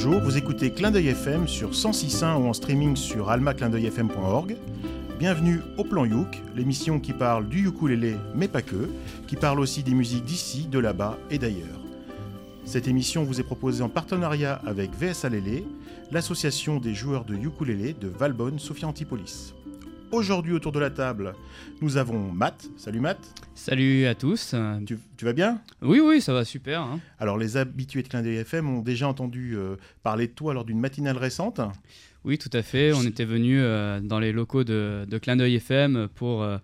Bonjour, 0.00 0.20
vous 0.20 0.36
écoutez 0.36 0.70
Clin 0.70 0.92
d'œil 0.92 1.08
FM 1.08 1.48
sur 1.48 1.72
106.1 1.72 2.36
ou 2.36 2.46
en 2.46 2.52
streaming 2.52 2.94
sur 2.94 3.30
almaclindeuilfm.org. 3.30 4.56
Bienvenue 5.18 5.60
au 5.76 5.82
Plan 5.82 6.04
Youk, 6.04 6.40
l'émission 6.54 7.00
qui 7.00 7.12
parle 7.12 7.48
du 7.48 7.66
ukulélé, 7.66 8.14
mais 8.32 8.46
pas 8.46 8.62
que, 8.62 8.88
qui 9.26 9.34
parle 9.34 9.58
aussi 9.58 9.82
des 9.82 9.94
musiques 9.94 10.24
d'ici, 10.24 10.68
de 10.68 10.78
là-bas 10.78 11.18
et 11.32 11.38
d'ailleurs. 11.38 11.80
Cette 12.64 12.86
émission 12.86 13.24
vous 13.24 13.40
est 13.40 13.42
proposée 13.42 13.82
en 13.82 13.88
partenariat 13.88 14.62
avec 14.64 14.92
VS 14.94 15.24
Alélé, 15.24 15.66
l'association 16.12 16.78
des 16.78 16.94
joueurs 16.94 17.24
de 17.24 17.34
ukulélé 17.34 17.92
de 17.92 18.06
Valbonne, 18.06 18.60
Sophia 18.60 18.86
Antipolis. 18.86 19.52
Aujourd'hui 20.10 20.54
autour 20.54 20.72
de 20.72 20.78
la 20.78 20.88
table, 20.88 21.34
nous 21.82 21.98
avons 21.98 22.32
Matt. 22.32 22.70
Salut 22.78 23.00
Matt. 23.00 23.18
Salut 23.54 24.06
à 24.06 24.14
tous. 24.14 24.54
Tu, 24.86 25.24
vas 25.24 25.34
bien? 25.34 25.60
Oui, 25.82 26.00
oui, 26.00 26.22
ça 26.22 26.32
va 26.32 26.46
super. 26.46 26.80
Hein. 26.80 27.00
Alors 27.18 27.36
les 27.36 27.58
habitués 27.58 28.02
de 28.02 28.08
Clin 28.08 28.22
d'œil 28.22 28.36
FM 28.36 28.70
ont 28.70 28.80
déjà 28.80 29.06
entendu 29.06 29.54
euh, 29.54 29.76
parler 30.02 30.26
de 30.26 30.32
toi 30.32 30.54
lors 30.54 30.64
d'une 30.64 30.80
matinale 30.80 31.18
récente. 31.18 31.60
Oui, 32.24 32.38
tout 32.38 32.50
à 32.54 32.62
fait. 32.62 32.94
On 32.94 33.02
était 33.02 33.26
venu 33.26 33.60
euh, 33.60 34.00
dans 34.00 34.18
les 34.18 34.32
locaux 34.32 34.64
de, 34.64 35.04
de 35.06 35.18
Clin 35.18 35.36
d'œil 35.36 35.56
FM 35.56 36.08
pour... 36.14 36.42
Euh, 36.42 36.56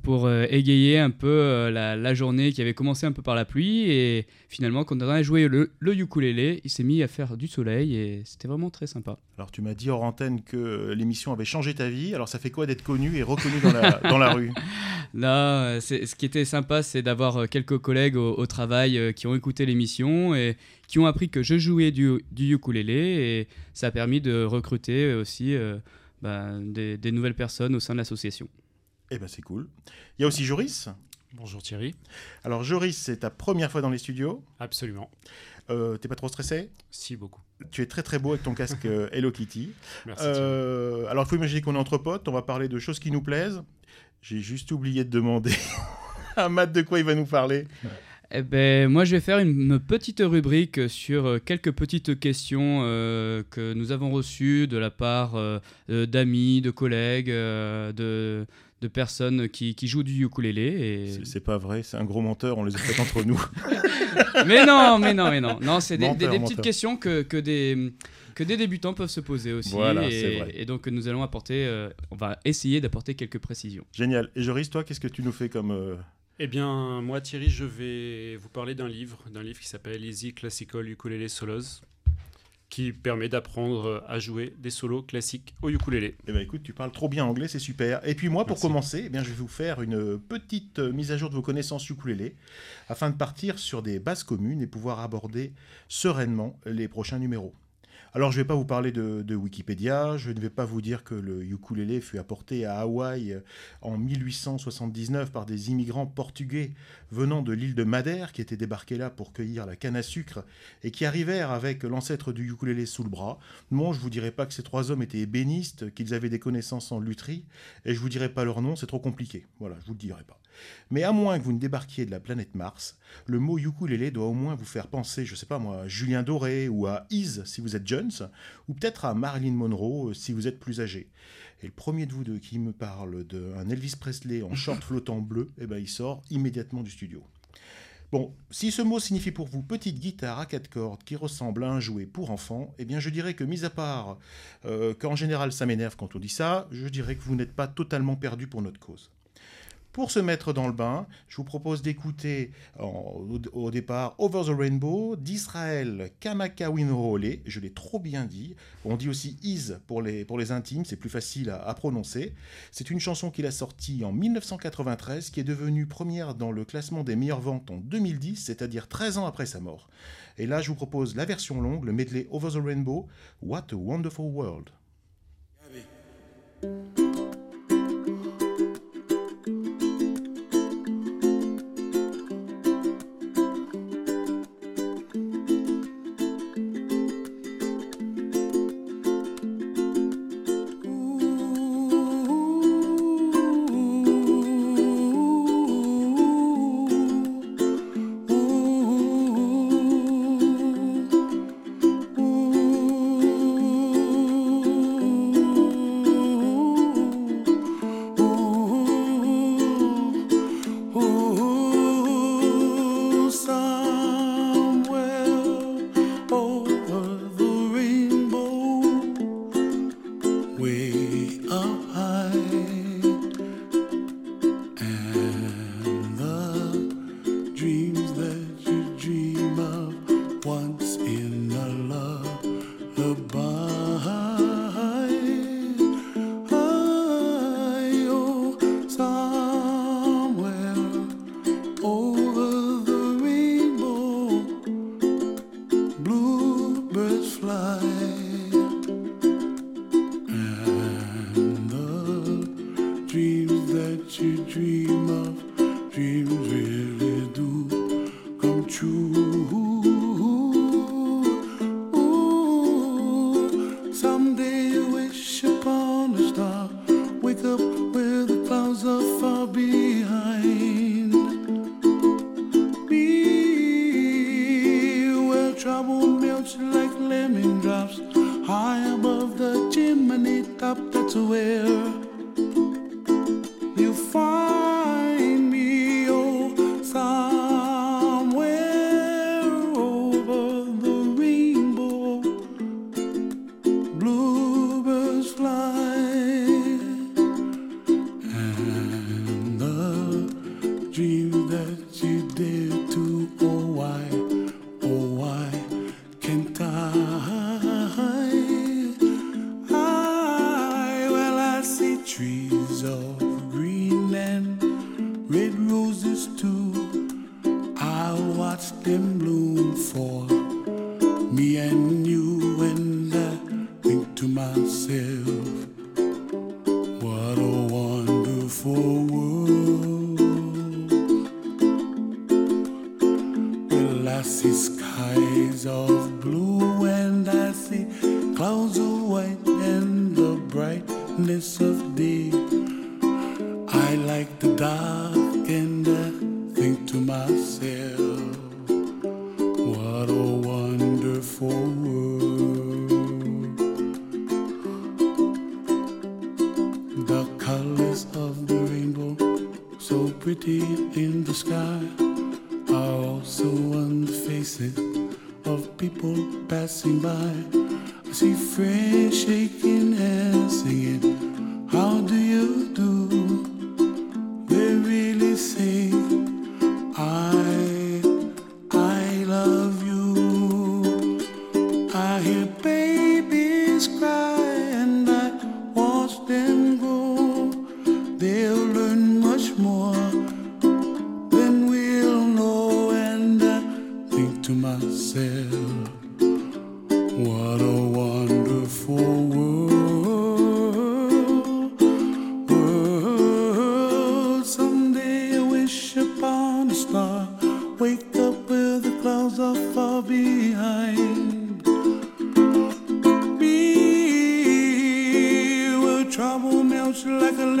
pour 0.00 0.26
euh, 0.26 0.46
égayer 0.48 0.98
un 0.98 1.10
peu 1.10 1.28
euh, 1.28 1.70
la, 1.70 2.14
journée 2.14 2.52
qui 2.52 2.62
avait 2.62 2.72
commencé 2.72 3.04
un 3.04 3.12
peu 3.12 3.22
par 3.22 3.34
la 3.34 3.44
pluie. 3.44 3.90
Et 3.90 4.26
finalement, 4.48 4.84
quand 4.84 5.00
on 5.02 5.08
a 5.08 5.22
joué 5.22 5.48
le, 5.48 5.70
le 5.78 5.94
ukulélé, 5.96 6.60
il 6.64 6.70
s'est 6.70 6.82
mis 6.82 7.02
à 7.02 7.08
faire 7.08 7.36
du 7.36 7.46
soleil 7.46 7.94
et 7.94 8.22
c'était 8.24 8.48
vraiment 8.48 8.70
très 8.70 8.86
sympa. 8.86 9.18
Alors, 9.36 9.50
tu 9.50 9.60
m'as 9.60 9.74
dit 9.74 9.90
hors 9.90 10.02
antenne 10.02 10.42
que 10.42 10.92
l'émission 10.96 11.32
avait 11.32 11.44
changé 11.44 11.74
ta 11.74 11.90
vie. 11.90 12.14
Alors, 12.14 12.28
ça 12.28 12.38
fait 12.38 12.50
quoi 12.50 12.66
d'être 12.66 12.82
connu 12.82 13.16
et 13.16 13.22
reconnu 13.22 13.60
dans 13.62 13.72
la, 13.72 14.00
dans 14.08 14.18
la 14.18 14.32
rue? 14.32 14.52
Là, 15.14 15.78
ce 15.80 16.14
qui 16.14 16.24
était 16.24 16.46
sympa, 16.46 16.82
c'est 16.82 17.02
d'avoir 17.02 17.36
euh, 17.36 17.46
quelques 17.46 17.78
collègues 17.78 18.16
au, 18.16 18.46
travail 18.46 19.14
qui 19.14 19.26
ont 19.26 19.34
écouté 19.34 19.66
l'émission 19.66 20.34
et 20.34 20.56
qui 20.88 20.98
ont 20.98 21.06
appris 21.06 21.28
que 21.28 21.42
je 21.42 21.58
jouais 21.58 21.90
du, 21.90 22.22
du, 22.32 22.54
ukulélé. 22.54 22.94
Et 22.94 23.48
ça 23.72 23.88
a 23.88 23.90
permis 23.90 24.20
de 24.20 24.44
recruter 24.44 25.14
aussi 25.14 25.54
bah, 26.20 26.50
des, 26.60 26.98
des 26.98 27.12
nouvelles 27.12 27.34
personnes 27.34 27.74
au 27.74 27.80
sein 27.80 27.94
de 27.94 27.98
l'association. 27.98 28.48
Eh 29.14 29.18
ben 29.18 29.28
c'est 29.28 29.42
cool. 29.42 29.68
Il 30.18 30.22
y 30.22 30.24
a 30.24 30.28
aussi 30.28 30.42
Joris. 30.42 30.88
Bonjour 31.34 31.62
Thierry. 31.62 31.94
Alors 32.44 32.64
Joris, 32.64 32.96
c'est 32.96 33.18
ta 33.18 33.28
première 33.28 33.70
fois 33.70 33.82
dans 33.82 33.90
les 33.90 33.98
studios 33.98 34.42
Absolument. 34.58 35.10
Euh, 35.68 35.98
T'es 35.98 36.08
pas 36.08 36.14
trop 36.14 36.28
stressé? 36.28 36.70
Si, 36.90 37.14
beaucoup. 37.16 37.42
Tu 37.70 37.82
es 37.82 37.86
très 37.86 38.02
très 38.02 38.18
beau 38.18 38.30
avec 38.30 38.42
ton 38.42 38.54
casque 38.54 38.86
euh, 38.86 39.10
Hello 39.12 39.30
Kitty. 39.30 39.72
Merci. 40.06 40.24
Euh, 40.26 41.04
alors 41.08 41.26
il 41.26 41.28
faut 41.28 41.36
imaginer 41.36 41.60
qu'on 41.60 41.74
est 41.74 41.78
entre 41.78 41.98
potes, 41.98 42.26
on 42.26 42.32
va 42.32 42.40
parler 42.40 42.68
de 42.68 42.78
choses 42.78 42.98
qui 42.98 43.10
nous 43.10 43.20
plaisent. 43.20 43.62
J'ai 44.22 44.38
juste 44.38 44.72
oublié 44.72 45.04
de 45.04 45.10
demander 45.10 45.52
à 46.36 46.48
Matt 46.48 46.72
de 46.72 46.80
quoi 46.80 46.98
il 46.98 47.04
va 47.04 47.14
nous 47.14 47.26
parler. 47.26 47.66
Eh 48.30 48.40
ben, 48.40 48.88
moi, 48.88 49.04
je 49.04 49.14
vais 49.14 49.20
faire 49.20 49.40
une, 49.40 49.78
petite 49.78 50.22
rubrique 50.24 50.88
sur 50.88 51.38
quelques 51.44 51.72
petites 51.72 52.18
questions 52.18 52.80
que 53.50 53.74
nous 53.74 53.92
avons 53.92 54.10
reçues 54.10 54.66
de 54.66 54.78
la 54.78 54.90
part 54.90 55.34
d'amis, 55.88 56.62
de 56.62 56.70
collègues, 56.70 57.28
de, 57.28 58.46
de 58.82 58.88
personnes 58.88 59.48
qui, 59.48 59.74
qui, 59.74 59.86
jouent 59.86 60.02
du 60.02 60.24
ukulélé. 60.24 60.62
Et... 60.62 61.24
C'est 61.24 61.40
pas 61.40 61.56
vrai, 61.56 61.82
c'est 61.82 61.96
un 61.96 62.04
gros 62.04 62.20
menteur, 62.20 62.58
on 62.58 62.64
les 62.64 62.74
a 62.74 62.78
fait 62.78 63.00
entre 63.00 63.24
nous. 63.24 63.40
mais 64.46 64.66
non, 64.66 64.98
mais 64.98 65.14
non, 65.14 65.30
mais 65.30 65.40
non. 65.40 65.58
Non, 65.60 65.80
c'est 65.80 65.96
des, 65.96 66.14
des, 66.14 66.28
petites 66.28 66.60
questions 66.60 66.96
que, 66.96 67.22
que, 67.22 67.36
des, 67.36 67.94
que 68.34 68.42
des 68.42 68.56
débutants 68.56 68.92
peuvent 68.92 69.08
se 69.08 69.20
poser 69.20 69.52
aussi. 69.52 69.70
Voilà, 69.70 70.08
et, 70.08 70.38
vrai. 70.38 70.52
et, 70.54 70.64
donc 70.66 70.88
nous 70.88 71.08
allons 71.08 71.22
apporter, 71.22 71.64
euh, 71.64 71.88
on 72.10 72.16
va 72.16 72.38
essayer 72.44 72.80
d'apporter 72.80 73.14
quelques 73.14 73.38
précisions. 73.38 73.84
Génial. 73.92 74.30
Et 74.34 74.42
Joris, 74.42 74.68
toi, 74.68 74.82
qu'est-ce 74.84 75.00
que 75.00 75.08
tu 75.08 75.22
nous 75.22 75.32
fais 75.32 75.48
comme... 75.48 75.70
Euh, 75.70 75.94
eh 76.40 76.48
bien, 76.48 77.00
moi, 77.02 77.20
Thierry, 77.20 77.48
je 77.50 77.64
vais 77.64 78.36
vous 78.36 78.48
parler 78.48 78.74
d'un 78.74 78.88
livre, 78.88 79.22
d'un 79.32 79.42
livre 79.42 79.60
qui 79.60 79.68
s'appelle 79.68 80.04
Easy 80.04 80.34
Classical 80.34 80.88
Ukulele 80.88 81.30
Solos 81.30 81.82
qui 82.72 82.90
permet 82.90 83.28
d'apprendre 83.28 84.02
à 84.08 84.18
jouer 84.18 84.54
des 84.58 84.70
solos 84.70 85.02
classiques 85.02 85.54
au 85.60 85.68
ukulélé. 85.68 86.16
Eh 86.26 86.32
ben 86.32 86.40
écoute, 86.40 86.62
tu 86.62 86.72
parles 86.72 86.90
trop 86.90 87.06
bien 87.06 87.22
anglais, 87.22 87.46
c'est 87.46 87.58
super. 87.58 88.00
Et 88.08 88.14
puis 88.14 88.30
moi, 88.30 88.46
pour 88.46 88.58
commencer, 88.58 89.02
eh 89.04 89.08
bien, 89.10 89.22
je 89.22 89.28
vais 89.28 89.34
vous 89.34 89.46
faire 89.46 89.82
une 89.82 90.18
petite 90.18 90.78
euh, 90.78 90.90
mise 90.90 91.12
à 91.12 91.18
jour 91.18 91.28
de 91.28 91.34
vos 91.34 91.42
connaissances 91.42 91.90
ukulélé, 91.90 92.34
afin 92.88 93.10
de 93.10 93.14
partir 93.14 93.58
sur 93.58 93.82
des 93.82 93.98
bases 93.98 94.24
communes 94.24 94.62
et 94.62 94.66
pouvoir 94.66 95.00
aborder 95.00 95.52
sereinement 95.86 96.58
les 96.64 96.88
prochains 96.88 97.18
numéros. 97.18 97.52
Alors, 98.14 98.30
je 98.30 98.36
ne 98.36 98.42
vais 98.42 98.46
pas 98.46 98.54
vous 98.54 98.66
parler 98.66 98.92
de, 98.92 99.34
Wikipédia, 99.34 100.18
je 100.18 100.30
ne 100.30 100.38
vais 100.38 100.50
pas 100.50 100.66
vous 100.66 100.82
dire 100.82 101.02
que 101.02 101.14
le 101.14 101.42
ukulélé 101.44 102.02
fut 102.02 102.18
apporté 102.18 102.66
à 102.66 102.80
Hawaï 102.80 103.32
euh, 103.32 103.40
en 103.80 103.96
1879 103.96 105.32
par 105.32 105.46
des 105.46 105.70
immigrants 105.70 106.06
portugais 106.06 106.74
venant 107.10 107.40
de 107.40 107.54
l'île 107.54 107.74
de 107.74 107.84
Madère 107.84 108.32
qui 108.32 108.42
étaient 108.42 108.58
débarqués 108.58 108.98
là 108.98 109.08
pour 109.08 109.32
cueillir 109.32 109.64
la 109.64 109.76
canne 109.76 109.96
à 109.96 110.02
sucre 110.02 110.44
et 110.82 110.90
qui 110.90 111.06
arrivèrent 111.06 111.52
avec 111.52 111.84
l'ancêtre 111.84 112.34
du 112.34 112.50
ukulélé 112.50 112.84
sous 112.84 113.02
le 113.02 113.08
bras. 113.08 113.38
Non, 113.70 113.94
je 113.94 113.98
ne 113.98 114.02
vous 114.02 114.10
dirai 114.10 114.30
pas 114.30 114.44
que 114.44 114.52
ces 114.52 114.62
trois 114.62 114.90
hommes 114.90 115.02
étaient 115.02 115.20
ébénistes, 115.20 115.94
qu'ils 115.94 116.12
avaient 116.12 116.28
des 116.28 116.38
connaissances 116.38 116.92
en 116.92 117.00
lutherie, 117.00 117.46
et 117.86 117.94
je 117.94 117.98
ne 117.98 118.02
vous 118.02 118.10
dirai 118.10 118.28
pas 118.28 118.44
leur 118.44 118.60
nom, 118.60 118.76
c'est 118.76 118.86
trop 118.86 119.00
compliqué. 119.00 119.46
Voilà, 119.58 119.76
je 119.76 119.84
ne 119.84 119.86
vous 119.86 119.92
le 119.94 119.98
dirai 119.98 120.24
pas. 120.24 120.38
Mais 120.90 121.02
à 121.02 121.12
moins 121.12 121.38
que 121.38 121.44
vous 121.44 121.52
ne 121.52 121.58
débarquiez 121.58 122.06
de 122.06 122.10
la 122.10 122.20
planète 122.20 122.54
Mars, 122.54 122.98
le 123.26 123.38
mot 123.38 123.58
ukulélé 123.58 124.10
doit 124.10 124.26
au 124.26 124.32
moins 124.32 124.54
vous 124.54 124.64
faire 124.64 124.88
penser, 124.88 125.24
je 125.24 125.34
sais 125.34 125.46
pas 125.46 125.58
moi, 125.58 125.82
à 125.82 125.88
Julien 125.88 126.22
Doré 126.22 126.68
ou 126.68 126.86
à 126.86 127.06
Is 127.10 127.40
si 127.44 127.60
vous 127.60 127.76
êtes 127.76 127.86
Jones, 127.86 128.12
ou 128.68 128.74
peut-être 128.74 129.04
à 129.04 129.14
Marilyn 129.14 129.52
Monroe 129.52 130.10
euh, 130.10 130.14
si 130.14 130.32
vous 130.32 130.46
êtes 130.46 130.60
plus 130.60 130.80
âgé. 130.80 131.08
Et 131.62 131.66
le 131.66 131.72
premier 131.72 132.06
de 132.06 132.12
vous 132.12 132.24
deux 132.24 132.38
qui 132.38 132.58
me 132.58 132.72
parle 132.72 133.24
d'un 133.24 133.68
Elvis 133.68 133.94
Presley 133.98 134.42
en 134.42 134.54
short 134.54 134.82
flottant 134.84 135.20
bleu, 135.20 135.50
eh 135.60 135.66
ben 135.66 135.78
il 135.78 135.88
sort 135.88 136.22
immédiatement 136.30 136.82
du 136.82 136.90
studio. 136.90 137.22
Bon, 138.12 138.34
si 138.50 138.70
ce 138.70 138.82
mot 138.82 139.00
signifie 139.00 139.30
pour 139.30 139.46
vous 139.46 139.62
petite 139.62 139.98
guitare 139.98 140.38
à 140.38 140.44
quatre 140.44 140.68
cordes 140.68 141.02
qui 141.02 141.16
ressemble 141.16 141.64
à 141.64 141.70
un 141.70 141.80
jouet 141.80 142.04
pour 142.04 142.30
enfants, 142.30 142.74
eh 142.78 142.84
bien 142.84 143.00
je 143.00 143.08
dirais 143.08 143.32
que, 143.32 143.42
mis 143.42 143.64
à 143.64 143.70
part 143.70 144.18
euh, 144.66 144.92
qu'en 144.92 145.16
général 145.16 145.50
ça 145.50 145.64
m'énerve 145.64 145.96
quand 145.96 146.14
on 146.14 146.18
dit 146.18 146.28
ça, 146.28 146.68
je 146.70 146.88
dirais 146.88 147.16
que 147.16 147.22
vous 147.22 147.36
n'êtes 147.36 147.54
pas 147.54 147.68
totalement 147.68 148.16
perdu 148.16 148.48
pour 148.48 148.60
notre 148.60 148.78
cause. 148.78 149.10
Pour 149.92 150.10
se 150.10 150.20
mettre 150.20 150.54
dans 150.54 150.66
le 150.68 150.72
bain, 150.72 151.06
je 151.28 151.36
vous 151.36 151.44
propose 151.44 151.82
d'écouter 151.82 152.52
au, 152.78 153.70
départ 153.70 154.14
Over 154.16 154.44
the 154.46 154.56
Rainbow 154.58 155.16
d'Israël 155.16 156.10
Kamakawinrole. 156.18 157.40
Je 157.44 157.60
l'ai 157.60 157.72
trop 157.72 157.98
bien 157.98 158.24
dit. 158.24 158.56
On 158.86 158.96
dit 158.96 159.10
aussi 159.10 159.36
Is 159.42 159.74
pour 159.86 160.00
les, 160.00 160.24
pour 160.24 160.38
les 160.38 160.50
intimes, 160.50 160.86
c'est 160.86 160.96
plus 160.96 161.10
facile 161.10 161.50
à, 161.50 161.74
prononcer. 161.74 162.34
C'est 162.70 162.88
une 162.88 163.00
chanson 163.00 163.30
qu'il 163.30 163.44
a 163.44 163.50
sortie 163.50 164.02
en 164.02 164.12
1993 164.12 165.28
qui 165.28 165.40
est 165.40 165.44
devenue 165.44 165.84
première 165.84 166.34
dans 166.34 166.52
le 166.52 166.64
classement 166.64 167.04
des 167.04 167.14
meilleures 167.14 167.40
ventes 167.40 167.70
en 167.70 167.76
2010, 167.76 168.36
c'est-à-dire 168.36 168.88
13 168.88 169.18
ans 169.18 169.26
après 169.26 169.44
sa 169.44 169.60
mort. 169.60 169.90
Et 170.38 170.46
là, 170.46 170.62
je 170.62 170.68
vous 170.68 170.74
propose 170.74 171.16
la 171.16 171.26
version 171.26 171.60
longue, 171.60 171.84
le 171.84 171.92
medley 171.92 172.26
Over 172.30 172.48
the 172.52 172.64
Rainbow, 172.64 173.08
What 173.42 173.66
a 173.72 173.76
Wonderful 173.76 174.24
World. 174.24 174.70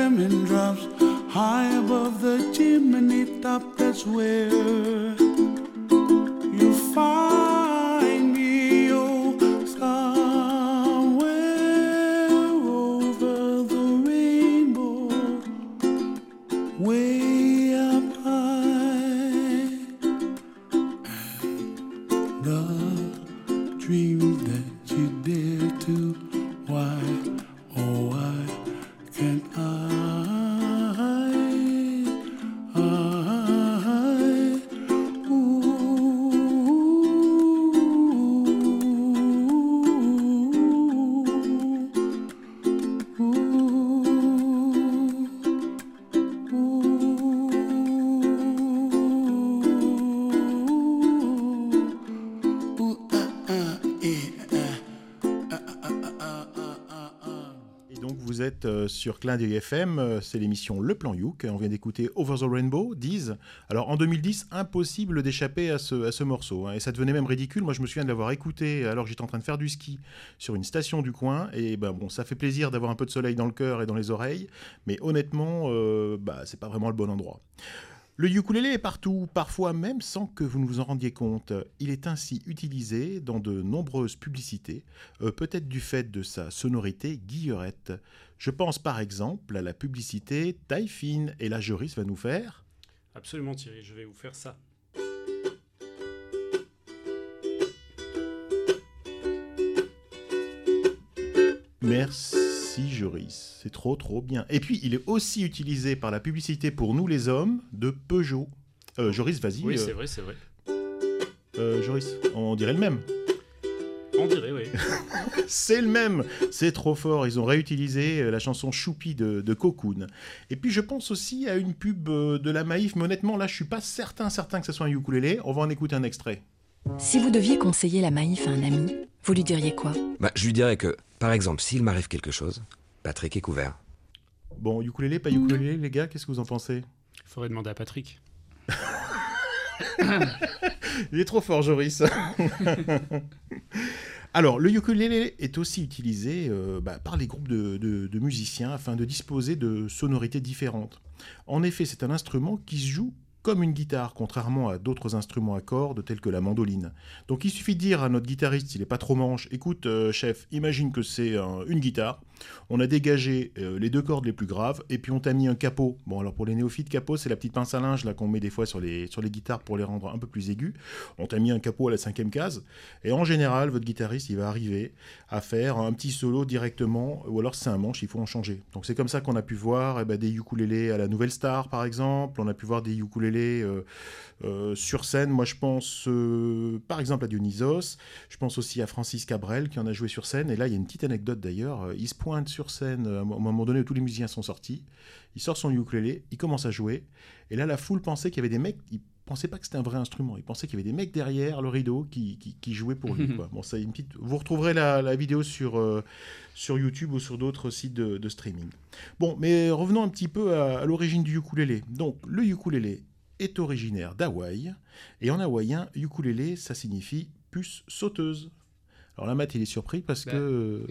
Lemon 0.02 0.44
drops 0.44 0.84
high 1.32 1.76
above 1.76 2.20
the 2.22 2.36
chimney 2.52 3.40
top. 3.40 3.62
That's 3.76 4.04
where 4.04 4.48
you 6.58 6.68
find 6.92 7.31
sur 59.02 59.18
Clin 59.18 59.36
FM, 59.36 59.98
euh, 59.98 60.20
c'est 60.20 60.38
l'émission 60.38 60.78
Le 60.78 60.94
Plan 60.94 61.12
Youk. 61.12 61.44
On 61.50 61.56
vient 61.56 61.68
d'écouter 61.68 62.08
Over 62.14 62.36
the 62.36 62.48
Rainbow, 62.48 62.94
Diz. 62.94 63.34
Alors 63.68 63.88
en 63.88 63.96
2010, 63.96 64.46
impossible 64.52 65.24
d'échapper 65.24 65.72
à 65.72 65.78
ce, 65.78 66.22
morceau. 66.22 66.68
hein, 66.68 66.74
et 66.74 66.78
ça 66.78 66.92
devenait 66.92 67.12
même 67.12 67.26
ridicule. 67.26 67.64
Moi 67.64 67.72
je 67.72 67.82
me 67.82 67.88
souviens 67.88 68.04
de 68.04 68.08
l'avoir 68.08 68.30
écouté 68.30 68.86
alors 68.86 69.08
j'étais 69.08 69.22
en 69.22 69.26
train 69.26 69.40
de 69.40 69.42
faire 69.42 69.58
du 69.58 69.68
ski 69.68 69.98
sur 70.38 70.54
une 70.54 70.62
station 70.62 71.02
du 71.02 71.10
coin. 71.10 71.50
Et 71.52 71.76
ben 71.76 71.90
bon, 71.90 72.08
ça 72.08 72.24
fait 72.24 72.36
plaisir 72.36 72.70
d'avoir 72.70 72.92
un 72.92 72.94
peu 72.94 73.04
de 73.04 73.10
soleil 73.10 73.34
dans 73.34 73.46
le 73.46 73.50
cœur 73.50 73.82
et 73.82 73.86
dans 73.86 73.96
les 73.96 74.12
oreilles. 74.12 74.46
Mais 74.86 74.98
honnêtement, 75.00 75.64
euh, 75.66 76.16
bah, 76.16 76.42
c'est 76.44 76.60
pas 76.60 76.68
vraiment 76.68 76.88
le 76.88 76.94
bon 76.94 77.10
endroit. 77.10 77.40
Le 78.18 78.28
ukulélé 78.28 78.68
est 78.68 78.78
partout, 78.78 79.26
parfois 79.34 79.72
même 79.72 80.00
sans 80.00 80.26
que 80.26 80.44
vous 80.44 80.60
ne 80.60 80.66
vous 80.66 80.78
en 80.78 80.84
rendiez 80.84 81.10
compte. 81.10 81.52
Il 81.80 81.90
est 81.90 82.06
ainsi 82.06 82.40
utilisé 82.46 83.18
dans 83.18 83.40
de 83.40 83.62
nombreuses 83.62 84.14
publicités, 84.14 84.84
euh, 85.22 85.32
peut-être 85.32 85.66
du 85.66 85.80
fait 85.80 86.08
de 86.08 86.22
sa 86.22 86.52
sonorité 86.52 87.16
guillerette. 87.16 87.92
Je 88.42 88.50
pense 88.50 88.80
par 88.80 88.98
exemple 88.98 89.56
à 89.56 89.62
la 89.62 89.72
publicité 89.72 90.58
taille 90.66 90.88
fine, 90.88 91.36
et 91.38 91.48
là 91.48 91.60
Joris 91.60 91.94
va 91.94 92.02
nous 92.02 92.16
faire. 92.16 92.64
Absolument 93.14 93.54
Thierry, 93.54 93.84
je 93.84 93.94
vais 93.94 94.04
vous 94.04 94.12
faire 94.12 94.34
ça. 94.34 94.58
Merci 101.82 102.90
Joris, 102.90 103.60
c'est 103.62 103.70
trop 103.70 103.94
trop 103.94 104.20
bien. 104.20 104.44
Et 104.50 104.58
puis 104.58 104.80
il 104.82 104.94
est 104.94 105.02
aussi 105.06 105.44
utilisé 105.44 105.94
par 105.94 106.10
la 106.10 106.18
publicité 106.18 106.72
pour 106.72 106.94
nous 106.94 107.06
les 107.06 107.28
hommes 107.28 107.62
de 107.72 107.90
Peugeot. 107.90 108.48
Euh, 108.98 109.12
Joris, 109.12 109.38
vas-y. 109.38 109.62
Oui, 109.62 109.74
euh, 109.74 109.76
c'est 109.76 109.92
vrai, 109.92 110.08
c'est 110.08 110.20
vrai. 110.20 110.34
euh, 111.58 111.80
Joris, 111.84 112.16
on 112.34 112.56
dirait 112.56 112.72
le 112.72 112.80
même. 112.80 112.98
On 114.22 114.26
dirait, 114.26 114.52
oui. 114.52 114.62
C'est 115.48 115.80
le 115.80 115.88
même, 115.88 116.24
c'est 116.50 116.72
trop 116.72 116.94
fort. 116.94 117.26
Ils 117.26 117.40
ont 117.40 117.44
réutilisé 117.44 118.20
euh, 118.20 118.30
la 118.30 118.38
chanson 118.38 118.70
Choupi 118.70 119.14
de, 119.14 119.40
de 119.40 119.54
Cocoon. 119.54 120.06
Et 120.48 120.56
puis 120.56 120.70
je 120.70 120.80
pense 120.80 121.10
aussi 121.10 121.48
à 121.48 121.56
une 121.56 121.74
pub 121.74 122.08
euh, 122.08 122.38
de 122.38 122.50
la 122.50 122.64
Maïf, 122.64 122.96
mais 122.96 123.04
honnêtement 123.04 123.36
là 123.36 123.46
je 123.46 123.54
suis 123.54 123.64
pas 123.64 123.80
certain 123.80 124.30
certain 124.30 124.60
que 124.60 124.66
ce 124.66 124.72
soit 124.72 124.86
un 124.86 124.90
ukulélé. 124.90 125.40
On 125.44 125.52
va 125.52 125.62
en 125.62 125.70
écouter 125.70 125.96
un 125.96 126.04
extrait. 126.04 126.42
Si 126.98 127.18
vous 127.18 127.30
deviez 127.30 127.58
conseiller 127.58 128.00
la 128.00 128.10
Maïf 128.10 128.46
à 128.46 128.50
un 128.50 128.62
ami, 128.62 128.94
vous 129.24 129.32
lui 129.34 129.44
diriez 129.44 129.74
quoi? 129.74 129.92
Bah, 130.20 130.30
je 130.34 130.46
lui 130.46 130.52
dirais 130.52 130.76
que, 130.76 130.96
par 131.18 131.32
exemple, 131.32 131.60
s'il 131.60 131.82
m'arrive 131.82 132.08
quelque 132.08 132.30
chose, 132.30 132.62
Patrick 133.02 133.36
est 133.36 133.40
couvert. 133.40 133.78
Bon, 134.58 134.82
ukulélé, 134.82 135.18
pas 135.18 135.30
ukulélé, 135.30 135.76
les 135.76 135.90
gars, 135.90 136.06
qu'est-ce 136.06 136.26
que 136.26 136.32
vous 136.32 136.40
en 136.40 136.44
pensez? 136.44 136.82
Il 137.24 137.28
faudrait 137.28 137.48
demander 137.48 137.70
à 137.70 137.74
Patrick. 137.74 138.20
Il 141.12 141.20
est 141.20 141.24
trop 141.24 141.40
fort, 141.40 141.62
Joris. 141.62 142.02
Alors, 144.34 144.58
le 144.58 144.70
ukulélé 144.70 145.34
est 145.38 145.58
aussi 145.58 145.82
utilisé 145.82 146.46
euh, 146.48 146.80
bah, 146.80 146.98
par 146.98 147.16
les 147.16 147.26
groupes 147.26 147.48
de, 147.48 147.76
de- 147.76 148.06
de 148.06 148.18
musiciens 148.18 148.70
afin 148.72 148.96
de 148.96 149.04
disposer 149.04 149.56
de 149.56 149.88
sonorités 149.88 150.40
différentes. 150.40 151.02
En 151.46 151.62
effet, 151.62 151.84
c'est 151.84 152.02
un 152.02 152.10
instrument 152.10 152.56
qui 152.64 152.78
se 152.78 152.86
joue 152.86 153.12
comme 153.42 153.62
une 153.62 153.72
guitare, 153.72 154.14
contrairement 154.14 154.68
à 154.68 154.78
d'autres 154.78 155.14
instruments 155.14 155.54
à 155.54 155.60
cordes 155.60 156.04
tels 156.04 156.20
que 156.20 156.30
la 156.30 156.40
mandoline. 156.40 156.92
Donc 157.28 157.44
il 157.44 157.50
suffit 157.50 157.74
de 157.74 157.80
dire 157.80 158.02
à 158.02 158.08
notre 158.08 158.26
guitariste, 158.26 158.68
s'il 158.68 158.80
n'est 158.80 158.86
pas 158.86 158.98
trop 158.98 159.14
manche, 159.14 159.48
écoute 159.50 159.86
euh, 159.86 160.12
chef, 160.12 160.46
imagine 160.52 160.92
que 160.92 161.02
c'est 161.02 161.36
un- 161.36 161.64
une 161.66 161.80
guitare, 161.80 162.20
On 162.70 162.80
a 162.80 162.88
dégagé 162.88 163.52
euh, 163.58 163.78
les 163.78 163.88
deux 163.88 164.02
cordes 164.02 164.24
les 164.26 164.32
plus 164.32 164.46
graves 164.46 164.82
et 164.90 164.98
puis 164.98 165.12
on 165.12 165.20
t'a 165.20 165.32
mis 165.32 165.46
un 165.46 165.54
capot. 165.54 165.96
Bon, 166.08 166.18
alors 166.18 166.34
pour 166.34 166.44
les 166.44 166.56
néophytes, 166.56 166.88
capot, 166.88 167.16
c'est 167.16 167.28
la 167.28 167.36
petite 167.36 167.52
pince 167.52 167.72
à 167.74 167.78
linge 167.80 168.04
là 168.04 168.14
qu'on 168.14 168.26
met 168.26 168.40
des 168.40 168.50
fois 168.50 168.66
sur 168.66 168.80
les, 168.80 169.06
sur 169.06 169.22
les 169.22 169.30
guitares 169.30 169.60
pour 169.60 169.76
les 169.76 169.84
rendre 169.84 170.08
un 170.12 170.18
peu 170.18 170.26
plus 170.26 170.50
aigus. 170.50 170.72
On 171.18 171.26
t'a 171.26 171.38
mis 171.38 171.52
un 171.52 171.60
capot 171.60 171.86
à 171.86 171.92
la 171.92 171.96
cinquième 171.98 172.30
case 172.30 172.64
et 173.04 173.12
en 173.12 173.24
général, 173.24 173.70
votre 173.70 173.84
guitariste, 173.84 174.28
il 174.30 174.38
va 174.38 174.48
arriver 174.48 174.92
à 175.28 175.40
faire 175.40 175.78
un 175.78 175.92
petit 175.92 176.10
solo 176.10 176.44
directement 176.44 177.22
ou 177.28 177.38
alors 177.38 177.54
c'est 177.54 177.70
un 177.70 177.78
manche, 177.78 178.02
il 178.02 178.08
faut 178.08 178.18
en 178.18 178.26
changer. 178.26 178.62
Donc 178.72 178.86
c'est 178.86 178.96
comme 178.96 179.08
ça 179.08 179.20
qu'on 179.20 179.36
a 179.36 179.42
pu 179.42 179.54
voir 179.54 180.00
eh 180.00 180.04
ben, 180.04 180.16
des 180.16 180.32
ukulélés 180.34 180.90
à 180.90 180.98
la 180.98 181.06
Nouvelle 181.06 181.30
Star 181.30 181.68
par 181.68 181.84
exemple. 181.84 182.40
On 182.40 182.48
a 182.48 182.54
pu 182.54 182.66
voir 182.66 182.82
des 182.82 182.96
ukulélés 182.98 183.31
euh, 183.38 183.82
euh, 184.44 184.74
sur 184.74 185.04
scène. 185.04 185.30
Moi, 185.30 185.44
je 185.44 185.54
pense 185.54 186.06
euh, 186.08 186.80
par 186.88 187.00
exemple 187.00 187.24
à 187.24 187.28
Dionysos. 187.28 187.96
Je 188.28 188.36
pense 188.36 188.58
aussi 188.58 188.82
à 188.82 188.86
Francis 188.86 189.24
Cabrel 189.24 189.68
qui 189.68 189.78
en 189.78 189.86
a 189.86 189.92
joué 189.92 190.08
sur 190.08 190.26
scène. 190.26 190.50
Et 190.50 190.56
là, 190.56 190.66
il 190.66 190.70
y 190.70 190.74
a 190.74 190.76
une 190.76 190.86
petite 190.86 191.04
anecdote 191.04 191.40
d'ailleurs. 191.40 191.92
Il 191.94 192.08
se 192.08 192.14
pointe 192.14 192.48
sur 192.48 192.70
scène 192.70 193.06
à 193.06 193.20
un 193.20 193.24
moment 193.24 193.64
donné 193.64 193.80
où 193.80 193.84
tous 193.84 193.94
les 193.94 194.00
musiciens 194.00 194.28
sont 194.28 194.42
sortis. 194.42 194.84
Il 195.34 195.42
sort 195.42 195.56
son 195.56 195.70
ukulélé, 195.70 196.24
il 196.30 196.38
commence 196.38 196.66
à 196.66 196.70
jouer. 196.70 197.04
Et 197.50 197.56
là, 197.56 197.66
la 197.66 197.76
foule 197.76 198.02
pensait 198.02 198.30
qu'il 198.30 198.38
y 198.38 198.40
avait 198.40 198.48
des 198.48 198.58
mecs. 198.58 198.78
Ils 198.90 199.00
pensaient 199.24 199.48
pas 199.48 199.58
que 199.58 199.64
c'était 199.64 199.78
un 199.78 199.82
vrai 199.82 199.98
instrument. 199.98 200.36
Ils 200.36 200.42
pensaient 200.42 200.66
qu'il 200.66 200.78
y 200.78 200.82
avait 200.82 200.88
des 200.88 200.94
mecs 200.94 201.12
derrière 201.12 201.62
le 201.62 201.68
rideau 201.68 202.06
qui, 202.10 202.38
qui, 202.60 202.74
jouaient 202.74 202.94
pour 202.94 203.14
lui. 203.14 203.28
Bon, 203.52 203.62
ça, 203.62 203.78
une 203.78 203.92
petite... 203.92 204.14
Vous 204.18 204.36
retrouverez 204.36 204.74
la, 204.74 205.16
vidéo 205.16 205.42
sur, 205.42 205.78
euh, 205.78 206.04
sur 206.54 206.78
YouTube 206.78 207.12
ou 207.12 207.20
sur 207.20 207.38
d'autres 207.38 207.70
sites 207.70 207.94
de, 207.94 208.28
streaming. 208.28 208.68
Bon, 209.18 209.36
mais 209.38 209.70
revenons 209.70 210.02
un 210.02 210.08
petit 210.08 210.28
peu 210.28 210.54
à, 210.54 210.80
à 210.80 210.84
l'origine 210.86 211.22
du 211.22 211.38
ukulélé. 211.38 211.82
Donc, 211.88 212.16
le 212.26 212.44
ukulélé 212.44 213.02
est 213.42 213.58
originaire 213.58 214.14
d'Hawaï. 214.14 214.74
Et 215.20 215.30
en 215.30 215.40
hawaïen, 215.40 215.88
ukulélé, 215.94 216.56
ça 216.56 216.74
signifie 216.74 217.28
puce 217.50 217.82
sauteuse. 217.88 218.50
Alors 219.16 219.26
la 219.26 219.34
Matt, 219.34 219.54
il 219.54 219.62
est 219.62 219.66
surpris 219.66 220.00
parce 220.00 220.24
bah, 220.24 220.32
que... 220.32 220.86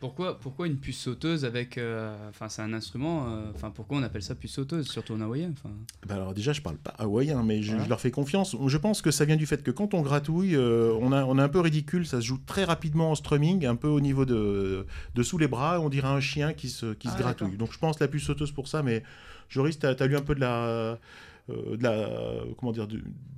Pourquoi, 0.00 0.40
pourquoi 0.40 0.66
une 0.66 0.78
puce 0.78 0.98
sauteuse 0.98 1.44
avec. 1.44 1.76
Euh, 1.76 2.30
enfin, 2.30 2.48
c'est 2.48 2.62
un 2.62 2.72
instrument. 2.72 3.26
Euh, 3.28 3.50
enfin, 3.54 3.68
pourquoi 3.68 3.98
on 3.98 4.02
appelle 4.02 4.22
ça 4.22 4.34
puce 4.34 4.52
sauteuse, 4.52 4.88
surtout 4.88 5.12
en 5.12 5.20
hawaïen 5.20 5.52
bah 6.08 6.14
Alors, 6.14 6.32
déjà, 6.32 6.54
je 6.54 6.62
parle 6.62 6.78
pas 6.78 6.92
hawaïen, 6.92 7.42
mais 7.42 7.62
je, 7.62 7.76
leur 7.86 8.00
fais 8.00 8.10
confiance. 8.10 8.56
Je 8.66 8.78
pense 8.78 9.02
que 9.02 9.10
ça 9.10 9.26
vient 9.26 9.36
du 9.36 9.44
fait 9.44 9.62
que 9.62 9.70
quand 9.70 9.92
on 9.92 10.00
gratouille, 10.00 10.56
euh, 10.56 10.96
on, 11.02 11.12
a, 11.12 11.24
on 11.26 11.38
est 11.38 11.42
un 11.42 11.50
peu 11.50 11.60
ridicule. 11.60 12.06
Ça 12.06 12.22
se 12.22 12.26
joue 12.26 12.40
très 12.46 12.64
rapidement 12.64 13.10
en 13.10 13.14
strumming, 13.14 13.66
un 13.66 13.76
peu 13.76 13.88
au 13.88 14.00
niveau 14.00 14.24
de, 14.24 14.86
de 15.14 15.22
sous 15.22 15.36
les 15.36 15.48
bras. 15.48 15.80
On 15.80 15.90
dirait 15.90 16.08
un 16.08 16.20
chien 16.20 16.54
qui 16.54 16.70
se, 16.70 16.94
qui 16.94 17.08
se 17.08 17.14
ah, 17.16 17.20
gratouille. 17.20 17.58
Donc, 17.58 17.70
je 17.74 17.78
pense 17.78 18.00
la 18.00 18.08
puce 18.08 18.24
sauteuse 18.24 18.52
pour 18.52 18.68
ça, 18.68 18.82
mais 18.82 19.02
Joris, 19.50 19.78
tu 19.78 19.86
as, 19.86 20.06
lu 20.06 20.16
un 20.16 20.22
peu 20.22 20.34
de 20.34 20.40
la. 20.40 20.98
De 21.76 21.82
la 21.82 22.44
comment 22.58 22.72
dire 22.72 22.88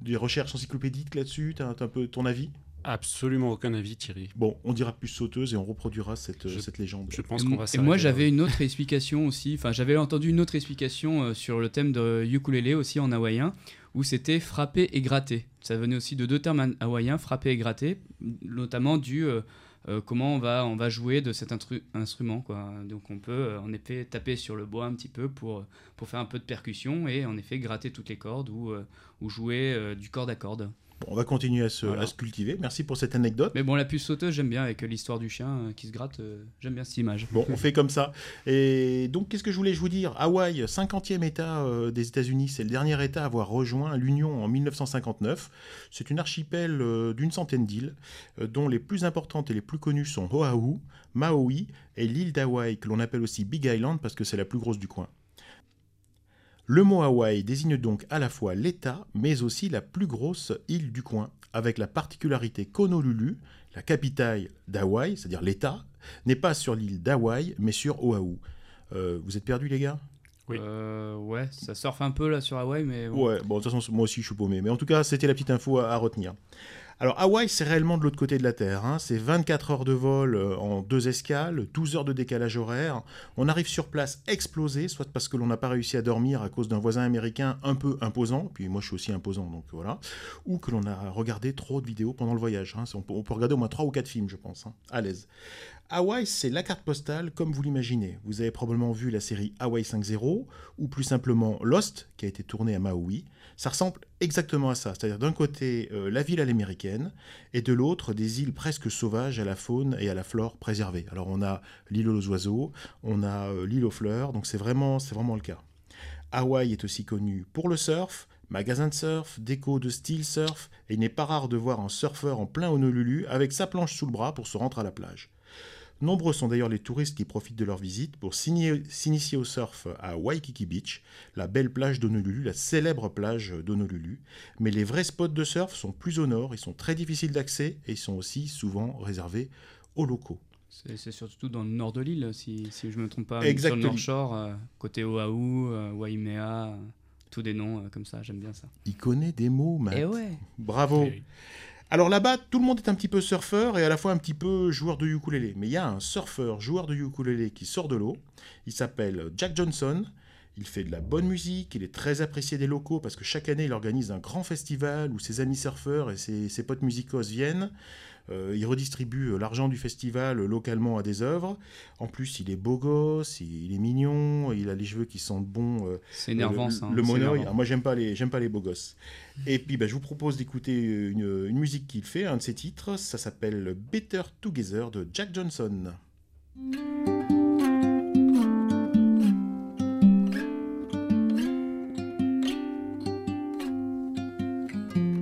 des 0.02 0.16
recherches 0.16 0.54
encyclopédiques 0.54 1.14
là-dessus? 1.14 1.54
Tu 1.56 1.62
as 1.62 1.68
un 1.68 1.88
peu 1.88 2.06
ton 2.06 2.26
avis? 2.26 2.50
Absolument 2.84 3.52
aucun 3.52 3.74
avis, 3.74 3.96
Thierry. 3.96 4.28
Bon, 4.34 4.56
on 4.64 4.72
dira 4.72 4.92
plus 4.92 5.08
sauteuse 5.08 5.54
et 5.54 5.56
on 5.56 5.64
reproduira 5.64 6.16
cette, 6.16 6.48
cette 6.48 6.78
légende. 6.78 7.06
Je 7.10 7.22
pense 7.22 7.44
qu'on 7.44 7.56
va 7.56 7.66
Et 7.72 7.78
moi, 7.78 7.96
j'avais 7.96 8.28
une 8.28 8.40
autre 8.40 8.60
explication 8.60 9.26
aussi. 9.26 9.54
Enfin, 9.54 9.70
j'avais 9.70 9.96
entendu 9.96 10.30
une 10.30 10.40
autre 10.40 10.56
explication 10.56 11.22
euh, 11.22 11.34
sur 11.34 11.60
le 11.60 11.68
thème 11.68 11.92
de 11.92 12.24
ukulélé 12.24 12.74
aussi 12.74 12.98
en 12.98 13.12
hawaïen, 13.12 13.54
où 13.94 14.02
c'était 14.02 14.40
frapper 14.40 14.88
et 14.92 15.00
gratter. 15.00 15.46
Ça 15.60 15.76
venait 15.76 15.94
aussi 15.94 16.16
de 16.16 16.26
deux 16.26 16.40
termes 16.40 16.74
hawaïens, 16.80 17.18
frapper 17.18 17.50
et 17.50 17.56
gratter, 17.56 18.00
notamment 18.42 18.98
du 18.98 19.24
euh, 19.26 19.42
euh, 19.88 20.00
comment 20.00 20.34
on 20.34 20.38
va, 20.38 20.64
on 20.66 20.76
va 20.76 20.88
jouer 20.88 21.20
de 21.20 21.32
cet 21.32 21.52
instrument. 21.94 22.40
Quoi. 22.40 22.70
Donc, 22.84 23.10
on 23.10 23.18
peut 23.18 23.58
en 23.58 23.72
effet 23.72 24.04
taper 24.04 24.36
sur 24.36 24.56
le 24.56 24.66
bois 24.66 24.86
un 24.86 24.94
petit 24.94 25.08
peu 25.08 25.28
pour, 25.28 25.64
pour 25.96 26.08
faire 26.08 26.20
un 26.20 26.24
peu 26.24 26.38
de 26.38 26.44
percussion 26.44 27.08
et 27.08 27.26
en 27.26 27.36
effet 27.36 27.58
gratter 27.58 27.90
toutes 27.90 28.08
les 28.08 28.16
cordes 28.16 28.48
ou, 28.48 28.72
ou 29.20 29.28
jouer 29.28 29.94
du 29.96 30.10
corde 30.10 30.30
à 30.30 30.36
corde 30.36 30.70
on 31.08 31.14
va 31.14 31.24
continuer 31.24 31.64
à 31.64 31.68
se, 31.68 32.14
cultiver. 32.14 32.56
Merci 32.60 32.84
pour 32.84 32.96
cette 32.96 33.14
anecdote. 33.14 33.52
Mais 33.54 33.62
bon, 33.62 33.74
la 33.74 33.84
puce 33.84 34.04
sauteuse, 34.04 34.34
j'aime 34.34 34.48
bien 34.48 34.62
avec 34.62 34.82
l'histoire 34.82 35.18
du 35.18 35.28
chien 35.28 35.48
euh, 35.48 35.72
qui 35.72 35.86
se 35.86 35.92
gratte. 35.92 36.20
Euh, 36.20 36.44
j'aime 36.60 36.74
bien 36.74 36.84
cette 36.84 36.96
image. 36.96 37.26
Bon, 37.30 37.44
on 37.48 37.56
fait 37.56 37.72
comme 37.72 37.90
ça. 37.90 38.12
Et 38.46 39.08
donc, 39.08 39.28
qu'est-ce 39.28 39.42
que 39.42 39.50
je 39.50 39.56
voulais 39.56 39.74
je 39.74 39.80
vous 39.80 39.88
dire? 39.88 40.14
Hawaï, 40.16 40.62
50e 40.62 41.22
État 41.24 41.64
euh, 41.64 41.90
des 41.90 42.08
États-Unis, 42.08 42.48
c'est 42.48 42.64
le 42.64 42.70
dernier 42.70 43.02
État 43.02 43.22
à 43.22 43.26
avoir 43.26 43.48
rejoint 43.48 43.96
l'Union 43.96 44.42
en 44.42 44.48
1959. 44.48 45.50
C'est 45.90 46.10
une 46.10 46.18
archipel 46.18 46.82
d'une 47.16 47.30
centaine 47.30 47.66
d'îles, 47.66 47.94
dont 48.40 48.68
les 48.68 48.78
plus 48.78 49.04
importantes 49.04 49.50
et 49.50 49.54
les 49.54 49.60
plus 49.60 49.78
connues 49.78 50.04
sont 50.04 50.28
Oahu, 50.32 50.78
Maui 51.14 51.68
et 51.96 52.06
l'île 52.06 52.32
d'Hawaï, 52.32 52.78
que 52.78 52.88
l'on 52.88 53.00
appelle 53.00 53.22
aussi 53.22 53.44
Big 53.44 53.64
Island 53.64 54.00
parce 54.00 54.14
que 54.14 54.24
c'est 54.24 54.36
la 54.36 54.44
plus 54.44 54.58
grosse 54.58 54.78
du 54.78 54.88
coin. 54.88 55.08
Le 56.66 56.84
mot 56.84 57.02
Hawaï 57.02 57.42
désigne 57.42 57.76
donc 57.76 58.06
à 58.08 58.18
la 58.18 58.28
fois 58.28 58.54
l'État, 58.54 59.04
mais 59.14 59.42
aussi 59.42 59.68
la 59.68 59.80
plus 59.80 60.06
grosse 60.06 60.52
île 60.68 60.92
du 60.92 61.02
coin, 61.02 61.30
avec 61.52 61.76
la 61.76 61.86
particularité 61.86 62.66
qu'Honolulu, 62.66 63.38
la 63.74 63.82
capitale 63.82 64.48
d'Hawaï, 64.68 65.16
c'est-à-dire 65.16 65.42
l'État, 65.42 65.84
n'est 66.24 66.36
pas 66.36 66.54
sur 66.54 66.74
l'île 66.74 67.02
d'Hawaï, 67.02 67.54
mais 67.58 67.72
sur 67.72 68.02
Oahu. 68.04 68.38
Euh, 68.92 69.18
vous 69.24 69.36
êtes 69.36 69.44
perdus, 69.44 69.68
les 69.68 69.80
gars? 69.80 69.98
Oui. 70.48 70.56
Euh, 70.60 71.16
ouais, 71.16 71.48
ça 71.50 71.74
surfe 71.74 72.00
un 72.02 72.10
peu 72.10 72.28
là 72.28 72.40
sur 72.40 72.58
Hawaï, 72.58 72.84
mais. 72.84 73.08
Ouais, 73.08 73.38
bon, 73.44 73.58
de 73.58 73.62
toute 73.62 73.72
façon, 73.72 73.92
moi 73.92 74.04
aussi 74.04 74.20
je 74.20 74.26
suis 74.26 74.34
paumé. 74.34 74.60
Mais 74.60 74.70
en 74.70 74.76
tout 74.76 74.86
cas, 74.86 75.04
c'était 75.04 75.26
la 75.26 75.34
petite 75.34 75.50
info 75.50 75.78
à 75.78 75.96
retenir. 75.96 76.34
Alors 77.02 77.18
Hawaï, 77.18 77.48
c'est 77.48 77.64
réellement 77.64 77.98
de 77.98 78.04
l'autre 78.04 78.16
côté 78.16 78.38
de 78.38 78.44
la 78.44 78.52
Terre. 78.52 78.86
Hein. 78.86 79.00
C'est 79.00 79.18
24 79.18 79.72
heures 79.72 79.84
de 79.84 79.92
vol 79.92 80.36
euh, 80.36 80.56
en 80.56 80.82
deux 80.82 81.08
escales, 81.08 81.66
12 81.74 81.96
heures 81.96 82.04
de 82.04 82.12
décalage 82.12 82.56
horaire. 82.56 83.02
On 83.36 83.48
arrive 83.48 83.66
sur 83.66 83.88
place 83.88 84.22
explosé, 84.28 84.86
soit 84.86 85.10
parce 85.12 85.26
que 85.26 85.36
l'on 85.36 85.48
n'a 85.48 85.56
pas 85.56 85.68
réussi 85.68 85.96
à 85.96 86.02
dormir 86.02 86.42
à 86.42 86.48
cause 86.48 86.68
d'un 86.68 86.78
voisin 86.78 87.02
américain 87.02 87.58
un 87.64 87.74
peu 87.74 87.98
imposant, 88.02 88.48
puis 88.54 88.68
moi 88.68 88.80
je 88.80 88.86
suis 88.86 88.94
aussi 88.94 89.10
imposant, 89.10 89.50
donc 89.50 89.64
voilà, 89.72 89.98
ou 90.46 90.58
que 90.58 90.70
l'on 90.70 90.86
a 90.86 91.10
regardé 91.10 91.54
trop 91.54 91.80
de 91.80 91.88
vidéos 91.88 92.12
pendant 92.12 92.34
le 92.34 92.38
voyage. 92.38 92.76
Hein. 92.78 92.84
On, 92.94 93.02
peut, 93.02 93.34
regarder 93.34 93.54
au 93.54 93.58
moins 93.58 93.66
3 93.66 93.84
ou 93.84 93.90
4 93.90 94.06
films, 94.06 94.28
je 94.28 94.36
pense, 94.36 94.68
hein, 94.68 94.74
à 94.92 95.00
l'aise. 95.00 95.26
Hawaï, 95.90 96.24
c'est 96.24 96.50
la 96.50 96.62
carte 96.62 96.82
postale 96.82 97.32
comme 97.32 97.52
vous 97.52 97.62
l'imaginez. 97.62 98.20
Vous 98.24 98.42
avez 98.42 98.52
probablement 98.52 98.92
vu 98.92 99.10
la 99.10 99.20
série 99.20 99.54
Hawaii 99.58 99.82
5.0 99.82 100.46
ou 100.78 100.86
plus 100.86 101.02
simplement 101.02 101.58
Lost, 101.64 102.10
qui 102.16 102.26
a 102.26 102.28
été 102.28 102.44
tournée 102.44 102.76
à 102.76 102.78
Maui. 102.78 103.24
Ça 103.56 103.70
ressemble 103.70 104.00
exactement 104.20 104.70
à 104.70 104.74
ça, 104.74 104.94
c'est-à-dire 104.94 105.18
d'un 105.18 105.32
côté 105.32 105.88
euh, 105.92 106.10
la 106.10 106.22
ville 106.22 106.40
à 106.40 106.44
l'américaine 106.44 107.12
et 107.52 107.62
de 107.62 107.72
l'autre 107.72 108.14
des 108.14 108.40
îles 108.42 108.52
presque 108.52 108.90
sauvages 108.90 109.38
à 109.38 109.44
la 109.44 109.56
faune 109.56 109.96
et 110.00 110.08
à 110.08 110.14
la 110.14 110.24
flore 110.24 110.56
préservées. 110.56 111.06
Alors 111.10 111.28
on 111.28 111.42
a 111.42 111.60
l'île 111.90 112.08
aux 112.08 112.28
oiseaux, 112.28 112.72
on 113.02 113.22
a 113.22 113.48
euh, 113.48 113.66
l'île 113.66 113.84
aux 113.84 113.90
fleurs, 113.90 114.32
donc 114.32 114.46
c'est 114.46 114.58
vraiment, 114.58 114.98
c'est 114.98 115.14
vraiment 115.14 115.34
le 115.34 115.40
cas. 115.40 115.58
Hawaï 116.32 116.72
est 116.72 116.84
aussi 116.84 117.04
connu 117.04 117.44
pour 117.52 117.68
le 117.68 117.76
surf, 117.76 118.26
magasin 118.48 118.88
de 118.88 118.94
surf, 118.94 119.38
déco 119.38 119.78
de 119.78 119.90
style 119.90 120.24
surf, 120.24 120.70
et 120.88 120.94
il 120.94 121.00
n'est 121.00 121.08
pas 121.08 121.26
rare 121.26 121.48
de 121.48 121.56
voir 121.56 121.80
un 121.80 121.88
surfeur 121.88 122.40
en 122.40 122.46
plein 122.46 122.70
Honolulu 122.70 123.26
avec 123.26 123.52
sa 123.52 123.66
planche 123.66 123.94
sous 123.94 124.06
le 124.06 124.12
bras 124.12 124.34
pour 124.34 124.46
se 124.46 124.56
rendre 124.56 124.78
à 124.78 124.82
la 124.82 124.90
plage. 124.90 125.30
Nombreux 126.02 126.32
sont 126.32 126.48
d'ailleurs 126.48 126.68
les 126.68 126.80
touristes 126.80 127.16
qui 127.16 127.24
profitent 127.24 127.56
de 127.56 127.64
leur 127.64 127.78
visite 127.78 128.16
pour 128.16 128.34
s'initier 128.34 129.36
au 129.36 129.44
surf 129.44 129.86
à 130.00 130.16
Waikiki 130.16 130.66
Beach, 130.66 131.02
la 131.36 131.46
belle 131.46 131.72
plage 131.72 132.00
d'Honolulu, 132.00 132.42
la 132.42 132.52
célèbre 132.52 133.08
plage 133.08 133.54
d'Honolulu. 133.64 134.20
Mais 134.58 134.72
les 134.72 134.82
vrais 134.82 135.04
spots 135.04 135.28
de 135.28 135.44
surf 135.44 135.72
sont 135.72 135.92
plus 135.92 136.18
au 136.18 136.26
nord, 136.26 136.56
ils 136.56 136.58
sont 136.58 136.72
très 136.72 136.96
difficiles 136.96 137.30
d'accès 137.30 137.78
et 137.86 137.92
ils 137.92 137.96
sont 137.96 138.14
aussi 138.14 138.48
souvent 138.48 138.98
réservés 138.98 139.48
aux 139.94 140.04
locaux. 140.04 140.40
C'est 140.68 141.12
surtout 141.12 141.48
dans 141.48 141.62
le 141.62 141.70
nord 141.70 141.92
de 141.92 142.00
l'île, 142.00 142.30
si, 142.32 142.68
je 142.82 142.98
ne 142.98 143.04
me 143.04 143.08
trompe 143.08 143.28
pas, 143.28 143.40
sur 143.42 143.76
le 143.76 143.82
North 143.82 143.98
Shore, 143.98 144.34
euh, 144.34 144.54
côté 144.78 145.04
Oahu, 145.04 145.68
euh, 145.70 145.92
Waimea, 145.92 146.76
tous 147.30 147.42
des 147.42 147.54
noms 147.54 147.78
euh, 147.78 147.88
comme 147.90 148.06
ça, 148.06 148.22
j'aime 148.22 148.40
bien 148.40 148.52
ça. 148.52 148.68
Il 148.86 148.96
connaît 148.96 149.32
des 149.32 149.48
mots, 149.48 149.78
Matt. 149.78 149.94
Eh 149.96 150.04
ouais. 150.04 150.38
Bravo. 150.58 151.04
Eh 151.06 151.22
alors 151.92 152.08
là-bas, 152.08 152.38
tout 152.38 152.58
le 152.58 152.64
monde 152.64 152.78
est 152.78 152.88
un 152.88 152.94
petit 152.94 153.06
peu 153.06 153.20
surfeur 153.20 153.78
et 153.78 153.84
à 153.84 153.90
la 153.90 153.98
fois 153.98 154.12
un 154.12 154.16
petit 154.16 154.32
peu 154.32 154.70
joueur 154.70 154.96
de 154.96 155.06
ukulélé. 155.06 155.52
Mais 155.58 155.66
il 155.66 155.72
y 155.72 155.76
a 155.76 155.86
un 155.86 156.00
surfeur, 156.00 156.58
joueur 156.58 156.86
de 156.86 156.94
ukulélé 156.94 157.50
qui 157.50 157.66
sort 157.66 157.86
de 157.86 157.96
l'eau. 157.96 158.16
Il 158.66 158.72
s'appelle 158.72 159.30
Jack 159.36 159.54
Johnson. 159.54 160.06
Il 160.56 160.66
fait 160.66 160.84
de 160.84 160.90
la 160.90 161.00
bonne 161.00 161.26
musique, 161.26 161.74
il 161.74 161.82
est 161.82 161.92
très 161.92 162.22
apprécié 162.22 162.56
des 162.56 162.66
locaux 162.66 162.98
parce 162.98 163.14
que 163.14 163.24
chaque 163.24 163.50
année 163.50 163.66
il 163.66 163.74
organise 163.74 164.10
un 164.10 164.20
grand 164.20 164.42
festival 164.42 165.12
où 165.12 165.18
ses 165.18 165.40
amis 165.40 165.54
surfeurs 165.54 166.10
et 166.10 166.16
ses, 166.16 166.48
ses 166.48 166.62
potes 166.62 166.80
musicos 166.80 167.28
viennent. 167.28 167.70
Euh, 168.30 168.54
il 168.56 168.64
redistribue 168.66 169.32
euh, 169.32 169.36
l'argent 169.36 169.68
du 169.68 169.76
festival 169.76 170.38
euh, 170.38 170.46
localement 170.46 170.96
à 170.96 171.02
des 171.02 171.22
œuvres. 171.22 171.58
En 171.98 172.06
plus, 172.06 172.40
il 172.40 172.50
est 172.50 172.56
beau 172.56 172.78
gosse, 172.78 173.40
il, 173.40 173.74
est 173.74 173.78
mignon, 173.78 174.52
il 174.52 174.68
a 174.70 174.74
les 174.74 174.84
cheveux 174.84 175.04
qui 175.04 175.18
sentent 175.18 175.46
bon. 175.46 175.98
c'est 176.12 176.32
énervant 176.32 176.70
ça. 176.70 176.88
Le, 176.92 177.02
hein, 177.02 177.52
moi, 177.52 177.64
j'aime 177.64 177.82
pas 177.82 177.94
les, 177.94 178.14
j'aime 178.14 178.30
pas 178.30 178.40
les 178.40 178.48
beaux 178.48 178.60
gosses. 178.60 178.96
Et 179.46 179.58
puis, 179.58 179.76
bah, 179.76 179.86
je 179.86 179.94
vous 179.94 180.00
propose 180.00 180.36
d'écouter 180.36 180.80
une, 180.82 181.46
une 181.48 181.58
musique 181.58 181.86
qu'il 181.86 182.04
fait, 182.04 182.26
un 182.26 182.36
de 182.36 182.42
ses 182.42 182.54
titres. 182.54 182.98
Ça 182.98 183.18
s'appelle 183.18 183.76
Better 183.92 184.22
Together 184.40 184.90
de 184.90 185.06
Jack 185.12 185.34
Johnson. 185.34 185.92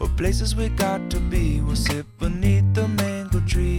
or 0.00 0.08
places 0.16 0.54
we 0.56 0.68
got 0.70 1.10
to 1.10 1.20
be. 1.20 1.60
We'll 1.60 1.76
sit 1.76 2.06
beneath 2.18 2.74
the 2.74 2.88
mango 2.88 3.40
tree 3.40 3.77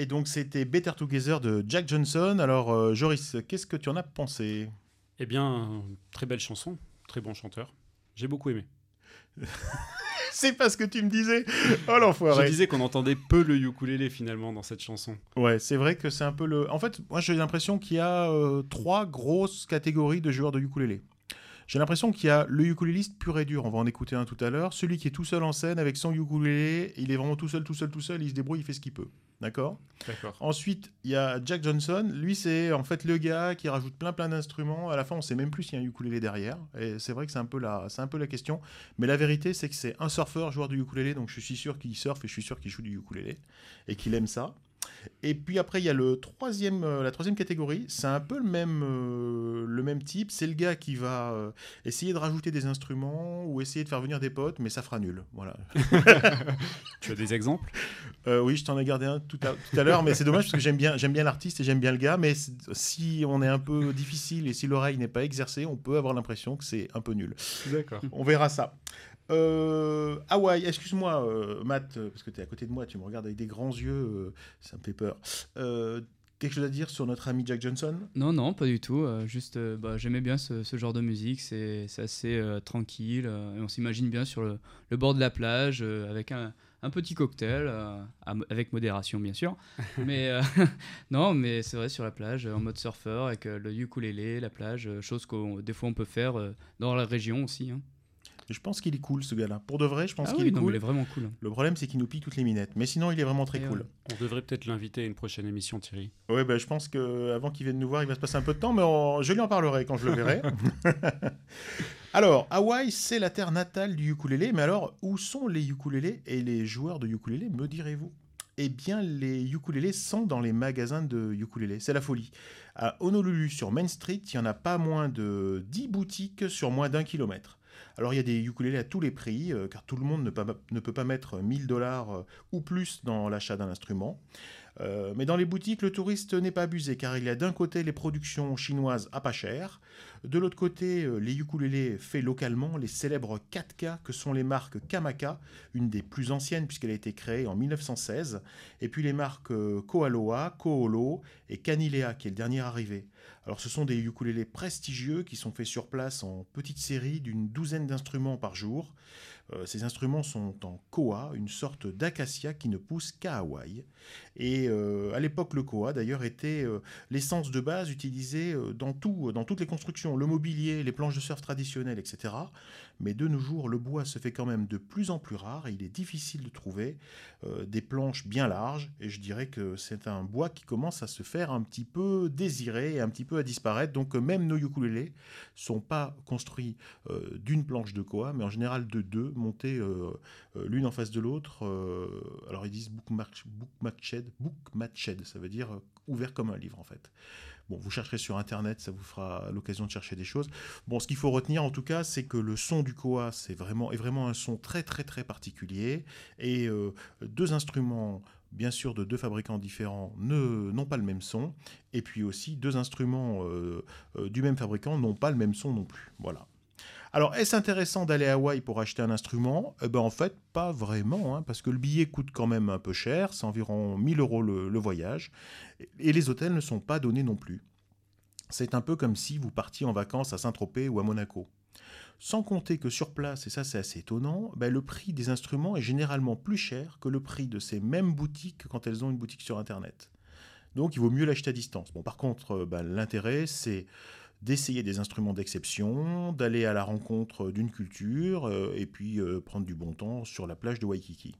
Et 0.00 0.06
donc 0.06 0.28
c'était 0.28 0.64
Better 0.64 0.92
Together 0.96 1.42
de 1.42 1.62
Jack 1.68 1.86
Johnson. 1.86 2.38
Alors 2.38 2.72
euh, 2.72 2.94
Joris, 2.94 3.36
qu'est-ce 3.46 3.66
que 3.66 3.76
tu 3.76 3.90
en 3.90 3.96
as 3.96 4.02
pensé? 4.02 4.70
Eh 5.18 5.26
bien, 5.26 5.82
très 6.10 6.24
belle 6.24 6.40
chanson, 6.40 6.78
très 7.06 7.20
bon 7.20 7.34
chanteur. 7.34 7.74
J'ai 8.14 8.26
beaucoup 8.26 8.48
aimé. 8.48 8.64
C'est 10.32 10.54
pas 10.54 10.70
ce 10.70 10.78
que 10.78 10.84
tu 10.84 11.02
me 11.02 11.10
disais 11.10 11.44
Oh 11.86 11.96
Je 11.96 12.00
l'enfoiré 12.00 12.48
disais 12.48 12.66
qu'on 12.66 12.80
entendait 12.80 13.14
peu 13.14 13.42
le 13.42 13.56
ukulélé 13.56 14.08
finalement 14.08 14.54
dans 14.54 14.62
cette 14.62 14.80
chanson. 14.80 15.18
Ouais, 15.36 15.58
c'est 15.58 15.76
vrai 15.76 15.96
que 15.96 16.08
c'est 16.08 16.24
un 16.24 16.32
peu 16.32 16.46
le... 16.46 16.70
En 16.70 16.78
fait, 16.78 17.00
moi 17.10 17.20
j'ai 17.20 17.34
l'impression 17.34 17.78
qu'il 17.78 17.98
y 17.98 18.00
a 18.00 18.30
euh, 18.30 18.62
trois 18.62 19.04
grosses 19.04 19.66
catégories 19.66 20.22
de 20.22 20.30
joueurs 20.30 20.52
de 20.52 20.60
ukulélé. 20.60 21.02
J'ai 21.70 21.78
l'impression 21.78 22.10
qu'il 22.10 22.26
y 22.26 22.30
a 22.30 22.46
le 22.48 22.64
ukuléliste 22.64 23.16
pur 23.16 23.38
et 23.38 23.44
dur, 23.44 23.64
on 23.64 23.70
va 23.70 23.78
en 23.78 23.86
écouter 23.86 24.16
un 24.16 24.24
tout 24.24 24.36
à 24.40 24.50
l'heure, 24.50 24.72
celui 24.72 24.98
qui 24.98 25.06
est 25.06 25.12
tout 25.12 25.24
seul 25.24 25.44
en 25.44 25.52
scène 25.52 25.78
avec 25.78 25.96
son 25.96 26.12
ukulélé, 26.12 26.92
il 26.96 27.12
est 27.12 27.16
vraiment 27.16 27.36
tout 27.36 27.46
seul, 27.46 27.62
tout 27.62 27.74
seul, 27.74 27.92
tout 27.92 28.00
seul, 28.00 28.20
il 28.24 28.30
se 28.30 28.34
débrouille, 28.34 28.58
il 28.58 28.64
fait 28.64 28.72
ce 28.72 28.80
qu'il 28.80 28.92
peut. 28.92 29.06
D'accord? 29.40 29.78
D'accord. 30.04 30.36
Ensuite, 30.40 30.90
il 31.04 31.12
y 31.12 31.14
a 31.14 31.40
Jack 31.44 31.62
Johnson. 31.62 32.10
Lui, 32.12 32.34
c'est 32.34 32.72
en 32.72 32.82
fait 32.82 33.04
le 33.04 33.18
gars 33.18 33.54
qui 33.54 33.68
rajoute 33.68 33.94
plein 33.94 34.12
plein 34.12 34.28
d'instruments. 34.28 34.90
À 34.90 34.96
la 34.96 35.04
fin, 35.04 35.14
on 35.14 35.22
sait 35.22 35.36
même 35.36 35.52
plus 35.52 35.62
s'il 35.62 35.78
y 35.78 35.80
a 35.80 35.84
un 35.84 35.86
ukulélé 35.86 36.18
derrière. 36.18 36.58
Et 36.76 36.98
c'est 36.98 37.12
vrai 37.12 37.24
que 37.24 37.30
c'est 37.30 37.38
un 37.38 37.44
peu 37.44 37.60
la, 37.60 37.86
c'est 37.88 38.02
un 38.02 38.08
peu 38.08 38.18
la 38.18 38.26
question. 38.26 38.60
Mais 38.98 39.06
la 39.06 39.16
vérité, 39.16 39.54
c'est 39.54 39.68
que 39.68 39.76
c'est 39.76 39.94
un 40.00 40.08
surfeur, 40.08 40.50
joueur 40.50 40.66
de 40.66 40.74
ukulélé. 40.74 41.14
Donc 41.14 41.28
je 41.28 41.38
suis 41.38 41.56
sûr 41.56 41.78
qu'il 41.78 41.94
surfe 41.94 42.24
et 42.24 42.26
je 42.28 42.32
suis 42.32 42.42
sûr 42.42 42.58
qu'il 42.58 42.72
joue 42.72 42.82
du 42.82 42.96
ukulélé 42.96 43.38
et 43.86 43.94
qu'il 43.94 44.12
aime 44.14 44.26
ça. 44.26 44.56
Et 45.22 45.34
puis 45.34 45.58
après, 45.58 45.80
il 45.80 45.84
y 45.84 45.88
a 45.88 45.92
le 45.92 46.18
troisième, 46.18 46.82
euh, 46.82 47.02
la 47.02 47.10
troisième 47.10 47.34
catégorie. 47.34 47.84
C'est 47.88 48.06
un 48.06 48.20
peu 48.20 48.38
le 48.38 48.44
même, 48.44 48.82
euh, 48.82 49.64
le 49.66 49.82
même 49.82 50.02
type. 50.02 50.30
C'est 50.30 50.46
le 50.46 50.54
gars 50.54 50.76
qui 50.76 50.94
va 50.94 51.32
euh, 51.32 51.50
essayer 51.84 52.12
de 52.12 52.18
rajouter 52.18 52.50
des 52.50 52.66
instruments 52.66 53.44
ou 53.44 53.60
essayer 53.60 53.84
de 53.84 53.88
faire 53.88 54.00
venir 54.00 54.18
des 54.20 54.30
potes, 54.30 54.58
mais 54.58 54.70
ça 54.70 54.82
fera 54.82 54.98
nul. 54.98 55.22
Voilà. 55.34 55.56
Tu 57.00 57.12
as 57.12 57.14
des 57.14 57.32
exemples? 57.34 57.70
Euh, 58.26 58.40
oui, 58.40 58.56
je 58.56 58.64
t'en 58.64 58.78
ai 58.78 58.84
gardé 58.84 59.06
un 59.06 59.20
tout 59.20 59.40
à, 59.42 59.54
tout 59.70 59.80
à 59.80 59.84
l'heure, 59.84 60.02
mais 60.02 60.14
c'est 60.14 60.24
dommage 60.24 60.44
parce 60.44 60.52
que 60.52 60.60
j'aime 60.60 60.76
bien, 60.76 60.96
j'aime 60.98 61.12
bien 61.12 61.24
l'artiste 61.24 61.60
et 61.60 61.64
j'aime 61.64 61.80
bien 61.80 61.92
le 61.92 61.98
gars. 61.98 62.18
Mais 62.18 62.34
si 62.72 63.24
on 63.26 63.42
est 63.42 63.48
un 63.48 63.58
peu 63.58 63.92
difficile 63.92 64.46
et 64.48 64.52
si 64.52 64.66
l'oreille 64.66 64.98
n'est 64.98 65.08
pas 65.08 65.24
exercée, 65.24 65.64
on 65.64 65.76
peut 65.76 65.96
avoir 65.96 66.14
l'impression 66.14 66.56
que 66.56 66.64
c'est 66.64 66.88
un 66.94 67.00
peu 67.00 67.12
nul. 67.12 67.34
D'accord. 67.66 68.02
On 68.12 68.24
verra 68.24 68.48
ça. 68.48 68.74
Euh, 69.30 70.18
Hawaï, 70.28 70.64
excuse-moi, 70.66 71.24
euh, 71.26 71.62
Matt, 71.64 71.96
euh, 71.96 72.10
parce 72.10 72.22
que 72.22 72.30
tu 72.30 72.40
es 72.40 72.42
à 72.42 72.46
côté 72.46 72.66
de 72.66 72.72
moi, 72.72 72.86
tu 72.86 72.98
me 72.98 73.04
regardes 73.04 73.26
avec 73.26 73.36
des 73.36 73.46
grands 73.46 73.70
yeux, 73.70 73.90
euh, 73.92 74.34
ça 74.60 74.76
me 74.76 74.82
fait 74.82 74.92
peur. 74.92 75.16
Euh, 75.56 76.00
quelque 76.38 76.54
chose 76.54 76.64
à 76.64 76.68
dire 76.68 76.90
sur 76.90 77.06
notre 77.06 77.28
ami 77.28 77.44
Jack 77.46 77.60
Johnson? 77.60 77.94
Non, 78.14 78.32
non, 78.32 78.54
pas 78.54 78.66
du 78.66 78.80
tout. 78.80 79.02
euh, 79.02 79.26
juste, 79.26 79.56
euh, 79.56 79.76
bah, 79.76 79.98
j'aimais 79.98 80.20
bien 80.22 80.36
ce, 80.38 80.62
ce 80.64 80.76
genre 80.76 80.92
de 80.92 81.00
musique. 81.00 81.40
C'est 81.40 81.86
assez 81.98 82.34
euh, 82.36 82.60
tranquille. 82.60 83.26
euh, 83.26 83.56
et 83.56 83.60
on 83.60 83.68
s'imagine 83.68 84.08
bien 84.10 84.24
sur 84.24 84.42
le, 84.42 84.58
le 84.90 84.96
bord 84.96 85.14
de 85.14 85.20
la 85.20 85.30
plage 85.30 85.80
euh, 85.82 86.10
avec 86.10 86.32
un, 86.32 86.52
un 86.82 86.88
petit 86.90 87.14
cocktail, 87.14 87.66
euh, 87.68 88.02
avec 88.48 88.72
modération 88.72 89.20
bien 89.20 89.34
sûr. 89.34 89.54
mais 89.98 90.30
euh, 90.30 90.40
non, 91.10 91.34
mais 91.34 91.62
c'est 91.62 91.76
vrai 91.76 91.88
sur 91.90 92.04
la 92.04 92.10
plage 92.10 92.46
en 92.46 92.58
mode 92.58 92.78
surfeur 92.78 93.26
avec 93.26 93.44
euh, 93.46 93.58
le 93.58 93.72
ukulélé, 93.74 94.40
la 94.40 94.50
plage, 94.50 94.88
chose 95.02 95.26
que 95.26 95.60
des 95.60 95.74
fois 95.74 95.90
on 95.90 95.94
peut 95.94 96.04
faire 96.06 96.38
euh, 96.38 96.56
dans 96.78 96.94
la 96.94 97.04
région 97.04 97.44
aussi. 97.44 97.70
hein. 97.70 97.80
Et 98.50 98.52
Je 98.52 98.60
pense 98.60 98.80
qu'il 98.80 98.94
est 98.94 98.98
cool 99.00 99.22
ce 99.22 99.34
gars-là. 99.36 99.62
Pour 99.66 99.78
de 99.78 99.86
vrai, 99.86 100.08
je 100.08 100.14
pense 100.16 100.28
Ah 100.30 100.34
qu'il 100.34 100.42
oui, 100.42 100.48
est 100.48 100.50
non, 100.52 100.58
mais 100.58 100.64
cool. 100.64 100.72
il 100.72 100.76
est 100.76 100.80
vraiment 100.80 101.04
cool. 101.14 101.30
Le 101.40 101.50
problème, 101.50 101.76
c'est 101.76 101.86
qu'il 101.86 102.00
nous 102.00 102.06
pique 102.08 102.24
toutes 102.24 102.34
les 102.36 102.42
minettes. 102.44 102.72
Mais 102.74 102.84
sinon, 102.86 103.12
il 103.12 103.20
est 103.20 103.24
vraiment 103.24 103.44
très 103.44 103.58
Et 103.58 103.62
cool. 103.62 103.78
ouais. 103.80 103.86
On 104.12 104.22
devrait 104.22 104.42
peut-être 104.42 104.66
l'inviter 104.66 105.02
à 105.02 105.06
une 105.06 105.14
prochaine 105.14 105.46
émission, 105.46 105.78
Thierry. 105.78 106.10
Oui, 106.28 106.42
ben, 106.44 106.58
je 106.58 106.66
pense 106.66 106.88
qu'avant 106.88 107.50
qu'il 107.52 107.64
vienne 107.66 107.78
nous 107.78 107.88
voir, 107.88 108.02
il 108.02 108.08
va 108.08 108.14
se 108.16 108.20
passer 108.20 108.36
un 108.36 108.42
peu 108.42 108.52
de 108.54 108.58
temps, 108.58 108.72
mais 108.72 108.82
on- 108.82 109.22
je 109.22 109.32
lui 109.32 109.40
en 109.40 109.48
parlerai 109.48 109.84
quand 109.84 109.96
je 109.96 110.06
le 110.08 110.14
verrai. 110.14 110.42
alors, 112.12 112.46
Hawaï, 112.50 112.90
c'est 112.90 113.18
la 113.18 113.30
terre 113.30 113.52
natale 113.52 113.94
du 113.94 114.10
ukulélé, 114.12 114.52
mais 114.52 114.62
alors, 114.62 114.94
où 115.02 115.16
sont 115.16 115.46
les 115.46 115.68
ukulélés 115.70 116.22
et 116.26 116.42
les 116.42 116.66
joueurs 116.66 116.98
de 116.98 117.06
ukulélé, 117.06 117.48
me 117.50 117.68
direz-vous? 117.68 118.12
Eh 118.58 118.68
bien, 118.68 119.00
les 119.00 119.42
ukulélés 119.52 119.92
sont 119.92 120.26
dans 120.26 120.40
les 120.40 120.52
magasins 120.52 121.02
de 121.02 121.32
ukulélés. 121.32 121.80
C'est 121.80 121.92
la 121.94 122.00
folie. 122.00 122.30
À 122.74 122.96
Honolulu, 123.00 123.48
sur 123.48 123.70
Main 123.72 123.88
Street, 123.88 124.20
il 124.24 124.36
n'y 124.36 124.38
en 124.42 124.44
a 124.46 124.54
pas 124.54 124.76
moins 124.76 125.08
de 125.08 125.64
10 125.68 125.88
boutiques 125.88 126.50
sur 126.50 126.70
moins 126.70 126.88
d'un 126.88 127.04
kilomètre. 127.04 127.58
Alors 127.98 128.14
il 128.14 128.16
y 128.16 128.20
a 128.20 128.24
des 128.24 128.38
ukulélés 128.38 128.78
à 128.78 128.84
tous 128.84 129.00
les 129.00 129.10
prix, 129.10 129.52
euh, 129.52 129.68
car 129.68 129.82
tout 129.82 129.96
le 129.96 130.04
monde 130.04 130.24
ne, 130.24 130.80
peut 130.80 130.92
pas 130.92 131.04
mettre 131.04 131.40
1000 131.40 131.66
dollars 131.66 132.10
euh, 132.12 132.26
ou 132.52 132.60
plus 132.60 133.04
dans 133.04 133.28
l'achat 133.28 133.56
d'un 133.56 133.68
instrument. 133.68 134.20
Euh, 134.80 135.12
mais 135.16 135.26
dans 135.26 135.36
les 135.36 135.44
boutiques, 135.44 135.82
le 135.82 135.90
touriste 135.90 136.34
n'est 136.34 136.50
pas 136.50 136.62
abusé 136.62 136.96
car 136.96 137.18
il 137.18 137.24
y 137.24 137.28
a 137.28 137.34
d'un 137.34 137.52
côté 137.52 137.82
les 137.82 137.92
productions 137.92 138.56
chinoises 138.56 139.08
à 139.12 139.20
pas 139.20 139.32
cher, 139.32 139.80
de 140.24 140.38
l'autre 140.38 140.56
côté 140.56 141.04
euh, 141.04 141.16
les 141.16 141.38
ukulélés 141.38 141.96
faits 141.98 142.22
localement, 142.22 142.76
les 142.76 142.86
célèbres 142.86 143.40
4K 143.50 143.98
que 144.02 144.12
sont 144.12 144.32
les 144.32 144.42
marques 144.42 144.86
Kamaka, 144.86 145.40
une 145.74 145.88
des 145.88 146.02
plus 146.02 146.30
anciennes 146.30 146.66
puisqu'elle 146.66 146.90
a 146.90 146.94
été 146.94 147.12
créée 147.12 147.46
en 147.46 147.56
1916, 147.56 148.42
et 148.80 148.88
puis 148.88 149.02
les 149.02 149.14
marques 149.14 149.50
euh, 149.50 149.80
Koaloa, 149.82 150.56
Koolo 150.58 151.22
et 151.48 151.56
Kanilea 151.56 152.14
qui 152.14 152.28
est 152.28 152.32
le 152.32 152.36
dernier 152.36 152.60
arrivé. 152.60 153.06
Alors 153.46 153.60
ce 153.60 153.70
sont 153.70 153.86
des 153.86 153.98
ukulélés 153.98 154.44
prestigieux 154.44 155.22
qui 155.22 155.36
sont 155.36 155.52
faits 155.52 155.66
sur 155.66 155.86
place 155.86 156.22
en 156.22 156.46
petite 156.52 156.78
série 156.78 157.20
d'une 157.20 157.48
douzaine 157.48 157.86
d'instruments 157.86 158.36
par 158.36 158.54
jour. 158.54 158.94
Euh, 159.52 159.66
ces 159.66 159.82
instruments 159.84 160.22
sont 160.22 160.54
en 160.64 160.80
koa, 160.90 161.32
une 161.34 161.48
sorte 161.48 161.86
d'acacia 161.86 162.54
qui 162.54 162.68
ne 162.68 162.76
pousse 162.76 163.12
qu'à 163.12 163.38
Hawaï. 163.38 163.84
Et 164.36 164.68
euh, 164.68 165.12
à 165.14 165.20
l'époque, 165.20 165.54
le 165.54 165.62
koa, 165.62 165.92
d'ailleurs, 165.92 166.24
était 166.24 166.64
euh, 166.64 166.80
l'essence 167.10 167.50
de 167.50 167.60
base 167.60 167.90
utilisée 167.90 168.54
dans, 168.74 168.94
dans 169.32 169.44
toutes 169.44 169.60
les 169.60 169.66
constructions, 169.66 170.16
le 170.16 170.26
mobilier, 170.26 170.82
les 170.82 170.92
planches 170.92 171.14
de 171.14 171.20
surf 171.20 171.40
traditionnelles, 171.40 171.98
etc. 171.98 172.34
Mais 173.00 173.14
de 173.14 173.28
nos 173.28 173.38
jours, 173.38 173.68
le 173.68 173.78
bois 173.78 174.04
se 174.04 174.18
fait 174.18 174.32
quand 174.32 174.46
même 174.46 174.66
de 174.66 174.76
plus 174.76 175.10
en 175.10 175.18
plus 175.18 175.36
rare 175.36 175.66
et 175.66 175.72
il 175.72 175.82
est 175.82 175.88
difficile 175.88 176.42
de 176.42 176.48
trouver 176.48 176.98
des 177.66 177.80
planches 177.80 178.26
bien 178.26 178.46
larges. 178.46 178.90
Et 179.00 179.08
je 179.08 179.20
dirais 179.20 179.46
que 179.46 179.76
c'est 179.76 180.06
un 180.06 180.22
bois 180.22 180.50
qui 180.50 180.64
commence 180.64 181.02
à 181.02 181.06
se 181.06 181.22
faire 181.22 181.50
un 181.50 181.62
petit 181.62 181.84
peu 181.84 182.28
désiré 182.30 182.94
et 182.94 183.00
un 183.00 183.08
petit 183.08 183.24
peu 183.24 183.38
à 183.38 183.42
disparaître. 183.42 183.92
Donc 183.92 184.14
même 184.14 184.46
nos 184.46 184.56
ukulélés 184.56 185.14
sont 185.54 185.80
pas 185.80 186.14
construits 186.26 186.76
d'une 187.42 187.64
planche 187.64 187.94
de 187.94 188.02
koa, 188.02 188.32
mais 188.34 188.44
en 188.44 188.50
général 188.50 188.86
de 188.86 189.00
deux 189.00 189.32
euh, 189.64 190.12
euh, 190.56 190.66
l'une 190.68 190.86
en 190.86 190.90
face 190.90 191.10
de 191.10 191.20
l'autre. 191.20 191.64
Euh, 191.64 192.46
alors 192.48 192.66
ils 192.66 192.70
disent 192.70 192.90
ça 195.24 195.38
veut 195.38 195.48
dire 195.48 195.68
ouvert 196.06 196.34
comme 196.34 196.50
un 196.50 196.56
livre 196.56 196.78
en 196.78 196.84
fait. 196.84 197.10
Vous 197.78 197.90
chercherez 197.90 198.18
sur 198.18 198.38
internet, 198.38 198.80
ça 198.80 198.90
vous 198.90 199.02
fera 199.02 199.50
l'occasion 199.52 199.86
de 199.86 199.90
chercher 199.90 200.16
des 200.16 200.24
choses. 200.24 200.48
Bon, 200.88 200.98
ce 200.98 201.06
qu'il 201.06 201.16
faut 201.16 201.30
retenir 201.30 201.62
en 201.62 201.70
tout 201.70 201.82
cas, 201.82 202.04
c'est 202.04 202.24
que 202.24 202.36
le 202.36 202.56
son 202.56 202.82
du 202.82 202.94
koa, 202.94 203.30
vraiment 203.56 203.92
est 203.92 203.96
vraiment 203.96 204.28
un 204.28 204.34
son 204.34 204.56
très 204.56 204.82
très 204.82 205.04
très 205.04 205.24
particulier 205.24 206.04
et 206.38 206.68
deux 207.22 207.52
instruments 207.52 208.22
bien 208.52 208.72
sûr 208.72 208.94
de 208.94 209.04
deux 209.04 209.16
fabricants 209.16 209.58
différents 209.58 210.12
n'ont 210.18 210.86
pas 210.86 210.96
le 210.96 211.04
même 211.04 211.22
son, 211.22 211.54
et 211.92 212.02
puis 212.02 212.22
aussi 212.22 212.56
deux 212.56 212.76
instruments 212.76 213.44
du 214.18 214.42
même 214.42 214.56
fabricant 214.56 214.98
n'ont 214.98 215.14
pas 215.14 215.30
le 215.30 215.36
même 215.36 215.54
son 215.54 215.72
non 215.72 215.84
plus. 215.84 216.12
Voilà. 216.18 216.46
Alors, 217.12 217.34
est-ce 217.34 217.56
intéressant 217.56 218.06
d'aller 218.06 218.26
à 218.26 218.34
Hawaï 218.34 218.60
pour 218.60 218.80
acheter 218.80 219.02
un 219.02 219.10
instrument? 219.10 219.74
Eh 219.82 219.88
ben, 219.88 219.98
En 219.98 220.10
fait, 220.10 220.36
pas 220.52 220.70
vraiment, 220.70 221.36
hein, 221.36 221.42
parce 221.42 221.60
que 221.60 221.70
le 221.70 221.78
billet 221.78 222.06
coûte 222.06 222.30
quand 222.32 222.46
même 222.46 222.68
un 222.68 222.78
peu 222.78 222.92
cher, 222.92 223.34
c'est 223.34 223.46
environ 223.46 223.98
1000 223.98 224.20
euros 224.20 224.42
le, 224.42 224.78
voyage, 224.78 225.32
et 225.98 226.12
les 226.12 226.30
hôtels 226.30 226.54
ne 226.54 226.60
sont 226.60 226.78
pas 226.78 227.00
donnés 227.00 227.24
non 227.24 227.34
plus. 227.34 227.64
C'est 228.48 228.74
un 228.74 228.80
peu 228.80 228.94
comme 228.94 229.16
si 229.16 229.38
vous 229.38 229.50
partiez 229.50 229.86
en 229.86 229.92
vacances 229.92 230.32
à 230.32 230.38
Saint-Tropez 230.38 230.88
ou 230.88 231.00
à 231.00 231.02
Monaco. 231.02 231.48
Sans 232.20 232.44
compter 232.44 232.78
que 232.78 232.90
sur 232.90 233.12
place, 233.12 233.46
et 233.46 233.50
ça 233.50 233.64
c'est 233.64 233.78
assez 233.78 233.98
étonnant, 234.00 234.52
ben, 234.56 234.72
le 234.72 234.82
prix 234.82 235.12
des 235.12 235.30
instruments 235.30 235.76
est 235.76 235.82
généralement 235.82 236.36
plus 236.36 236.58
cher 236.58 236.98
que 237.00 237.08
le 237.08 237.20
prix 237.20 237.48
de 237.48 237.58
ces 237.58 237.80
mêmes 237.80 238.12
boutiques 238.12 238.68
quand 238.68 238.86
elles 238.86 239.04
ont 239.04 239.10
une 239.10 239.18
boutique 239.18 239.42
sur 239.42 239.58
Internet. 239.58 240.10
Donc 240.76 240.94
il 240.94 241.00
vaut 241.00 241.10
mieux 241.10 241.24
l'acheter 241.24 241.50
à 241.50 241.52
distance. 241.52 241.92
Bon, 241.92 242.02
par 242.02 242.16
contre, 242.16 242.52
euh, 242.58 242.66
ben, 242.66 242.82
l'intérêt 242.82 243.46
c'est 243.46 243.86
d'essayer 244.42 244.82
des 244.82 244.98
instruments 244.98 245.32
d'exception, 245.32 246.32
d'aller 246.32 246.64
à 246.64 246.72
la 246.72 246.82
rencontre 246.82 247.50
d'une 247.50 247.70
culture 247.70 248.46
euh, 248.46 248.72
et 248.76 248.86
puis 248.86 249.20
euh, 249.20 249.40
prendre 249.40 249.66
du 249.66 249.74
bon 249.74 249.92
temps 249.92 250.24
sur 250.24 250.46
la 250.46 250.56
plage 250.56 250.78
de 250.78 250.86
Waikiki. 250.86 251.34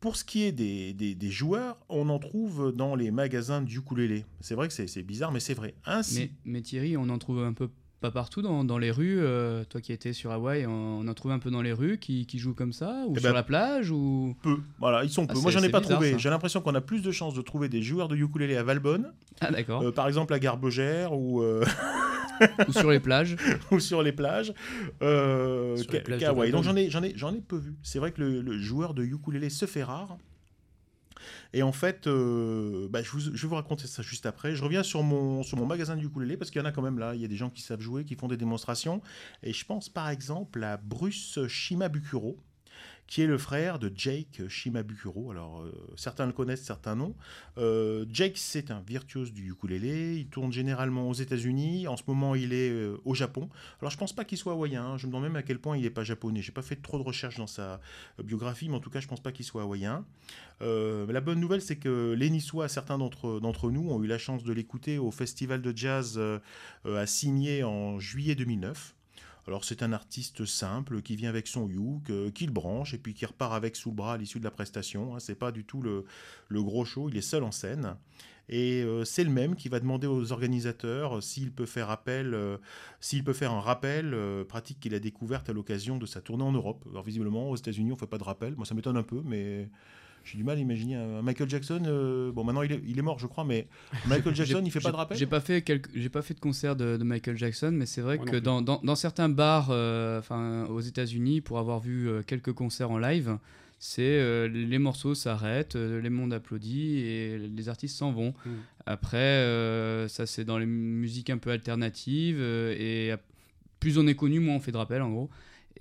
pour 0.00 0.16
ce 0.16 0.24
qui 0.24 0.44
est 0.44 0.52
des, 0.52 0.94
des, 0.94 1.30
joueurs, 1.30 1.84
on 1.88 2.08
en 2.08 2.18
trouve 2.18 2.72
dans 2.72 2.94
les 2.94 3.10
magasins 3.10 3.62
du 3.62 3.78
ukulélé. 3.78 4.24
C'est 4.40 4.54
vrai 4.54 4.68
que 4.68 4.74
c'est 4.74 5.02
bizarre, 5.02 5.32
mais 5.32 5.40
c'est 5.40 5.54
vrai. 5.54 5.74
Mais, 6.18 6.30
mais, 6.44 6.62
Thierry, 6.62 6.96
on 6.96 7.08
en 7.08 7.18
trouve 7.18 7.42
un 7.42 7.52
peu 7.52 7.68
pas 8.02 8.10
partout 8.10 8.42
dans, 8.42 8.64
dans 8.64 8.78
les 8.78 8.90
rues. 8.90 9.20
Euh, 9.20 9.64
toi 9.64 9.80
qui 9.80 9.92
étais 9.92 10.12
sur 10.12 10.32
Hawaï, 10.32 10.66
on, 10.66 11.06
en 11.06 11.14
trouve 11.14 11.30
un 11.30 11.38
peu 11.38 11.50
dans 11.50 11.62
les 11.62 11.72
rues 11.72 11.98
qui, 11.98 12.26
qui 12.26 12.38
jouent 12.38 12.54
comme 12.54 12.72
ça 12.72 13.04
ou 13.06 13.14
eh 13.16 13.20
sur 13.20 13.30
ben, 13.30 13.34
la 13.34 13.44
plage 13.44 13.90
ou 13.90 14.36
peu. 14.42 14.58
Voilà, 14.78 15.04
ils 15.04 15.10
sont 15.10 15.26
peu. 15.26 15.34
Ah, 15.36 15.40
Moi, 15.40 15.50
j'en 15.52 15.62
ai 15.62 15.70
pas 15.70 15.80
trouvé. 15.80 16.18
J'ai 16.18 16.28
l'impression 16.28 16.60
qu'on 16.60 16.74
a 16.74 16.80
plus 16.80 17.00
de 17.00 17.12
chances 17.12 17.34
de 17.34 17.40
trouver 17.40 17.68
des 17.68 17.80
joueurs 17.80 18.08
de 18.08 18.16
ukulélé 18.16 18.56
à 18.56 18.64
Valbonne. 18.64 19.12
Ah 19.40 19.50
d'accord. 19.50 19.82
Euh, 19.82 19.92
par 19.92 20.08
exemple 20.08 20.34
à 20.34 20.40
Garbogère 20.40 21.12
ou. 21.14 21.42
Euh, 21.42 21.64
ou 22.68 22.72
sur 22.72 22.90
les 22.90 23.00
plages. 23.00 23.36
ou 23.70 23.78
sur 23.78 24.02
les 24.02 24.12
plages. 24.12 24.52
Euh. 25.02 25.76
Donc 26.50 26.64
j'en 26.64 26.76
ai, 26.76 26.90
j'en 26.90 27.02
ai, 27.02 27.12
j'en 27.16 27.32
ai 27.32 27.40
peu 27.40 27.56
vu. 27.56 27.76
C'est 27.82 28.00
vrai 28.00 28.10
que 28.10 28.20
le, 28.20 28.42
le, 28.42 28.58
joueur 28.58 28.94
de 28.94 29.04
ukulélé 29.04 29.48
se 29.48 29.64
fait 29.66 29.84
rare. 29.84 30.18
Et 31.52 31.62
en 31.62 31.72
fait, 31.72 32.06
euh, 32.06 32.88
bah, 32.88 33.00
je, 33.02 33.30
vais 33.30 33.48
vous 33.48 33.54
raconter 33.54 33.86
ça 33.86 34.02
juste 34.02 34.26
après. 34.26 34.54
Je 34.54 34.64
reviens 34.64 34.82
sur 34.82 35.02
mon, 35.02 35.42
sur 35.42 35.58
mon 35.58 35.66
magasin 35.66 35.96
de 35.96 36.02
ukulélé 36.02 36.36
parce 36.36 36.50
qu'il 36.50 36.60
y 36.60 36.64
en 36.64 36.68
a 36.68 36.72
quand 36.72 36.82
même 36.82 36.98
là. 36.98 37.14
Il 37.14 37.20
y 37.20 37.24
a 37.24 37.28
des 37.28 37.36
gens 37.36 37.50
qui 37.50 37.62
savent 37.62 37.80
jouer, 37.80 38.04
qui 38.04 38.14
font 38.14 38.28
des 38.28 38.36
démonstrations. 38.36 39.00
Et 39.42 39.52
je 39.52 39.64
pense 39.64 39.88
par 39.88 40.08
exemple 40.08 40.62
à 40.64 40.76
Bruce 40.76 41.38
Shimabukuro 41.46 42.36
qui 43.06 43.22
est 43.22 43.26
le 43.26 43.38
frère 43.38 43.78
de 43.78 43.92
Jake 43.94 44.48
Shimabukuro. 44.48 45.30
Alors, 45.30 45.60
euh, 45.60 45.72
certains 45.96 46.26
le 46.26 46.32
connaissent, 46.32 46.62
certains 46.62 46.96
non. 46.96 47.14
Euh, 47.58 48.06
Jake, 48.10 48.38
c'est 48.38 48.70
un 48.70 48.80
virtuose 48.80 49.32
du 49.32 49.50
ukulélé. 49.50 50.16
Il 50.16 50.28
tourne 50.28 50.52
généralement 50.52 51.08
aux 51.08 51.14
États-Unis. 51.14 51.86
En 51.88 51.96
ce 51.96 52.04
moment, 52.06 52.34
il 52.34 52.52
est 52.52 52.70
euh, 52.70 52.96
au 53.04 53.14
Japon. 53.14 53.50
Alors, 53.80 53.90
je 53.90 53.98
pense 53.98 54.14
pas 54.14 54.24
qu'il 54.24 54.38
soit 54.38 54.52
hawaïen. 54.52 54.82
Hein. 54.82 54.96
Je 54.96 55.06
me 55.06 55.12
demande 55.12 55.24
même 55.24 55.36
à 55.36 55.42
quel 55.42 55.58
point 55.58 55.76
il 55.76 55.82
n'est 55.82 55.90
pas 55.90 56.04
japonais. 56.04 56.40
J'ai 56.40 56.52
pas 56.52 56.62
fait 56.62 56.76
trop 56.76 56.98
de 56.98 57.02
recherches 57.02 57.36
dans 57.36 57.46
sa 57.46 57.80
biographie, 58.22 58.68
mais 58.68 58.76
en 58.76 58.80
tout 58.80 58.90
cas, 58.90 59.00
je 59.00 59.08
pense 59.08 59.20
pas 59.20 59.32
qu'il 59.32 59.44
soit 59.44 59.62
hawaïen. 59.62 60.04
la 60.60 61.20
bonne 61.20 61.40
nouvelle, 61.40 61.60
c'est 61.60 61.76
que 61.76 62.14
les 62.16 62.30
Niçois, 62.30 62.68
certains 62.68 62.98
d'entre, 62.98 63.40
d'entre 63.40 63.70
nous, 63.70 63.90
ont 63.90 64.02
eu 64.02 64.06
la 64.06 64.18
chance 64.18 64.44
de 64.44 64.52
l'écouter 64.52 64.98
au 64.98 65.10
Festival 65.10 65.60
de 65.60 65.76
Jazz 65.76 66.20
à 66.84 67.06
Signé 67.06 67.64
en 67.64 67.98
juillet 67.98 68.34
2009. 68.34 68.94
Alors 69.48 69.64
c'est 69.64 69.82
un 69.82 69.92
artiste 69.92 70.44
simple 70.44 71.02
qui 71.02 71.16
vient 71.16 71.28
avec 71.28 71.48
son 71.48 71.68
youk, 71.68 72.10
euh, 72.10 72.30
qui 72.30 72.46
le 72.46 72.52
branche 72.52 72.94
et 72.94 72.98
puis 72.98 73.12
qui 73.12 73.26
repart 73.26 73.52
avec 73.54 73.74
sous 73.74 73.90
le 73.90 73.96
bras 73.96 74.14
à 74.14 74.16
l'issue 74.16 74.38
de 74.38 74.44
la 74.44 74.50
prestation. 74.50 75.14
Hein. 75.14 75.18
C'est 75.18 75.34
pas 75.34 75.50
du 75.50 75.64
tout 75.64 75.82
le, 75.82 76.04
gros 76.50 76.84
show, 76.84 77.08
il 77.08 77.16
est 77.16 77.22
seul 77.22 77.42
en 77.42 77.50
scène. 77.50 77.96
Et 78.48 78.82
euh, 78.82 79.04
c'est 79.04 79.24
le 79.24 79.30
même 79.30 79.56
qui 79.56 79.68
va 79.68 79.80
demander 79.80 80.06
aux 80.06 80.32
organisateurs 80.32 81.18
euh, 81.18 81.20
s'il 81.20 81.52
peut 81.52 81.66
faire 81.66 81.90
appel, 81.90 82.36
s'il 83.00 83.24
peut 83.24 83.32
faire 83.32 83.52
un 83.52 83.60
rappel 83.60 84.16
pratique 84.48 84.78
qu'il 84.78 84.94
a 84.94 85.00
découverte 85.00 85.48
à 85.48 85.52
l'occasion 85.52 85.98
de 85.98 86.06
sa 86.06 86.20
tournée 86.20 86.44
en 86.44 86.52
Europe. 86.52 86.84
Alors 86.90 87.02
visiblement 87.02 87.50
aux 87.50 87.56
États-Unis 87.56 87.92
on 87.92 87.96
fait 87.96 88.06
pas 88.06 88.18
de 88.18 88.24
rappel. 88.24 88.54
Moi 88.54 88.64
ça 88.64 88.74
m'étonne 88.74 88.96
un 88.96 89.02
peu, 89.02 89.22
mais 89.24 89.68
j'ai 90.24 90.38
du 90.38 90.44
mal 90.44 90.56
à 90.56 90.60
imaginer 90.60 90.94
un 90.94 91.22
Michael 91.22 91.48
Jackson. 91.48 91.82
Euh, 91.86 92.32
bon, 92.32 92.44
maintenant 92.44 92.62
il 92.62 92.72
est, 92.72 92.80
il 92.86 92.98
est, 92.98 93.02
mort, 93.02 93.18
je 93.18 93.26
crois, 93.26 93.44
mais 93.44 93.66
Michael 94.06 94.34
Jackson, 94.34 94.62
il 94.64 94.70
fait 94.70 94.80
pas 94.80 94.92
de 94.92 94.96
rappel. 94.96 95.16
J'ai 95.16 95.26
pas 95.26 95.40
fait 95.40 95.64
j'ai 95.94 96.08
pas 96.08 96.22
fait 96.22 96.34
de 96.34 96.40
concert 96.40 96.76
de, 96.76 96.96
Michael 96.96 97.36
Jackson, 97.36 97.70
mais 97.72 97.86
c'est 97.86 98.00
vrai 98.00 98.18
que 98.18 98.36
dans, 98.36 98.62
dans, 98.62 98.80
dans, 98.82 98.94
certains 98.94 99.28
bars, 99.28 99.68
euh, 99.70 100.18
enfin 100.18 100.64
aux 100.66 100.80
États-Unis, 100.80 101.40
pour 101.40 101.58
avoir 101.58 101.80
vu 101.80 102.08
euh, 102.08 102.22
quelques 102.22 102.52
concerts 102.52 102.90
en 102.90 102.98
live, 102.98 103.38
c'est 103.78 104.48
les 104.48 104.78
morceaux 104.78 105.16
s'arrêtent, 105.16 105.74
les 105.74 106.10
mondes 106.10 106.32
applaudissent 106.32 107.02
et 107.04 107.38
les 107.38 107.68
artistes 107.68 107.96
s'en 107.96 108.12
vont. 108.12 108.32
Hmm. 108.46 108.50
Après, 108.86 109.44
ça 110.08 110.26
c'est 110.26 110.44
dans 110.44 110.58
les 110.58 110.66
musiques 110.66 111.30
un 111.30 111.38
peu 111.38 111.50
alternatives 111.50 112.40
et 112.40 113.12
plus 113.80 113.98
on 113.98 114.06
est 114.06 114.14
connu, 114.14 114.38
moins 114.38 114.54
on 114.54 114.60
fait 114.60 114.70
de 114.70 114.76
rappel 114.76 115.02
en 115.02 115.10
gros. 115.10 115.30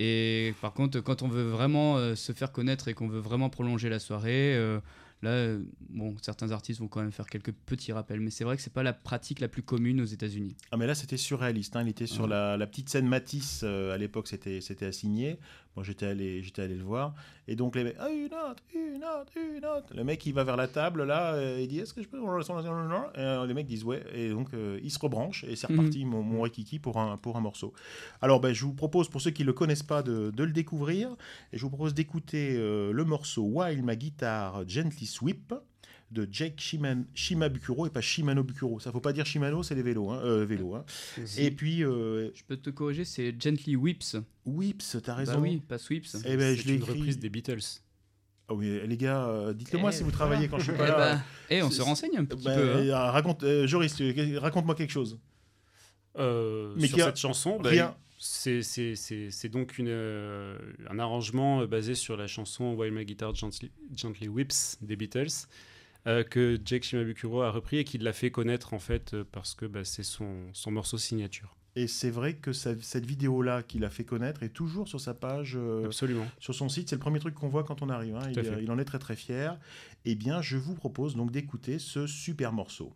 Et 0.03 0.55
par 0.61 0.73
contre, 0.73 0.99
quand 0.99 1.21
on 1.21 1.27
veut 1.27 1.43
vraiment 1.43 1.97
euh, 1.97 2.15
se 2.15 2.31
faire 2.31 2.51
connaître 2.51 2.87
et 2.87 2.95
qu'on 2.95 3.07
veut 3.07 3.19
vraiment 3.19 3.51
prolonger 3.51 3.87
la 3.87 3.99
soirée, 3.99 4.55
euh, 4.55 4.79
là, 5.21 5.29
euh, 5.29 5.61
bon, 5.91 6.15
certains 6.23 6.49
artistes 6.49 6.79
vont 6.79 6.87
quand 6.87 7.01
même 7.01 7.11
faire 7.11 7.27
quelques 7.27 7.51
petits 7.51 7.91
rappels, 7.91 8.19
mais 8.19 8.31
c'est 8.31 8.43
vrai 8.43 8.55
que 8.55 8.63
c'est 8.63 8.73
pas 8.73 8.81
la 8.81 8.93
pratique 8.93 9.39
la 9.39 9.47
plus 9.47 9.61
commune 9.61 10.01
aux 10.01 10.05
États-Unis. 10.05 10.55
Ah, 10.71 10.77
mais 10.77 10.87
là, 10.87 10.95
c'était 10.95 11.17
surréaliste. 11.17 11.75
Hein. 11.75 11.83
Il 11.83 11.89
était 11.89 12.07
sur 12.07 12.25
la, 12.25 12.57
la, 12.57 12.65
petite 12.65 12.89
scène 12.89 13.07
Matisse, 13.07 13.61
à 13.61 13.95
l'époque, 13.99 14.27
c'était 14.27 14.85
assigné. 14.87 15.37
Moi, 15.75 15.86
j'étais 15.86 16.05
allé, 16.05 16.43
j'étais 16.43 16.63
allé 16.63 16.75
le 16.75 16.84
voir. 16.84 17.13
Et 17.47 17.55
donc, 17.55 17.75
les 17.75 17.86
mecs, 17.86 17.95
ah, 17.99 18.10
une 18.10 18.29
note, 18.29 18.62
une 18.73 18.99
note, 18.99 19.29
une 19.36 19.62
note. 19.62 19.86
Le 19.95 20.03
mec, 20.03 20.25
il 20.25 20.34
va 20.34 20.43
vers 20.43 20.57
la 20.57 20.67
table, 20.67 21.03
là, 21.03 21.34
euh, 21.34 21.60
il 21.62 21.67
dit, 21.67 21.79
est-ce 21.79 21.93
que 21.93 22.03
je 22.03 22.10
peux. 22.10 22.17
Et 22.17 23.19
euh, 23.19 23.45
les 23.45 23.53
mecs 23.53 23.67
disent, 23.67 23.86
ouais. 23.86 24.03
Et 24.13 24.29
donc, 24.29 24.53
euh, 24.53 24.79
il 24.84 24.91
se 24.91 24.99
rebranche 24.99 25.45
et 25.45 25.55
c'est 25.55 25.69
mhm. 25.69 25.79
reparti, 25.79 26.05
mon, 26.05 26.23
mon 26.23 26.41
Rikiki, 26.41 26.79
pour 26.79 26.97
un, 26.97 27.17
pour 27.17 27.38
un 27.38 27.41
morceau. 27.41 27.73
Alors, 28.21 28.41
ben, 28.41 28.53
je 28.53 28.65
vous 28.65 28.73
propose, 28.73 29.10
pour 29.10 29.21
ceux 29.21 29.31
qui 29.31 29.43
ne 29.43 29.47
le 29.47 29.53
connaissent 29.53 29.84
pas, 29.84 30.03
de, 30.03 30.31
de, 30.31 30.43
le 30.43 30.51
découvrir. 30.51 31.15
Et 31.53 31.57
je 31.57 31.62
vous 31.62 31.69
propose 31.69 31.93
d'écouter 31.93 32.57
le 32.57 33.03
morceau 33.05 33.43
While 33.43 33.84
My 33.84 33.95
Guitar 33.95 34.67
Gently 34.67 35.05
Sweep 35.05 35.53
de 36.12 36.28
Jake 36.32 36.60
Shimabukuro 37.15 37.88
et 37.88 37.89
pas 37.89 38.02
Shimano 38.02 38.43
Bukuro. 38.43 38.80
Ça 38.80 38.91
faut 38.91 39.00
pas 39.00 39.13
dire 39.13 39.26
Shimano, 39.26 39.63
c'est 39.63 39.76
les 39.76 39.82
vélos. 39.82 40.10
Hein, 40.10 40.21
euh, 40.24 40.45
vélos 40.45 40.76
hein. 40.76 40.86
Et 41.38 41.52
puis. 41.52 41.84
Euh, 41.84 42.30
je 42.36 42.43
peux 42.47 42.58
te 42.58 42.69
corriger, 42.69 43.06
c'est 43.06 43.34
Gently 43.39 43.76
Whips. 43.76 44.17
Whips, 44.45 44.97
t'as 45.04 45.12
bah 45.12 45.15
raison. 45.15 45.34
Bah 45.34 45.39
oui, 45.41 45.62
pas 45.67 45.78
Sweeps. 45.78 46.17
Eh 46.26 46.36
ben, 46.38 46.56
je 46.56 46.67
l'ai 46.67 46.76
une 46.76 46.84
reprise 46.84 47.17
des 47.19 47.30
Beatles. 47.30 47.60
Oh 48.50 48.56
oui, 48.56 48.82
les 48.86 48.97
gars, 48.97 49.28
euh, 49.30 49.54
dites-le 49.54 49.80
moi 49.80 49.91
Eh, 49.93 49.95
si 49.95 50.04
vous 50.04 50.12
travaillez 50.12 50.50
quand 50.50 50.58
je 50.60 50.63
suis 50.65 50.74
Eh 50.76 50.78
pas 50.78 50.88
là. 50.88 51.24
eh, 51.50 51.63
on 51.63 51.71
se 51.71 51.82
renseigne 51.82 52.17
un 52.17 52.26
petit 52.26 52.43
Bah, 52.43 52.56
peu. 52.56 52.93
hein. 52.93 53.12
raconte, 53.12 53.43
euh, 53.43 53.65
Joris, 53.65 53.95
raconte-moi 54.38 54.76
quelque 54.76 54.91
chose. 54.91 55.17
Euh, 56.17 56.74
Mais 56.78 56.88
sur 56.88 57.00
a- 57.00 57.06
cette 57.06 57.17
chanson, 57.17 57.60
bah, 57.62 57.69
rien. 57.69 57.95
c'est 58.19 58.62
c'est- 58.62 58.95
c'est- 58.95 59.32
c'est 59.32 59.47
donc 59.47 59.78
une, 59.78 59.88
euh, 59.88 60.58
un 60.89 61.00
arrangement 61.00 61.65
basé 61.65 61.95
sur 61.95 62.17
la 62.17 62.28
chanson 62.28 62.74
While 62.74 62.91
My 62.91 63.06
Guitar 63.06 63.34
Gently, 63.34 63.71
Gently 63.95 64.28
Whips 64.28 64.78
des 64.82 64.97
Beatles, 64.97 65.47
euh, 66.07 66.23
que 66.23 66.59
Jake 66.63 66.83
Shimabukuro 66.83 67.41
a 67.41 67.51
repris 67.51 67.77
et 67.77 67.83
qui 67.83 67.97
l'a 67.97 68.13
fait 68.13 68.31
connaître 68.31 68.73
en 68.73 68.79
fait 68.79 69.13
euh, 69.13 69.23
parce 69.31 69.53
que 69.53 69.65
bah, 69.65 69.83
c'est 69.85 70.03
son, 70.03 70.35
son 70.53 70.71
morceau 70.71 70.97
signature. 70.97 71.55
Et 71.77 71.87
c'est 71.87 72.09
vrai 72.09 72.33
que 72.35 72.51
ça- 72.51 72.75
cette 72.81 73.05
vidéo-là 73.05 73.63
qu'il 73.63 73.85
a 73.85 73.89
fait 73.89 74.03
connaître 74.03 74.43
est 74.43 74.49
toujours 74.49 74.89
sur 74.89 74.99
sa 74.99 75.13
page, 75.13 75.53
euh, 75.55 75.85
Absolument. 75.85 76.25
sur 76.37 76.53
son 76.53 76.67
site. 76.67 76.89
C'est 76.89 76.95
le 76.95 76.99
premier 76.99 77.19
truc 77.19 77.33
qu'on 77.33 77.47
voit 77.47 77.63
quand 77.63 77.81
on 77.81 77.89
arrive. 77.89 78.15
hein. 78.15 78.29
Il, 78.29 78.63
il 78.63 78.71
en 78.71 78.77
est 78.77 78.83
très 78.83 78.99
très 78.99 79.15
fier. 79.15 79.57
Eh 80.03 80.15
bien, 80.15 80.41
je 80.41 80.57
vous 80.57 80.73
propose 80.75 81.15
donc 81.15 81.31
d'écouter 81.31 81.79
ce 81.79 82.07
super 82.07 82.51
morceau. 82.51 82.93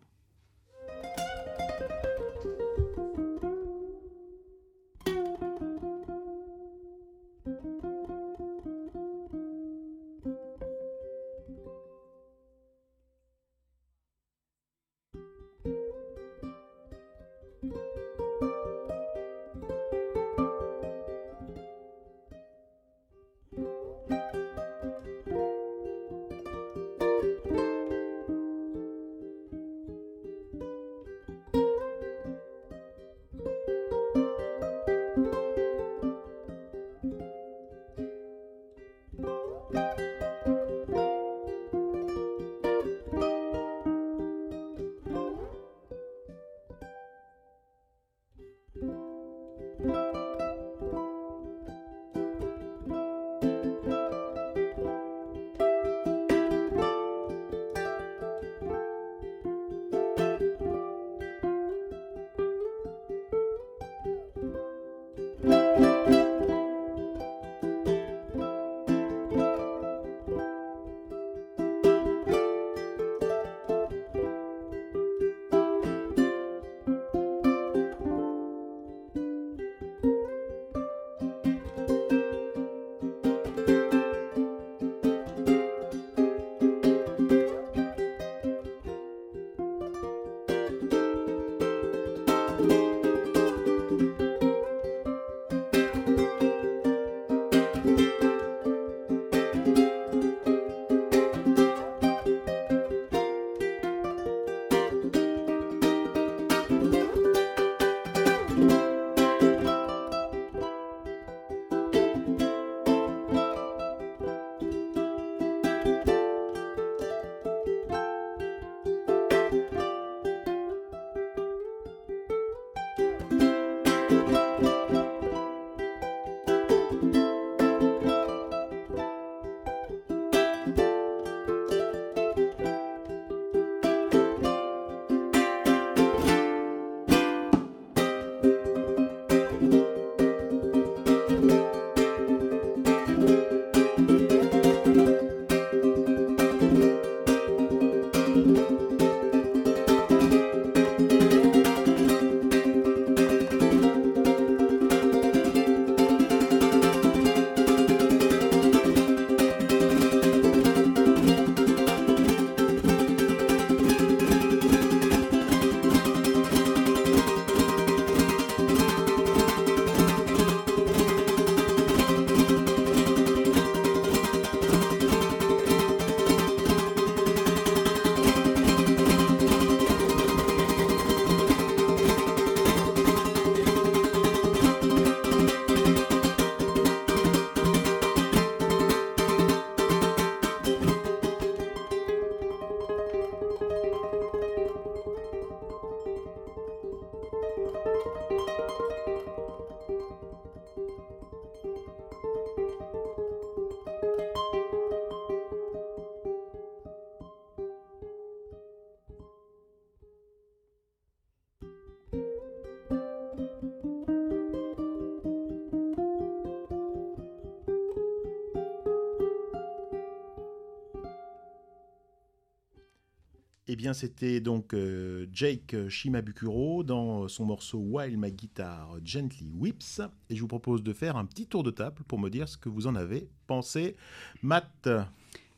Eh 223.78 223.82
bien, 223.82 223.92
c'était 223.92 224.40
donc 224.40 224.72
euh, 224.72 225.26
Jake 225.34 225.76
Shimabukuro 225.90 226.82
dans 226.82 227.28
son 227.28 227.44
morceau 227.44 227.76
While 227.78 228.16
My 228.16 228.32
Guitar 228.32 228.96
Gently 229.04 229.50
Whips. 229.54 230.00
Et 230.30 230.34
je 230.34 230.40
vous 230.40 230.46
propose 230.48 230.82
de 230.82 230.94
faire 230.94 231.18
un 231.18 231.26
petit 231.26 231.46
tour 231.46 231.62
de 231.62 231.70
table 231.70 232.02
pour 232.08 232.18
me 232.18 232.30
dire 232.30 232.48
ce 232.48 232.56
que 232.56 232.70
vous 232.70 232.86
en 232.86 232.94
avez 232.94 233.28
pensé. 233.46 233.94
Matt, 234.42 234.88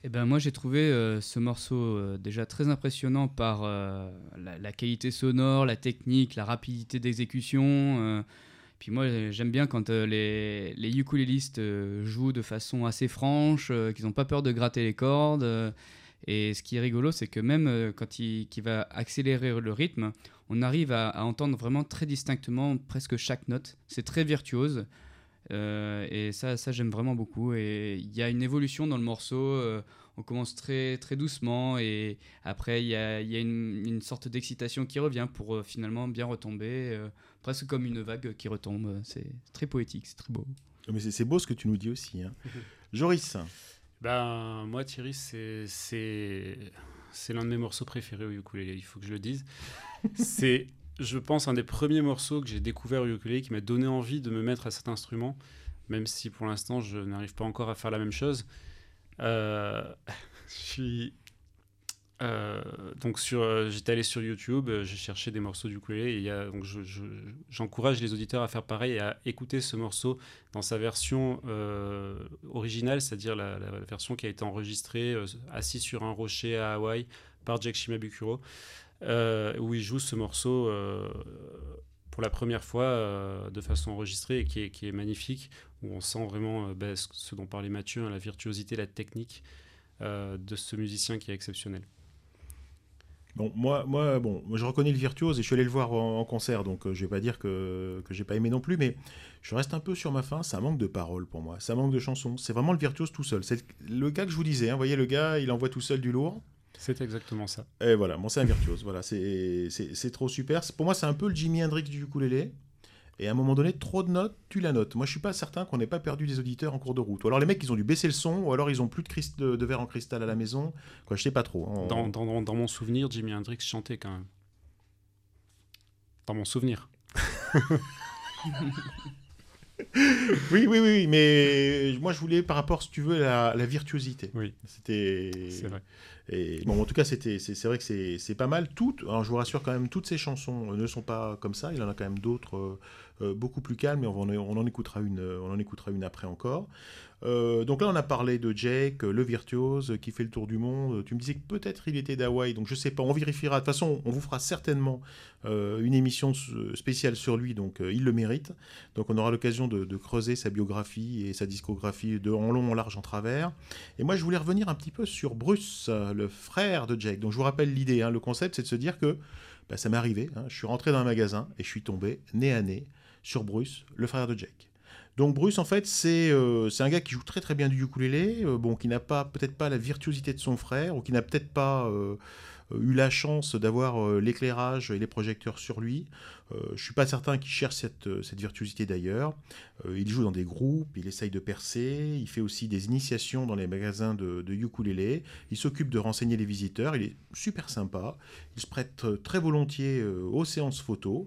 Eh 0.03 0.09
ben 0.09 0.25
moi 0.25 0.41
j'ai 0.41 0.51
trouvé 0.51 0.81
euh, 0.81 1.21
ce 1.21 1.39
morceau 1.39 1.77
euh, 1.77 2.19
déjà 2.19 2.45
très 2.45 2.69
impressionnant 2.69 3.29
par 3.29 3.61
euh, 3.63 4.11
la, 4.37 4.73
qualité 4.73 5.13
sonore, 5.13 5.65
la 5.65 5.77
technique, 5.77 6.35
la 6.35 6.45
rapidité 6.45 6.99
d'exécution. 6.99 7.63
euh. 7.63 8.23
puis 8.81 8.91
moi 8.91 9.05
euh, 9.05 9.31
j'aime 9.31 9.53
bien 9.53 9.69
quand 9.69 9.91
euh, 9.91 10.07
les, 10.07 10.75
les 10.75 10.99
ukulélistes 10.99 11.61
euh, 11.61 12.05
jouent 12.05 12.33
de 12.33 12.43
façon 12.43 12.85
assez 12.85 13.07
franche, 13.07 13.69
euh, 13.71 13.93
qu'ils 13.93 14.07
n'ont 14.07 14.13
pas 14.13 14.25
peur 14.25 14.43
de 14.43 14.51
gratter 14.51 14.83
les 14.83 14.95
cordes. 14.95 15.73
Et 16.31 16.53
ce 16.55 16.63
qui 16.63 16.77
est 16.77 16.81
rigolo 16.81 17.11
c'est 17.11 17.27
que 17.27 17.41
même 17.41 17.67
euh, 17.67 17.91
quand 17.99 18.19
il, 18.19 18.47
va 18.63 18.83
accélérer 18.91 19.61
le 19.61 19.73
rythme, 19.73 20.13
on 20.51 20.63
arrive 20.63 20.93
à, 20.93 21.09
à 21.09 21.23
entendre 21.25 21.57
vraiment 21.57 21.85
très 21.85 22.07
distinctement 22.07 22.77
presque 22.77 23.17
chaque 23.17 23.49
note. 23.49 23.77
C'est 23.87 24.05
très 24.05 24.25
virtuose. 24.25 24.87
Euh, 25.51 26.07
et 26.11 26.33
ça, 26.33 26.57
ça 26.59 26.73
j'aime 26.73 26.91
vraiment 26.91 27.15
beaucoup. 27.15 27.55
Et 27.55 27.97
il 27.99 28.15
y 28.15 28.23
a 28.23 28.29
une 28.29 28.43
évolution 28.43 28.87
dans 28.87 28.99
le 28.99 29.03
morceau. 29.05 29.37
euh, 29.37 29.83
on 30.19 30.23
commence 30.23 30.55
très, 30.57 30.99
très 30.99 31.15
doucement 31.15 31.79
et 31.79 32.19
après 32.43 32.83
il 32.83 32.89
y 32.89 32.97
a, 32.97 33.21
il 33.21 33.31
y 33.31 33.37
a 33.37 33.39
une, 33.39 33.85
une 33.87 34.03
sorte 34.03 34.27
d'excitation 34.27 34.85
qui 34.85 34.99
revient 34.99 35.29
pour 35.33 35.55
euh, 35.55 35.63
finalement 35.63 36.09
bien 36.09 36.27
retomber, 36.27 36.99
presque 37.41 37.67
comme 37.67 37.87
une 37.87 38.03
vague 38.03 38.35
qui 38.37 38.49
retombe. 38.49 39.01
C'est 39.05 39.31
très 39.53 39.67
poétique, 39.69 40.07
c'est 40.07 40.17
très 40.17 40.33
beau. 40.33 40.45
Mais 40.93 40.99
c'est 41.01 41.13
c'est 41.13 41.25
beau 41.25 41.39
ce 41.39 41.47
que 41.47 41.55
tu 41.55 41.69
nous 41.69 41.77
dis 41.77 41.89
aussi. 41.91 42.23
hein. 42.23 42.35
Joris, 42.93 43.37
Ben, 44.01 44.65
moi, 44.67 44.85
Thierry, 44.85 45.13
c'est 45.13 45.67
l'un 47.31 47.45
de 47.45 47.49
mes 47.49 47.57
morceaux 47.57 47.85
préférés 47.85 48.27
au 48.27 48.31
ukulélé, 48.31 48.75
il 48.75 48.85
faut 48.85 49.01
que 49.01 49.07
je 49.07 49.13
le 49.13 49.19
dise. 49.19 49.45
c'est, 50.15 50.69
je 51.01 51.19
pense, 51.19 51.49
un 51.49 51.55
des 51.55 51.65
premiers 51.65 52.03
morceaux 52.03 52.41
que 52.41 52.49
j'ai 52.49 52.61
découvert 52.61 53.03
au 53.03 53.07
ukulélé 53.07 53.43
qui 53.43 53.53
m'a 53.53 53.61
donné 53.61 53.87
envie 53.87 54.21
de 54.21 54.31
me 54.31 54.43
mettre 54.43 54.67
à 54.67 54.71
cet 54.71 54.89
instrument, 54.89 55.37
même 55.89 56.07
si 56.07 56.31
pour 56.31 56.47
l'instant 56.47 56.81
je 56.81 56.99
n'arrive 56.99 57.35
pas 57.35 57.45
encore 57.45 57.71
à 57.71 57.75
faire 57.75 57.91
la 57.91 57.99
même 57.99 58.13
chose. 58.13 58.47
Euh, 59.21 59.93
je 60.49 60.55
suis 60.55 61.15
euh, 62.21 62.61
donc 63.01 63.21
sur, 63.21 63.43
euh, 63.43 63.71
j'étais 63.71 63.93
allé 63.93 64.03
sur 64.03 64.21
YouTube, 64.21 64.69
euh, 64.69 64.83
j'ai 64.83 64.97
cherché 64.97 65.31
des 65.31 65.39
morceaux 65.39 65.69
du 65.69 65.77
ukulélé 65.77 66.21
et 66.25 66.51
donc 66.51 66.65
je- 66.65 66.83
je- 66.83 67.03
j'encourage 67.49 68.01
les 68.01 68.13
auditeurs 68.13 68.43
à 68.43 68.49
faire 68.49 68.65
pareil 68.65 68.93
et 68.95 69.01
à 69.01 69.21
écouter 69.25 69.61
ce 69.61 69.77
morceau 69.77 70.19
dans 70.53 70.63
sa 70.63 70.79
version 70.79 71.41
originale, 72.51 73.01
c'est-à-dire 73.01 73.37
la, 73.37 73.59
version 73.89 74.17
qui 74.17 74.27
a 74.27 74.29
été 74.29 74.43
enregistrée 74.45 75.15
assis 75.53 75.81
sur 75.81 76.03
un 76.03 76.11
rocher 76.11 76.57
à 76.57 76.75
Hawaï 76.75 77.07
par 77.45 77.61
Jack 77.61 77.75
Shimabukuro, 77.77 78.41
où 79.03 79.75
il 79.75 79.83
joue 79.83 79.99
ce 80.01 80.17
morceau 80.17 80.71
pour 82.11 82.23
la 82.23 82.31
première 82.31 82.65
fois 82.65 83.49
de 83.51 83.61
façon 83.61 83.93
enregistrée 83.93 84.41
et 84.41 84.45
qui 84.45 84.87
est, 84.87 84.93
magnifique, 84.93 85.51
où 85.83 85.95
on 85.95 86.01
sent 86.01 86.27
vraiment 86.27 86.73
ben, 86.73 86.97
ce, 86.97 87.35
dont 87.37 87.47
parlait 87.47 87.69
Mathieu, 87.69 88.03
hein, 88.05 88.11
la 88.11 88.19
virtuosité, 88.19 88.75
la 88.75 88.89
technique 88.89 89.45
de 90.01 90.57
ce 90.57 90.75
musicien 90.75 91.19
qui 91.19 91.31
est 91.31 91.35
exceptionnel. 91.35 91.83
Bon, 93.39 93.53
moi, 93.55 93.85
moi, 93.87 94.19
bon, 94.19 94.43
je 94.53 94.65
reconnais 94.65 94.91
le 94.91 94.99
virtuose 94.99 95.39
et 95.39 95.43
je 95.43 95.47
suis 95.47 95.55
allé 95.55 95.63
le 95.63 95.71
voir 95.71 95.93
en, 95.93 96.19
en 96.19 96.25
concert, 96.25 96.65
donc 96.65 96.87
euh, 96.87 96.93
je 96.93 97.03
vais 97.03 97.09
pas 97.09 97.21
dire 97.21 97.39
que, 97.39 98.03
que 98.05 98.13
j'ai 98.13 98.25
pas 98.25 98.35
aimé 98.35 98.51
non 98.51 98.59
plus, 98.61 98.77
mais 98.77 98.97
je 99.43 99.55
reste 99.55 99.75
un 99.75 99.81
peu 99.81 99.95
sur 99.95 100.11
ma 100.11 100.23
faim. 100.23 100.43
Ça 100.43 100.61
manque 100.61 100.77
de 100.77 100.89
paroles 100.89 101.25
pour 101.25 101.41
moi, 101.41 101.57
ça 101.61 101.77
manque 101.77 101.93
de 101.93 102.01
chansons. 102.01 102.37
C'est 102.37 102.53
vraiment 102.53 102.73
le 102.73 102.79
virtuose 102.79 103.13
tout 103.13 103.23
seul. 103.23 103.45
C'est 103.45 103.65
le 103.89 104.11
gars 104.11 104.25
que 104.25 104.33
je 104.33 104.37
vous 104.37 104.43
disais. 104.43 104.71
Hein, 104.71 104.73
vous 104.73 104.79
voyez, 104.79 104.97
le 104.97 105.07
gars, 105.07 105.39
il 105.39 105.53
envoie 105.53 105.69
tout 105.69 105.81
seul 105.81 106.01
du 106.01 106.11
lourd. 106.11 106.43
C'est 106.77 107.01
exactement 107.01 107.47
ça. 107.47 107.65
Et 107.81 107.95
voilà, 107.95 108.17
bon, 108.17 108.29
c'est 108.29 108.41
un 108.41 108.45
virtuose. 108.45 108.83
voilà, 108.83 109.03
c'est 109.03 110.11
trop 110.13 110.29
super. 110.29 110.61
Pour 110.77 110.85
moi, 110.85 110.95
c'est 110.95 111.07
un 111.07 111.15
peu 111.15 111.29
le 111.29 111.35
Jimi 111.35 111.63
Hendrix 111.65 111.85
du 111.85 112.03
ukulélé. 112.03 112.53
Et 113.21 113.27
à 113.27 113.33
un 113.33 113.35
moment 113.35 113.55
donné, 113.57 113.73
trop 113.73 114.05
de 114.05 114.11
notes, 114.11 114.37
tu 114.49 114.61
la 114.61 114.73
notes. 114.73 114.95
Moi, 114.95 115.05
je 115.05 115.11
suis 115.11 115.21
pas 115.21 115.33
certain 115.33 115.65
qu'on 115.65 115.79
n'ait 115.79 115.89
pas 115.89 115.99
perdu 115.99 116.27
des 116.27 116.39
auditeurs 116.39 116.73
en 116.75 116.79
cours 116.79 116.95
de 116.95 117.01
route. 117.01 117.25
Ou 117.25 117.27
alors 117.27 117.41
les 117.41 117.47
mecs, 117.47 117.61
ils 117.63 117.73
ont 117.73 117.77
dû 117.77 117.83
baisser 117.83 118.07
le 118.07 118.13
son, 118.13 118.39
ou 118.45 118.53
alors 118.53 118.71
ils 118.71 118.81
ont 118.81 118.87
plus 118.87 119.03
de, 119.03 119.09
crist- 119.09 119.37
de, 119.39 119.57
de 119.57 119.67
verre 119.67 119.81
en 119.81 119.87
cristal 119.87 120.23
à 120.23 120.27
la 120.27 120.37
maison. 120.37 120.73
Quoi, 121.05 121.17
je 121.17 121.23
sais 121.25 121.33
pas 121.33 121.43
trop. 121.43 121.69
hein. 121.69 121.87
Dans- 122.09 122.43
dans 122.43 122.55
mon 122.55 122.67
souvenir, 122.69 123.11
Jimi 123.11 123.35
Hendrix 123.35 123.59
chantait 123.61 123.99
quand 123.99 124.11
même. 124.13 124.25
Dans 126.27 126.35
mon 126.35 126.45
souvenir. 126.45 126.89
Oui, 130.53 130.67
oui, 130.67 130.81
oui, 130.81 131.07
mais 131.07 131.95
moi 132.01 132.13
je 132.13 132.19
voulais 132.21 132.43
par 132.43 132.57
rapport, 132.57 132.83
si 132.83 132.91
tu 132.91 133.01
veux, 133.03 133.17
à 133.17 133.51
la, 133.51 133.55
la 133.57 133.67
virtuosité. 133.67 134.31
Oui. 134.35 134.55
C'était. 134.67 135.31
C'est 135.51 135.69
vrai. 135.69 135.83
Et 136.31 136.63
bon, 136.67 136.81
en 136.81 136.85
tout 136.85 136.95
cas, 136.95 137.05
c'était, 137.05 137.39
c'est, 137.39 137.55
c'est 137.55 137.69
vrai 137.69 137.79
que 137.79 137.85
c'est, 137.85 138.19
c'est 138.19 138.35
pas 138.35 138.47
mal. 138.47 138.69
Toutes, 138.75 139.01
alors 139.03 139.25
je 139.25 139.31
vous 139.31 139.37
rassure 139.37 139.63
quand 139.63 139.73
même, 139.73 139.89
toutes 139.89 140.07
ces 140.07 140.19
chansons 140.19 140.73
ne 140.73 140.87
sont 140.87 141.01
pas 141.03 141.39
comme 141.41 141.55
ça. 141.55 141.73
Il 141.73 141.79
y 141.79 141.83
en 141.83 141.89
a 141.89 141.95
quand 141.95 142.05
même 142.05 142.19
d'autres 142.19 142.57
euh, 142.57 142.79
euh, 143.23 143.35
beaucoup 143.35 143.63
plus 143.63 143.77
calmes, 143.77 144.05
et 144.05 144.07
on, 144.07 144.21
on 144.21 144.57
en 144.57 144.67
écoutera 144.67 145.01
une, 145.01 145.21
euh, 145.21 145.41
on 145.43 145.51
en 145.51 145.59
écoutera 145.59 145.91
une 145.91 146.05
après 146.05 146.27
encore. 146.27 146.69
Euh, 147.25 147.65
donc 147.65 147.81
là, 147.81 147.89
on 147.89 147.97
a 147.97 148.03
parlé 148.03 148.39
de 148.39 148.57
Jake, 148.57 149.03
euh, 149.05 149.13
le 149.13 149.23
virtuose, 149.23 149.91
euh, 149.91 149.97
qui 149.97 150.11
fait 150.13 150.23
le 150.23 150.31
tour 150.31 150.47
du 150.47 150.59
monde. 150.59 151.05
Tu 151.05 151.15
me 151.15 151.21
disais 151.21 151.35
que 151.35 151.47
peut-être 151.47 151.89
il 151.89 151.97
était 151.97 152.17
d'Hawaï, 152.17 152.55
donc 152.55 152.67
je 152.67 152.75
sais 152.75 152.91
pas, 152.91 153.03
on 153.03 153.13
vérifiera. 153.13 153.57
De 153.57 153.61
toute 153.61 153.67
façon, 153.67 154.01
on 154.05 154.11
vous 154.11 154.21
fera 154.21 154.39
certainement 154.39 155.01
euh, 155.45 155.81
une 155.81 155.95
émission 155.95 156.33
spéciale 156.75 157.15
sur 157.15 157.37
lui, 157.37 157.55
donc 157.55 157.81
euh, 157.81 157.93
il 157.93 158.03
le 158.03 158.13
mérite. 158.13 158.53
Donc 158.97 159.09
on 159.09 159.17
aura 159.19 159.31
l'occasion 159.31 159.69
de, 159.69 159.97
creuser 159.97 160.35
sa 160.37 160.51
biographie 160.51 161.27
et 161.27 161.33
sa 161.33 161.47
discographie 161.47 162.19
de 162.19 162.33
en 162.33 162.51
long, 162.51 162.71
en 162.71 162.75
large, 162.75 162.97
en 162.97 163.03
travers. 163.03 163.53
Et 163.99 164.05
moi, 164.05 164.17
je 164.17 164.25
voulais 164.25 164.37
revenir 164.37 164.69
un 164.69 164.75
petit 164.75 164.91
peu 164.91 165.07
sur 165.07 165.35
Bruce, 165.35 165.87
euh, 165.89 166.13
le 166.13 166.29
frère 166.29 166.87
de 166.87 167.01
Jake. 167.01 167.21
Donc 167.21 167.33
je 167.33 167.37
vous 167.37 167.45
rappelle 167.45 167.73
l'idée, 167.73 168.03
hein, 168.03 168.11
le 168.11 168.21
concept, 168.21 168.57
c'est 168.57 168.63
de 168.63 168.67
se 168.67 168.77
dire 168.77 168.99
que 168.99 169.17
bah, 169.69 169.77
ça 169.77 169.89
m'est 169.89 169.97
arrivé. 169.97 170.29
hein, 170.35 170.45
je 170.49 170.57
suis 170.57 170.67
rentré 170.67 170.91
dans 170.91 170.99
un 170.99 171.05
magasin 171.05 171.49
et 171.59 171.63
je 171.63 171.69
suis 171.69 171.83
tombé 171.83 172.21
nez 172.35 172.53
à 172.53 172.63
nez 172.63 172.87
sur 173.23 173.45
Bruce, 173.45 173.85
le 173.95 174.07
frère 174.07 174.27
de 174.27 174.37
Jake. 174.37 174.68
Donc 175.19 175.35
Bruce, 175.35 175.59
en 175.59 175.65
fait, 175.65 175.85
c'est 175.85 176.31
euh, 176.31 176.71
c'est 176.71 176.85
un 176.85 176.89
gars 176.89 177.01
qui 177.01 177.11
joue 177.11 177.25
très 177.25 177.41
très 177.41 177.57
bien 177.57 177.69
du 177.69 177.83
ukulélé, 177.83 178.45
euh, 178.45 178.57
bon, 178.57 178.77
qui 178.77 178.87
n'a 178.87 179.01
pas 179.01 179.25
peut-être 179.25 179.57
pas 179.57 179.69
la 179.69 179.77
virtuosité 179.77 180.33
de 180.33 180.39
son 180.39 180.57
frère, 180.57 180.95
ou 180.95 181.03
qui 181.03 181.11
n'a 181.11 181.23
peut-être 181.23 181.49
pas 181.49 181.89
euh, 181.89 182.15
eu 182.81 182.93
la 182.93 183.11
chance 183.11 183.57
d'avoir 183.57 184.21
l'éclairage 184.21 184.93
et 184.93 184.99
les 185.01 185.09
projecteurs 185.09 185.59
sur 185.59 185.81
lui. 185.81 186.07
Je 186.75 186.83
suis 186.83 186.95
pas 186.95 187.07
certain 187.07 187.37
qu'il 187.37 187.51
cherche 187.51 187.75
cette, 187.75 188.09
virtuosité 188.35 188.87
d'ailleurs. 188.87 189.35
Il 189.91 190.09
joue 190.09 190.23
dans 190.23 190.33
des 190.33 190.45
groupes, 190.45 190.89
il 190.97 191.07
essaye 191.07 191.31
de 191.31 191.41
percer, 191.41 192.19
il 192.19 192.29
fait 192.29 192.41
aussi 192.41 192.69
des 192.69 192.87
initiations 192.87 193.47
dans 193.47 193.55
les 193.55 193.67
magasins 193.67 194.15
de, 194.15 194.43
de 194.43 194.55
ukulélé, 194.55 195.25
il 195.51 195.57
s'occupe 195.57 195.91
de 195.91 195.99
renseigner 195.99 196.37
les 196.37 196.45
visiteurs, 196.45 196.95
il 196.97 197.03
est 197.03 197.17
super 197.35 197.69
sympa, 197.71 198.17
il 198.57 198.63
se 198.63 198.67
prête 198.67 199.05
très 199.23 199.41
volontiers 199.41 200.03
aux 200.05 200.45
séances 200.45 200.81
photos. 200.81 201.27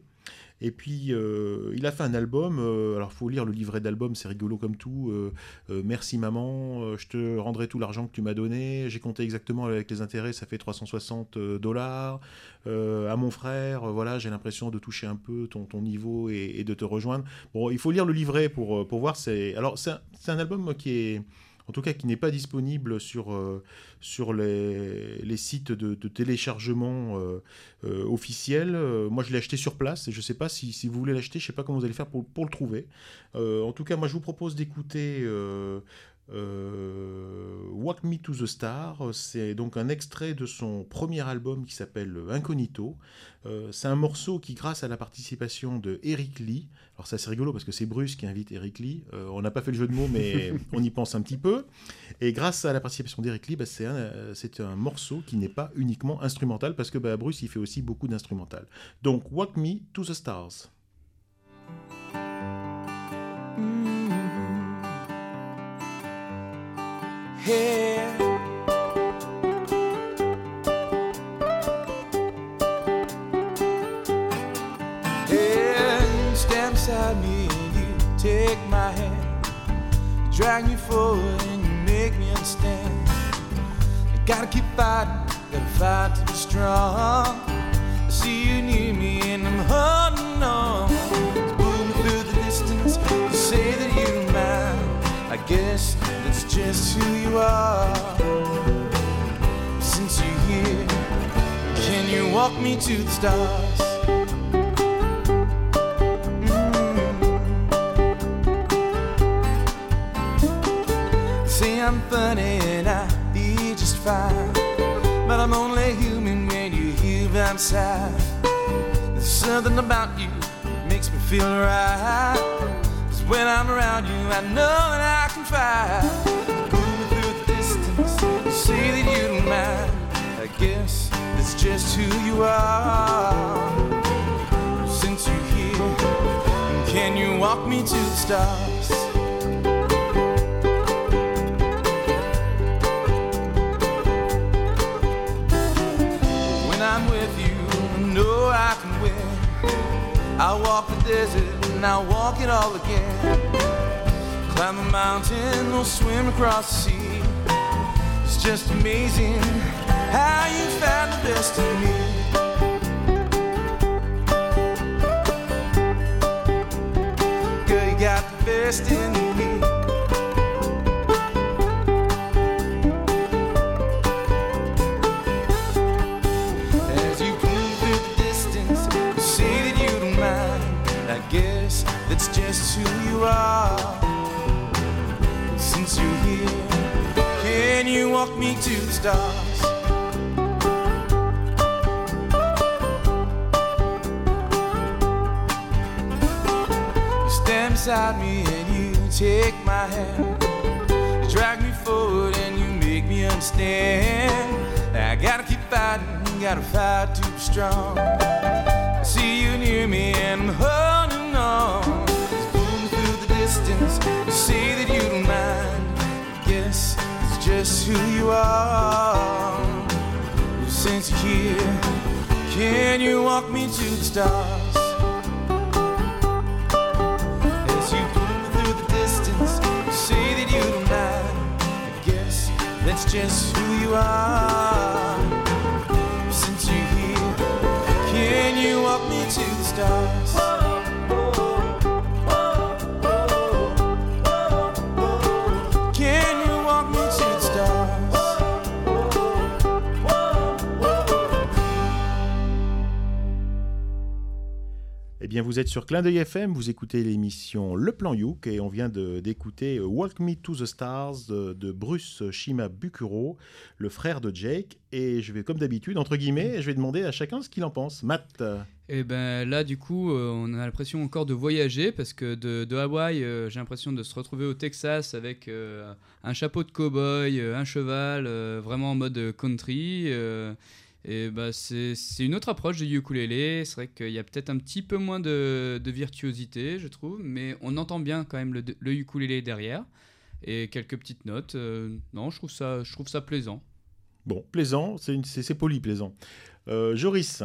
Et 0.61 0.71
puis, 0.71 1.07
euh, 1.09 1.73
il 1.75 1.85
a 1.85 1.91
fait 1.91 2.03
un 2.03 2.13
album. 2.13 2.59
euh, 2.59 2.95
alors, 2.95 3.11
faut 3.11 3.29
lire 3.29 3.45
le 3.45 3.51
livret 3.51 3.81
d'album, 3.81 4.15
c'est 4.15 4.27
rigolo 4.27 4.57
comme 4.57 4.75
tout. 4.75 5.11
euh, 5.11 5.81
merci 5.83 6.17
maman, 6.17 6.95
je 6.97 7.07
te 7.07 7.37
rendrai 7.37 7.67
tout 7.67 7.79
l'argent 7.79 8.07
que 8.07 8.11
tu 8.13 8.21
m'as 8.21 8.33
donné. 8.33 8.89
J'ai 8.89 8.99
compté 8.99 9.23
exactement 9.23 9.65
avec 9.65 9.89
les 9.89 10.01
intérêts, 10.01 10.33
ça 10.33 10.45
fait 10.45 10.57
360 10.57 11.37
euh, 11.37 11.59
dollars. 11.59 12.19
À 12.65 13.15
mon 13.15 13.31
frère, 13.31 13.87
voilà, 13.87 14.19
j'ai 14.19 14.29
l'impression 14.29 14.69
de 14.69 14.77
toucher 14.77 15.07
un 15.07 15.15
peu 15.15 15.47
ton, 15.47 15.81
niveau 15.81 16.29
et, 16.29 16.63
de 16.63 16.73
te 16.75 16.85
rejoindre. 16.85 17.25
Bon, 17.53 17.71
il 17.71 17.79
faut 17.79 17.89
lire 17.89 18.05
le 18.05 18.13
livret 18.13 18.49
pour, 18.49 18.87
pour 18.87 18.99
voir. 18.99 19.15
C'est 19.15 19.55
alors 19.55 19.79
c'est 19.79 19.91
un, 19.91 20.01
c'est 20.19 20.31
un 20.31 20.37
album 20.37 20.75
qui 20.75 20.91
est 20.91 21.21
en 21.71 21.73
tout 21.73 21.81
cas 21.81 21.93
qui 21.93 22.05
n'est 22.05 22.17
pas 22.17 22.31
disponible 22.31 22.99
sur, 22.99 23.31
euh, 23.31 23.63
sur 24.01 24.33
les, 24.33 25.19
les 25.19 25.37
sites 25.37 25.71
de, 25.71 25.95
téléchargement 26.09 27.17
euh, 27.17 27.41
euh, 27.85 28.03
officiels. 28.03 28.77
Moi, 29.09 29.23
je 29.23 29.31
l'ai 29.31 29.37
acheté 29.37 29.55
sur 29.55 29.75
place 29.75 30.09
et 30.09 30.11
je 30.11 30.17
ne 30.17 30.21
sais 30.21 30.33
pas 30.33 30.49
si, 30.49 30.73
si 30.73 30.89
vous 30.89 30.99
voulez 30.99 31.13
l'acheter, 31.13 31.39
je 31.39 31.45
ne 31.45 31.47
sais 31.47 31.53
pas 31.53 31.63
comment 31.63 31.79
vous 31.79 31.85
allez 31.85 31.93
faire 31.93 32.07
pour, 32.07 32.25
pour 32.25 32.43
le 32.43 32.51
trouver. 32.51 32.87
En 33.35 33.71
tout 33.71 33.85
cas, 33.85 33.95
moi, 33.95 34.09
je 34.09 34.13
vous 34.13 34.19
propose 34.19 34.53
d'écouter 34.53 35.25
euh, 36.29 37.67
Walk 37.71 38.03
Me 38.03 38.17
to 38.17 38.33
the 38.33 38.45
Star. 38.45 39.09
C'est 39.13 39.55
donc 39.55 39.77
un 39.77 39.89
extrait 39.89 40.33
de 40.33 40.45
son 40.45 40.83
premier 40.83 41.21
album 41.21 41.65
qui 41.65 41.75
s'appelle 41.75 42.15
Incognito. 42.29 42.97
Euh, 43.45 43.71
c'est 43.71 43.87
un 43.87 43.95
morceau 43.95 44.39
qui, 44.39 44.53
grâce 44.53 44.83
à 44.83 44.87
la 44.87 44.97
participation 44.97 45.79
de 45.79 45.99
Eric 46.03 46.39
Lee, 46.39 46.67
alors 46.95 47.07
ça 47.07 47.17
c'est 47.17 47.29
rigolo 47.29 47.51
parce 47.51 47.63
que 47.63 47.71
c'est 47.71 47.87
Bruce 47.87 48.15
qui 48.15 48.27
invite 48.27 48.51
Eric 48.51 48.77
Lee, 48.77 49.03
Euh, 49.13 49.27
on 49.31 49.41
n'a 49.41 49.49
pas 49.49 49.63
fait 49.63 49.71
le 49.71 49.77
jeu 49.77 49.87
de 49.87 49.93
mots 49.93 50.07
mais 50.07 50.53
on 50.73 50.83
y 50.83 50.91
pense 50.91 51.15
un 51.15 51.21
petit 51.21 51.37
peu, 51.37 51.65
et 52.19 52.33
grâce 52.33 52.65
à 52.65 52.73
la 52.73 52.79
participation 52.79 53.21
d'Eric 53.23 53.47
Lee, 53.47 53.55
bah, 53.55 53.65
c'est 53.65 53.87
un, 53.87 54.11
c'est 54.35 54.59
un 54.59 54.75
morceau 54.75 55.23
qui 55.25 55.37
n'est 55.37 55.49
pas 55.49 55.71
uniquement 55.75 56.21
instrumental 56.21 56.75
parce 56.75 56.91
que 56.91 56.99
bah, 56.99 57.17
Bruce 57.17 57.41
il 57.41 57.47
fait 57.47 57.59
aussi 57.59 57.81
beaucoup 57.81 58.07
d'instrumental. 58.07 58.67
Donc 59.01 59.23
Walk 59.31 59.57
Me 59.57 59.79
to 59.93 60.05
the 60.05 60.13
Stars. 60.13 60.69
Hey. 67.43 67.97
Hey, 75.25 76.35
stand 76.35 76.75
beside 76.75 77.19
me 77.23 77.47
and 77.49 77.75
you 77.75 77.97
take 78.19 78.59
my 78.69 78.91
hand. 78.91 79.47
You 80.27 80.31
drag 80.31 80.67
me 80.67 80.75
forward 80.75 81.41
and 81.41 81.63
you 81.65 81.71
make 81.91 82.15
me 82.19 82.29
understand. 82.29 83.09
You 84.13 84.19
gotta 84.27 84.45
keep 84.45 84.65
fighting, 84.77 85.11
gotta 85.51 85.65
fight 85.79 86.15
to 86.17 86.25
be 86.31 86.33
strong. 86.33 87.41
I 87.49 88.07
see 88.11 88.49
you 88.49 88.61
near 88.61 88.93
me 88.93 89.19
and 89.33 89.47
guess 95.47 95.95
that's 96.23 96.43
just 96.43 96.97
who 96.97 97.13
you 97.15 97.37
are. 97.37 97.95
Since 99.79 100.21
you're 100.21 100.39
here, 100.49 100.87
can 101.75 102.09
you 102.09 102.33
walk 102.33 102.57
me 102.59 102.75
to 102.77 102.97
the 103.03 103.11
stars? 103.11 103.81
Mm. 110.41 111.47
Say 111.47 111.81
I'm 111.81 112.01
funny 112.09 112.59
and 112.75 112.87
I 112.87 113.07
be 113.33 113.55
just 113.75 113.97
fine, 113.97 114.53
but 115.27 115.39
I'm 115.39 115.53
only 115.53 115.95
human 115.95 116.47
when 116.47 116.73
you're 116.73 116.95
here 116.95 117.27
by 117.29 117.53
my 117.53 117.57
side. 117.57 118.13
There's 119.13 119.29
something 119.29 119.77
about 119.77 120.19
you 120.19 120.29
makes 120.87 121.11
me 121.11 121.19
feel 121.19 121.45
right. 121.45 122.80
When 123.31 123.47
I'm 123.47 123.69
around 123.71 124.07
you, 124.07 124.13
I 124.27 124.41
know 124.41 124.75
that 124.91 125.01
I 125.23 125.33
can 125.33 125.45
fly. 125.45 126.01
Moving 126.69 127.07
through 127.07 127.31
the 127.39 127.45
distance, 127.55 128.11
say 128.51 128.91
that 128.91 129.05
you 129.09 129.27
don't 129.29 129.47
mind. 129.47 129.91
I 130.37 130.47
guess 130.59 131.07
that's 131.09 131.53
just 131.53 131.95
who 131.95 132.03
you 132.25 132.43
are. 132.43 133.87
Since 134.85 135.29
you're 135.29 135.45
here, 135.55 135.95
can 136.87 137.15
you 137.15 137.39
walk 137.39 137.65
me 137.65 137.77
to 137.77 137.93
the 137.93 138.15
stars? 138.17 138.89
When 146.67 146.81
I'm 146.81 147.09
with 147.09 147.39
you, 147.39 147.55
I 147.95 148.13
know 148.13 148.51
I 148.53 148.75
can 148.81 149.01
win. 149.01 150.37
I'll 150.37 150.59
walk 150.61 150.89
the 150.89 151.01
desert 151.03 151.60
and 151.81 151.87
I'll 151.87 152.05
walk 152.05 152.39
it 152.39 152.47
all 152.47 152.75
again. 152.75 153.51
Climb 154.49 154.77
a 154.77 154.83
mountain 154.91 155.73
or 155.73 155.83
swim 155.83 156.27
across 156.27 156.85
the 156.85 156.91
sea. 156.91 157.21
It's 158.23 158.37
just 158.43 158.69
amazing 158.69 159.41
how 160.13 160.45
you 160.45 160.65
found 160.79 161.11
the 161.11 161.17
best 161.27 161.57
in 161.57 161.81
me. 161.81 161.93
Girl, 167.65 167.89
you 167.89 167.97
got 167.99 168.23
the 168.29 168.45
best 168.45 168.91
in 168.91 169.11
me. 169.35 169.80
Are. 183.23 183.99
Since 185.57 185.97
you're 185.99 186.17
here, 186.25 186.49
can 187.43 187.87
you 187.87 188.09
walk 188.09 188.37
me 188.37 188.55
to 188.61 188.69
the 188.69 188.91
stars? 188.91 189.61
You 197.23 197.29
stand 197.43 197.73
beside 197.75 198.19
me 198.19 198.43
and 198.45 198.67
you 198.75 198.93
take 199.09 199.55
my 199.65 199.85
hand. 199.87 200.43
You 201.23 201.29
drag 201.29 201.61
me 201.61 201.71
forward 201.71 202.37
and 202.37 202.59
you 202.59 202.67
make 202.87 203.05
me 203.05 203.25
understand. 203.25 204.57
I 204.95 205.15
gotta 205.15 205.43
keep 205.43 205.61
fighting, 205.69 206.07
gotta 206.39 206.61
fight 206.61 207.15
to 207.15 207.21
be 207.29 207.37
strong. 207.37 207.97
I 207.97 209.03
see 209.03 209.43
you 209.43 209.57
near 209.57 209.87
me 209.87 210.13
and 210.13 210.49
I'm 210.49 210.55
holding 210.55 211.35
on. 211.35 212.20
Distance, 213.79 214.05
you 214.25 214.31
say 214.31 214.75
that 214.75 214.93
you 214.93 215.01
don't 215.09 215.25
mind. 215.25 215.83
Guess 216.45 216.97
it's 217.23 217.45
just 217.45 217.87
who 217.87 217.97
you 218.11 218.29
are. 218.29 219.87
Since 220.67 221.09
you're 221.11 221.19
here, 221.19 221.79
can 222.51 222.99
you 223.01 223.23
walk 223.23 223.49
me 223.49 223.67
to 223.67 223.83
the 223.83 224.03
stars? 224.03 224.75
As 227.75 227.93
you 227.93 228.03
pull 228.13 228.27
me 228.27 228.47
through 228.51 228.73
the 228.81 228.87
distance, 228.91 229.53
you 229.63 229.91
say 229.91 230.25
that 230.37 230.49
you 230.53 230.61
don't 230.61 230.87
mind. 230.89 231.37
I 231.61 232.01
guess 232.05 232.51
that's 232.85 233.05
just 233.11 233.55
who 233.55 233.65
you 233.83 233.91
are. 233.95 235.17
Since 236.31 236.67
you're 236.67 236.89
here, 236.97 237.33
can 238.11 238.57
you 238.57 238.81
walk 238.81 239.01
me 239.09 239.21
to 239.23 239.39
the 239.39 239.63
stars? 239.63 240.20
Bien, 255.31 255.43
vous 255.43 255.59
êtes 255.59 255.69
sur 255.69 255.85
Clin 255.85 256.01
d'œil 256.01 256.17
FM, 256.17 256.51
vous 256.51 256.69
écoutez 256.69 257.01
l'émission 257.05 257.73
Le 257.73 257.93
Plan 257.93 258.13
Youk 258.13 258.47
et 258.47 258.59
on 258.59 258.67
vient 258.67 258.89
d'écouter 258.89 259.79
Walk 259.79 260.19
Me 260.19 260.35
to 260.35 260.53
the 260.53 260.65
Stars 260.65 261.27
de, 261.29 261.71
Bruce 261.71 262.21
Shima 262.31 262.67
Bukuro, 262.67 263.37
le 263.77 263.87
frère 263.87 264.19
de 264.19 264.35
Jake. 264.35 264.77
Et 264.91 265.21
je 265.21 265.31
vais, 265.31 265.45
comme 265.45 265.57
d'habitude, 265.57 265.97
entre 265.97 266.17
guillemets, 266.17 266.61
je 266.61 266.65
vais 266.65 266.73
demander 266.73 267.03
à 267.03 267.13
chacun 267.13 267.41
ce 267.41 267.47
qu'il 267.47 267.63
en 267.63 267.69
pense. 267.69 268.03
Matt, 268.03 268.43
Et 268.89 269.05
ben 269.05 269.49
là, 269.49 269.63
du 269.63 269.77
coup, 269.77 270.11
euh, 270.11 270.33
on 270.33 270.53
a 270.53 270.65
l'impression 270.65 271.01
encore 271.01 271.25
de 271.25 271.33
voyager 271.33 271.93
parce 271.93 272.11
que 272.11 272.35
de, 272.35 272.65
de 272.65 272.75
Hawaï, 272.75 273.23
euh, 273.23 273.49
j'ai 273.49 273.61
l'impression 273.61 273.93
de 273.93 274.03
se 274.03 274.13
retrouver 274.13 274.45
au 274.45 274.53
Texas 274.53 275.13
avec 275.13 275.47
euh, 275.47 275.93
un 276.25 276.33
chapeau 276.33 276.65
de 276.65 276.71
cow-boy, 276.71 277.39
un 277.39 277.63
cheval, 277.63 278.27
vraiment 278.59 278.91
en 278.91 278.95
mode 278.95 279.33
country. 279.37 280.11
Et 281.05 281.29
bah, 281.29 281.51
c'est 281.53 281.95
c'est 281.95 282.25
une 282.25 282.35
autre 282.35 282.49
approche 282.49 282.77
du 282.77 282.97
ukulélé. 282.97 283.65
C'est 283.65 283.75
vrai 283.75 283.87
qu'il 283.89 284.11
y 284.11 284.19
a 284.19 284.23
peut-être 284.23 284.49
un 284.49 284.57
petit 284.57 284.81
peu 284.81 284.97
moins 284.97 285.19
de, 285.19 285.79
de 285.83 285.91
virtuosité, 285.91 286.79
je 286.79 286.87
trouve, 286.87 287.21
mais 287.23 287.55
on 287.61 287.77
entend 287.77 287.99
bien 287.99 288.23
quand 288.25 288.37
même 288.37 288.53
le, 288.53 288.63
le 288.79 288.93
ukulélé 288.93 289.41
derrière 289.41 289.85
et 290.43 290.69
quelques 290.69 290.97
petites 290.97 291.25
notes. 291.25 291.55
euh, 291.55 291.97
non, 292.13 292.29
je 292.31 292.37
trouve 292.37 292.51
ça, 292.51 292.83
je 292.83 292.91
trouve 292.93 293.07
ça 293.07 293.21
plaisant. 293.21 293.63
bon, 294.25 294.45
plaisant, 294.51 294.97
c'est 294.97 295.55
poli, 295.55 295.79
plaisant. 295.79 296.15
Euh, 296.67 296.95
Joris, 296.95 297.43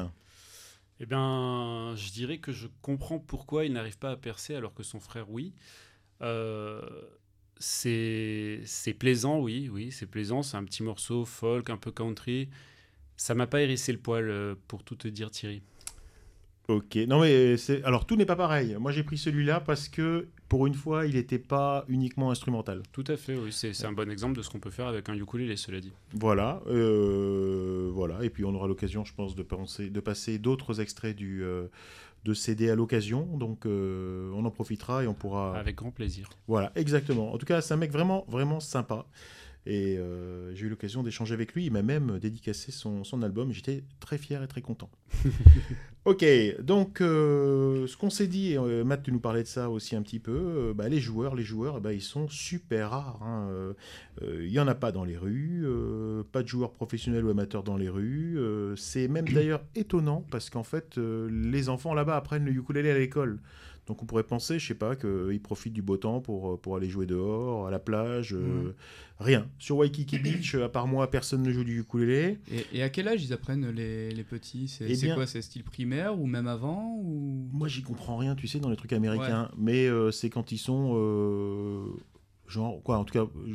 Eh 1.01 1.07
bien, 1.07 1.95
je 1.97 2.11
dirais 2.13 2.39
que 2.39 2.53
je 2.53 2.69
comprends 2.83 3.19
pourquoi 3.19 3.65
il 3.67 3.73
n'arrive 3.73 3.99
pas 3.99 4.11
à 4.13 4.17
percer 4.17 4.55
alors 4.55 4.75
que 4.75 4.83
son 4.83 5.01
frère, 5.01 5.31
oui. 5.31 5.53
Euh, 6.23 6.83
c'est 7.59 8.61
c'est 8.67 8.95
plaisant, 8.95 9.41
oui, 9.41 9.69
oui, 9.71 9.93
c'est 9.93 10.07
plaisant. 10.07 10.43
C'est 10.43 10.57
un 10.57 10.65
petit 10.65 10.83
morceau 10.83 11.25
folk, 11.25 11.71
un 11.71 11.77
peu 11.79 11.93
country. 11.93 12.49
Ça 13.17 13.35
m'a 13.35 13.47
pas 13.47 13.63
hérissé 13.63 13.93
le 13.93 13.99
poil, 13.99 14.29
euh, 14.29 14.55
pour 14.69 14.83
tout 14.85 14.97
te 14.97 15.09
dire, 15.09 15.31
Thierry. 15.31 15.63
ok. 16.69 16.97
Non, 17.09 17.21
mais 17.21 17.57
c'est. 17.57 17.83
Alors, 17.85 18.07
tout 18.07 18.17
n'est 18.17 18.27
pas 18.27 18.37
pareil. 18.37 18.77
Moi, 18.79 18.93
j'ai 18.93 19.03
pris 19.03 19.19
celui-là 19.19 19.61
parce 19.61 19.89
que, 19.89 20.29
pour 20.49 20.67
une 20.67 20.75
fois, 20.75 21.07
il 21.07 21.15
n'était 21.15 21.39
pas 21.39 21.85
uniquement 21.89 22.31
instrumental. 22.31 22.83
Tout 22.93 23.05
à 23.09 23.17
fait, 23.17 23.37
oui. 23.37 23.53
C'est 23.53 23.73
c'est 23.73 23.87
un 23.87 23.93
bon 23.93 24.11
exemple 24.11 24.37
de 24.37 24.43
ce 24.43 24.51
qu'on 24.51 24.61
peut 24.61 24.71
faire 24.71 24.87
avec 24.87 25.09
un 25.09 25.15
ukulélé, 25.15 25.57
cela 25.57 25.81
dit. 25.81 25.93
Voilà, 26.13 26.63
euh, 26.67 27.91
voilà. 27.93 28.23
Et 28.23 28.31
puis 28.31 28.45
on 28.45 28.55
aura 28.55 28.69
l'occasion, 28.69 29.05
je 29.05 29.15
pense, 29.15 29.35
de, 29.35 29.43
penser, 29.43 29.91
de 29.91 30.01
passer 30.01 30.39
d'autres 30.39 30.81
extraits 30.81 31.17
du, 31.17 31.43
euh, 31.43 31.67
de 32.25 32.35
CD 32.35 32.71
à 32.71 32.75
l'occasion. 32.75 33.25
Donc 33.37 33.67
euh, 33.67 34.31
on 34.35 34.45
en 34.45 34.51
profitera 34.51 35.03
et 35.03 35.07
on 35.07 35.15
pourra. 35.15 35.57
Avec 35.59 35.77
grand 35.77 35.91
plaisir. 35.91 36.29
Voilà, 36.47 36.71
exactement. 36.77 37.33
En 37.33 37.39
tout 37.39 37.47
cas, 37.47 37.61
c'est 37.61 37.75
un 37.75 37.79
mec 37.79 37.91
vraiment, 37.91 38.25
vraiment 38.29 38.61
sympa. 38.61 39.07
Et 39.67 39.99
euh, 39.99 40.55
j'ai 40.55 40.67
eu 40.67 40.69
l'occasion 40.69 41.03
d'échanger 41.03 41.35
avec 41.35 41.53
lui. 41.53 41.67
Il 41.67 41.73
m'a 41.73 41.83
même 41.83 42.19
dédicacé 42.21 42.71
son, 42.71 43.03
son 43.03 43.23
album. 43.23 43.53
J'étais 43.53 43.83
très 43.99 44.17
fier 44.17 44.41
et 44.43 44.47
très 44.47 44.61
content. 44.61 44.91
ok, 46.05 46.25
donc 46.63 47.01
euh, 47.01 47.89
ce 47.89 47.97
qu'on 47.97 48.11
s'est 48.11 48.29
dit, 48.29 48.53
et, 48.53 48.59
euh, 48.59 48.85
Matt, 48.85 49.03
tu 49.03 49.11
nous 49.11 49.19
parlais 49.19 49.43
de 49.43 49.49
ça 49.49 49.69
aussi 49.69 49.97
un 49.97 50.03
petit 50.03 50.21
peu. 50.21 50.73
bah, 50.73 50.89
les 50.89 51.01
joueurs, 51.01 51.35
les 51.35 51.43
joueurs, 51.43 51.81
bah, 51.81 51.93
ils 51.93 52.01
sont 52.01 52.29
super 52.29 52.91
rares. 52.91 53.23
hein. 53.25 53.75
Il 54.23 54.51
n'y 54.51 54.61
en 54.61 54.69
a 54.69 54.75
pas 54.75 54.93
dans 54.93 55.05
les 55.05 55.17
rues, 55.17 55.67
pas 56.33 56.43
de 56.43 56.49
joueurs 56.49 56.73
professionnels 56.73 57.25
ou 57.25 57.31
amateurs 57.31 57.65
dans 57.65 57.77
les 57.77 57.89
rues. 57.89 58.39
c'est 58.77 59.09
même 59.09 59.29
d'ailleurs 59.29 59.63
étonnant 59.75 60.25
parce 60.31 60.49
qu'en 60.49 60.63
fait, 60.63 60.97
les 60.97 61.69
enfants 61.69 61.93
là-bas 61.93 62.17
apprennent 62.17 62.45
le 62.45 62.53
ukulélé 62.53 62.91
à 62.91 62.99
l'école. 62.99 63.41
Donc 63.87 64.03
on 64.03 64.07
pourrait 64.07 64.25
penser, 64.25 64.59
je 64.59 64.67
sais 64.67 64.75
pas, 64.75 64.97
qu'ils 64.97 65.41
profitent 65.41 65.73
du 65.73 65.83
beau 65.83 65.97
temps 65.97 66.21
pour, 66.21 66.53
euh, 66.53 66.57
pour 66.57 66.75
aller 66.77 66.89
jouer 66.89 67.07
dehors, 67.07 67.69
à 67.69 67.71
la 67.71 67.79
plage. 67.79 68.35
euh, 68.35 68.75
Rien. 69.21 69.49
Sur 69.59 69.77
Waikiki 69.79 70.19
Beach, 70.19 70.57
à 70.57 70.69
part 70.69 70.87
moi, 70.89 71.09
personne 71.11 71.43
ne 71.43 71.51
joue 71.53 71.63
du 71.65 71.81
ukulélé. 71.81 72.39
Et, 72.51 72.79
et 72.79 72.83
à 72.83 72.89
quel 72.91 73.07
âge 73.09 73.23
ils 73.25 73.33
apprennent 73.33 73.71
les, 73.71 74.11
les 74.11 74.25
petits? 74.25 74.69
C'est 74.69 74.91
Eh 74.91 75.15
quoi 75.15 75.27
C'est 75.27 75.41
style 75.41 75.63
primaire 75.65 76.19
ou 76.19 76.27
même 76.27 76.49
avant 76.49 76.97
ou... 77.01 77.49
Moi, 77.53 77.69
j'y 77.69 77.83
comprends 77.83 78.17
rien, 78.17 78.35
tu 78.35 78.47
sais, 78.49 78.59
dans 78.59 78.71
les 78.71 78.77
trucs 78.77 78.93
américains. 78.93 79.51
Mais 79.57 79.87
euh, 79.87 80.11
c'est 80.11 80.31
quand 80.31 80.51
ils 80.53 80.59
sont. 80.59 80.93
euh, 80.97 81.87
genre, 82.49 82.83
quoi, 82.83 82.99
en 82.99 83.05
tout 83.05 83.13
cas, 83.15 83.27
je- 83.47 83.53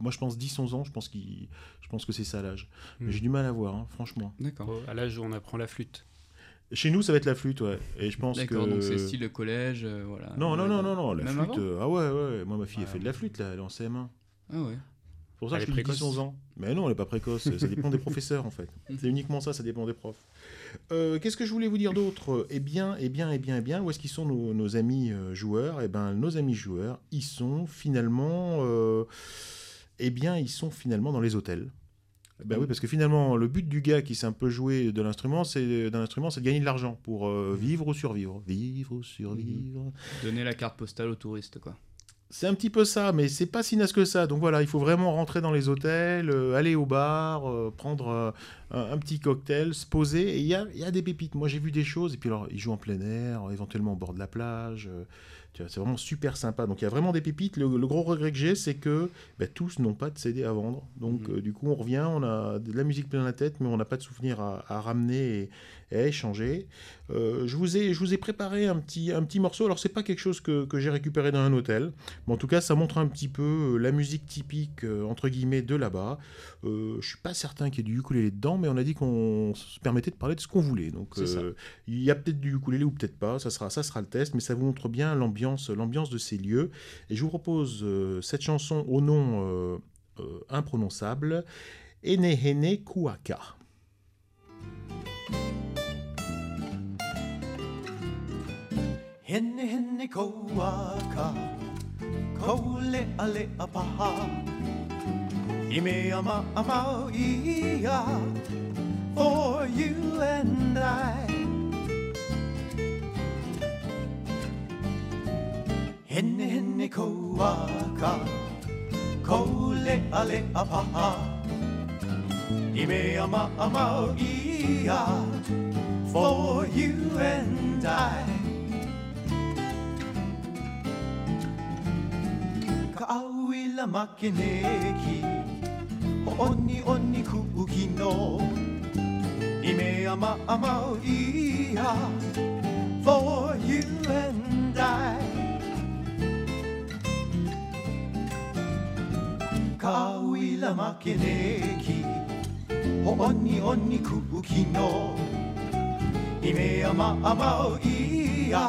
moi 0.00 0.10
je 0.10 0.18
pense 0.18 0.36
10-11 0.38 0.74
ans, 0.74 0.82
je 0.84 0.90
pense, 0.92 1.10
je 1.12 1.88
pense 1.88 2.04
que 2.04 2.12
c'est 2.12 2.24
ça 2.24 2.40
l'âge. 2.42 2.68
Mais 3.00 3.08
Mm. 3.08 3.10
j'ai 3.10 3.20
du 3.20 3.28
mal 3.28 3.44
à 3.46 3.52
voir, 3.52 3.74
hein, 3.76 3.86
franchement. 3.90 4.32
D'accord. 4.40 4.68
Oh, 4.70 4.80
à 4.88 4.94
l'âge 4.94 5.18
où 5.18 5.22
on 5.24 5.32
apprend 5.32 5.58
la 5.58 5.66
flûte. 5.66 6.06
Chez 6.72 6.90
nous, 6.90 7.02
ça 7.02 7.12
va 7.12 7.18
être 7.18 7.26
la 7.26 7.34
flûte, 7.34 7.60
ouais. 7.60 7.78
Et 7.98 8.10
je 8.10 8.18
pense 8.18 8.38
que. 8.38 8.54
D'accord, 8.54 8.66
donc 8.66 8.82
c'est 8.82 8.98
style 8.98 9.28
collège, 9.30 9.82
euh, 9.84 10.04
voilà. 10.06 10.32
Non, 10.38 10.56
non, 10.56 10.66
non, 10.68 10.82
non, 10.82 10.94
non, 10.96 11.12
la 11.14 11.24
Même 11.24 11.34
flûte. 11.34 11.50
avant 11.50 11.58
euh, 11.60 11.78
ah 11.80 11.88
ouais, 11.88 12.38
ouais. 12.38 12.44
Moi, 12.44 12.56
ma 12.56 12.66
fille, 12.66 12.80
elle 12.82 12.86
Ah, 12.88 12.92
fait 12.92 12.98
de 12.98 13.04
la 13.04 13.12
flûte, 13.12 13.38
là, 13.38 13.50
elle 13.52 13.58
est 13.58 13.62
en 13.62 13.68
CM1. 13.68 14.06
Ah 14.52 14.62
ouais. 14.62 14.74
C'est 15.34 15.38
pour 15.38 15.50
ça 15.50 15.56
Elle 15.56 15.66
que 15.66 15.72
je 15.72 15.72
est 15.80 15.82
te 15.82 15.90
dis 15.90 15.96
précoce. 15.98 16.16
10-11 16.16 16.18
ans. 16.20 16.34
Mais 16.56 16.74
non, 16.74 16.82
elle 16.84 16.90
n'est 16.90 16.94
pas 16.94 17.04
précoce. 17.04 17.42
ça 17.58 17.66
dépend 17.66 17.90
des 17.90 17.98
professeurs, 18.06 18.46
en 18.46 18.50
fait. 18.50 18.68
C'est 19.00 19.08
uniquement 19.08 19.40
ça, 19.40 19.52
ça 19.52 19.62
dépend 19.62 19.84
des 19.86 19.92
profs. 19.92 20.24
Euh, 20.92 21.18
Qu'est-ce 21.18 21.36
que 21.36 21.44
je 21.44 21.52
voulais 21.52 21.66
vous 21.68 21.78
dire 21.78 21.92
d'autre? 21.92 22.46
Eh 22.48 22.60
bien, 22.60 22.96
eh 23.00 23.08
bien, 23.08 23.30
eh 23.32 23.38
bien, 23.38 23.58
eh 23.58 23.60
bien, 23.60 23.82
où 23.82 23.90
est-ce 23.90 23.98
qu'ils 23.98 24.08
sont 24.10 24.24
nos, 24.24 24.54
nos 24.54 24.76
amis 24.76 25.10
euh, 25.12 25.34
joueurs? 25.34 25.82
Eh 25.82 25.88
bien, 25.88 26.14
nos 26.14 26.36
amis 26.36 26.54
joueurs, 26.54 27.00
ils 27.10 27.22
sont 27.22 27.66
finalement... 27.66 28.58
euh, 28.60 29.04
eh 29.98 30.10
bien, 30.10 30.38
ils 30.38 30.48
sont 30.48 30.70
finalement 30.70 31.12
dans 31.12 31.20
les 31.20 31.34
hôtels. 31.34 31.70
Ben 32.44 32.58
oui, 32.58 32.66
parce 32.66 32.80
que 32.80 32.86
finalement, 32.86 33.36
le 33.36 33.46
but 33.46 33.68
du 33.68 33.80
gars 33.80 34.02
qui 34.02 34.14
s'est 34.14 34.26
un 34.26 34.32
peu 34.32 34.50
joué 34.50 34.90
de 34.90 35.02
l'instrument, 35.02 35.44
c'est 35.44 35.90
d'un 35.90 36.00
instrument, 36.00 36.30
c'est 36.30 36.40
de 36.40 36.46
gagner 36.46 36.60
de 36.60 36.64
l'argent 36.64 36.98
pour 37.04 37.28
euh, 37.28 37.56
vivre 37.58 37.86
ou 37.86 37.94
survivre. 37.94 38.42
Vivre 38.46 38.92
ou 38.92 39.02
survivre. 39.02 39.92
Donner 40.24 40.42
la 40.42 40.54
carte 40.54 40.76
postale 40.76 41.08
aux 41.08 41.14
touristes, 41.14 41.60
quoi. 41.60 41.76
C'est 42.30 42.46
un 42.46 42.54
petit 42.54 42.70
peu 42.70 42.86
ça, 42.86 43.12
mais 43.12 43.28
c'est 43.28 43.44
pas 43.44 43.62
si 43.62 43.76
naze 43.76 43.92
que 43.92 44.06
ça. 44.06 44.26
Donc 44.26 44.40
voilà, 44.40 44.62
il 44.62 44.66
faut 44.66 44.78
vraiment 44.78 45.12
rentrer 45.12 45.42
dans 45.42 45.52
les 45.52 45.68
hôtels, 45.68 46.30
euh, 46.30 46.54
aller 46.54 46.74
au 46.74 46.86
bar, 46.86 47.46
euh, 47.46 47.70
prendre 47.76 48.34
un, 48.70 48.80
un 48.92 48.96
petit 48.96 49.20
cocktail, 49.20 49.74
se 49.74 49.84
poser. 49.84 50.36
Et 50.36 50.38
il 50.38 50.46
y 50.46 50.54
a, 50.54 50.64
il 50.72 50.80
y 50.80 50.84
a 50.84 50.90
des 50.90 51.02
pépites. 51.02 51.34
Moi, 51.34 51.46
j'ai 51.46 51.58
vu 51.58 51.70
des 51.70 51.84
choses. 51.84 52.14
Et 52.14 52.16
puis 52.16 52.30
alors, 52.30 52.48
ils 52.50 52.58
jouent 52.58 52.72
en 52.72 52.78
plein 52.78 53.00
air, 53.02 53.42
éventuellement 53.52 53.92
au 53.92 53.96
bord 53.96 54.14
de 54.14 54.18
la 54.18 54.26
plage. 54.26 54.88
C'est 55.54 55.76
vraiment 55.80 55.96
super 55.96 56.36
sympa. 56.36 56.66
Donc 56.66 56.80
il 56.80 56.84
y 56.84 56.86
a 56.86 56.90
vraiment 56.90 57.12
des 57.12 57.20
pépites. 57.20 57.56
Le, 57.56 57.64
le 57.76 57.86
gros 57.86 58.02
regret 58.02 58.32
que 58.32 58.38
j'ai, 58.38 58.54
c'est 58.54 58.74
que 58.74 59.10
ben, 59.38 59.48
tous 59.52 59.78
n'ont 59.78 59.94
pas 59.94 60.10
de 60.10 60.18
CD 60.18 60.44
à 60.44 60.52
vendre. 60.52 60.86
Donc 61.00 61.28
Mhm. 61.28 61.36
euh, 61.36 61.40
du 61.40 61.52
coup, 61.52 61.68
on 61.68 61.74
revient, 61.74 62.04
on 62.08 62.22
a 62.22 62.58
de 62.58 62.72
la 62.72 62.84
musique 62.84 63.08
plein 63.08 63.22
la 63.24 63.32
tête, 63.32 63.56
mais 63.60 63.66
on 63.68 63.76
n'a 63.76 63.84
pas 63.84 63.96
de 63.96 64.02
souvenirs 64.02 64.40
à, 64.40 64.64
à 64.68 64.80
ramener 64.80 65.40
et, 65.42 65.50
et 65.90 65.96
à 65.98 66.06
échanger. 66.06 66.66
Euh, 67.10 67.46
je, 67.46 67.56
vous 67.56 67.76
ai, 67.76 67.92
je 67.92 67.98
vous 67.98 68.14
ai 68.14 68.16
préparé 68.16 68.66
un 68.66 68.76
petit, 68.76 69.12
un 69.12 69.22
petit 69.22 69.40
morceau. 69.40 69.66
Alors, 69.66 69.78
c'est 69.78 69.90
pas 69.90 70.02
quelque 70.02 70.20
chose 70.20 70.40
que, 70.40 70.64
que 70.64 70.78
j'ai 70.80 70.88
récupéré 70.88 71.30
dans 71.32 71.40
un 71.40 71.52
hôtel. 71.52 71.92
Mais 72.26 72.32
en 72.32 72.38
tout 72.38 72.46
cas, 72.46 72.62
ça 72.62 72.74
montre 72.74 72.96
un 72.96 73.06
petit 73.06 73.28
peu 73.28 73.42
euh, 73.74 73.76
la 73.76 73.92
musique 73.92 74.24
typique, 74.24 74.84
entre 75.06 75.28
guillemets, 75.28 75.60
de 75.62 75.74
là-bas. 75.76 76.18
Euh, 76.64 76.96
je 77.02 77.08
suis 77.08 77.18
pas 77.18 77.34
certain 77.34 77.68
qu'il 77.68 77.86
y 77.86 77.90
ait 77.90 77.92
du 77.92 77.98
ukulélé 78.00 78.30
dedans, 78.30 78.56
mais 78.56 78.68
on 78.68 78.76
a 78.78 78.84
dit 78.84 78.94
qu'on 78.94 79.52
se 79.54 79.78
permettait 79.80 80.10
de 80.10 80.16
parler 80.16 80.34
de 80.34 80.40
ce 80.40 80.48
qu'on 80.48 80.60
voulait. 80.60 80.90
Donc, 80.90 81.14
il 81.88 82.02
y 82.02 82.10
a 82.10 82.14
peut-être 82.14 82.40
du 82.40 82.54
ukulélé 82.54 82.84
ou 82.84 82.90
peut-être 82.90 83.18
pas. 83.18 83.38
Ça 83.38 83.50
sera, 83.50 83.68
ça 83.68 83.82
sera 83.82 84.00
le 84.00 84.06
test, 84.06 84.34
mais 84.34 84.40
ça 84.40 84.54
vous 84.54 84.64
montre 84.64 84.88
bien 84.88 85.14
l'ambiance, 85.14 85.41
l'ambiance 85.68 86.10
de 86.10 86.18
ces 86.18 86.38
lieux. 86.38 86.70
Et 87.10 87.16
je 87.16 87.22
vous 87.22 87.28
propose 87.28 87.82
euh, 87.82 88.20
cette 88.20 88.42
chanson 88.42 88.84
au 88.88 89.00
nom 89.00 89.44
euh, 89.44 89.78
euh, 90.20 90.40
imprononçable, 90.48 91.44
Enehene 92.04 92.82
Kuaka. 92.84 93.38
Hene 99.32 99.64
hene 99.64 100.08
koaka 100.10 101.32
Ko 102.38 102.78
le 102.80 103.00
a 103.16 103.26
le 103.28 103.48
a 103.58 103.66
paha 103.66 104.12
I 105.70 105.80
me 105.80 106.12
ama 106.12 106.44
For 109.14 109.66
you 109.66 110.20
and 110.20 110.78
I 110.78 111.41
Hene 116.12 116.46
hene 116.54 116.88
koaka 116.88 118.12
Ko 119.26 119.38
le 119.84 119.94
a 120.12 120.24
le 120.30 120.38
a 120.54 120.62
paha 120.70 121.08
I 122.76 122.84
me 122.86 123.16
ama 123.16 123.48
ama 123.58 124.14
ia 124.18 125.00
For 126.12 126.66
you 126.66 127.16
and 127.18 127.86
I. 127.86 128.24
Ka 132.96 133.04
auila 133.16 133.86
makeneki 133.94 135.18
o 136.28 136.32
oni 136.48 136.82
oni 136.84 137.22
kuuki 137.24 137.88
no. 137.96 138.12
I 139.64 139.72
mea 139.72 140.14
ma 140.16 140.36
amau 140.46 141.00
ia 141.04 141.96
for 143.02 143.56
you 143.64 143.84
and 144.08 144.78
I 144.78 145.11
ka 149.82 149.92
auila 150.14 150.70
makeneki 150.78 151.98
o 153.08 153.12
oni 153.28 153.56
oni 153.70 153.98
kuuki 153.98 154.62
no 154.74 154.90
i 156.48 156.52
mea 156.56 156.92
ma 157.00 157.08
amau 157.30 157.78
ia. 157.82 158.66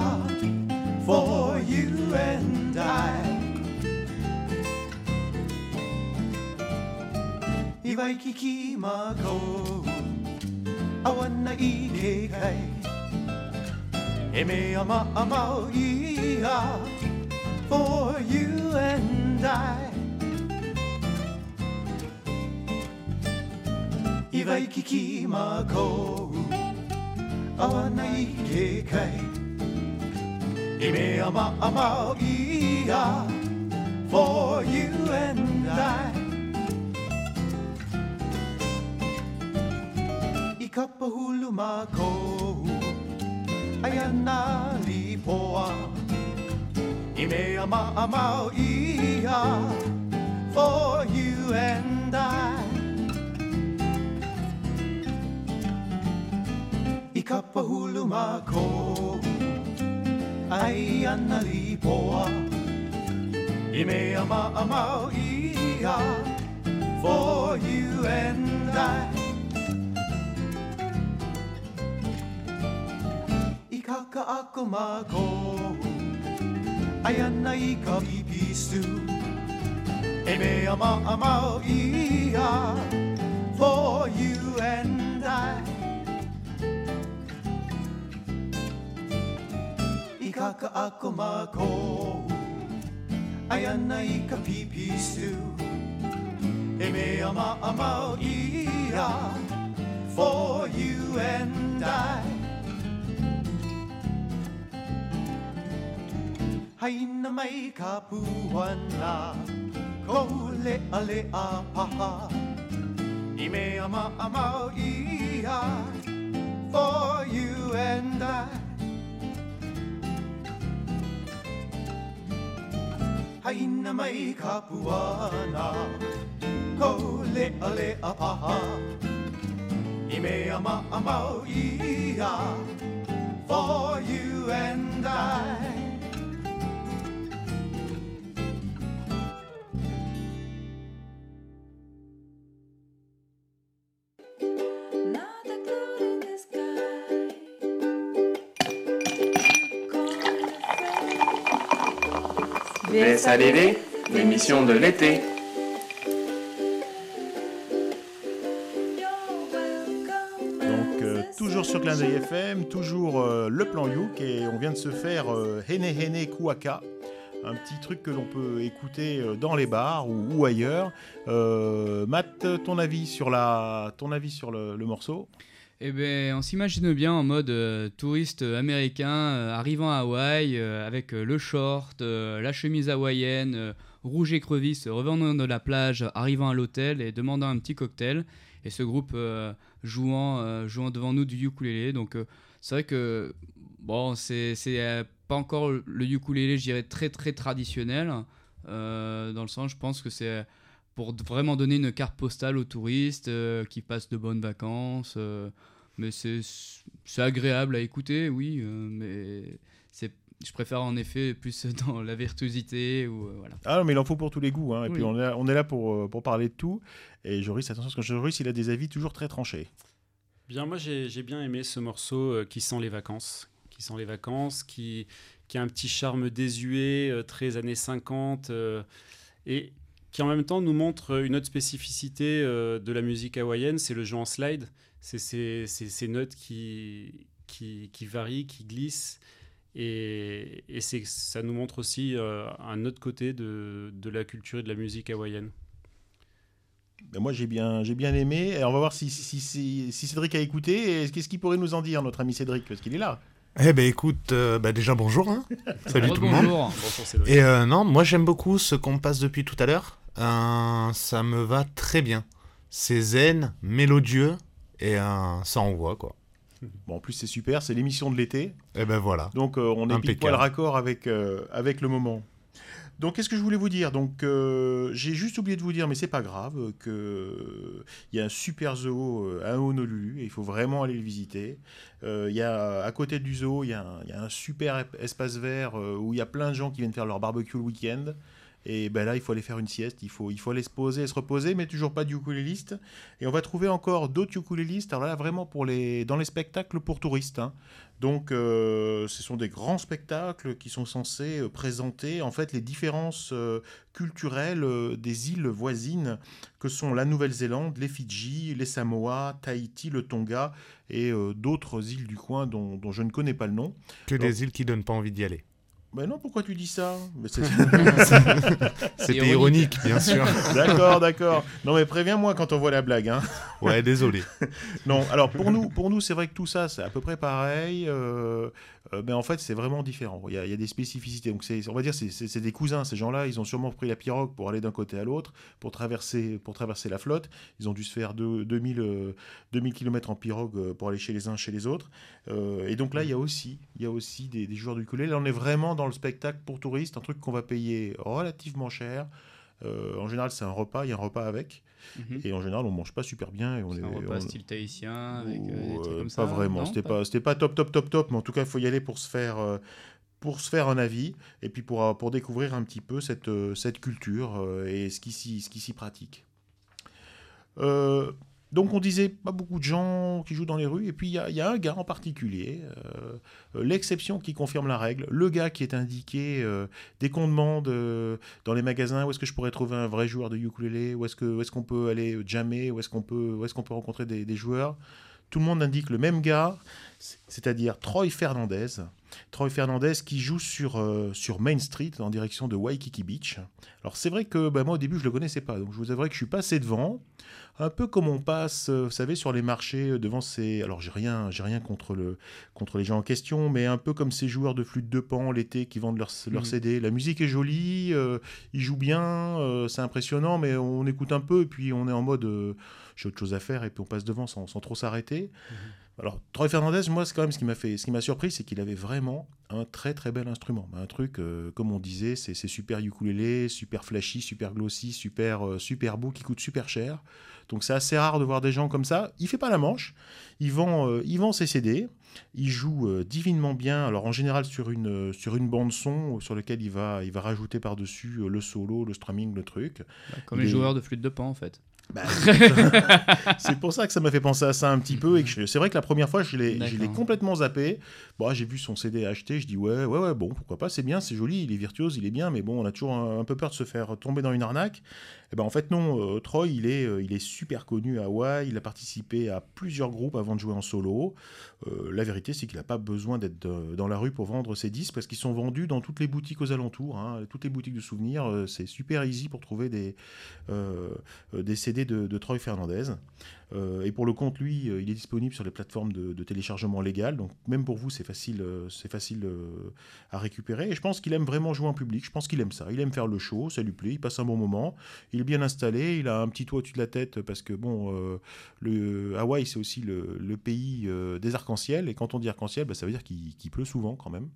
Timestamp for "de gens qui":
286.50-286.80, 369.58-370.36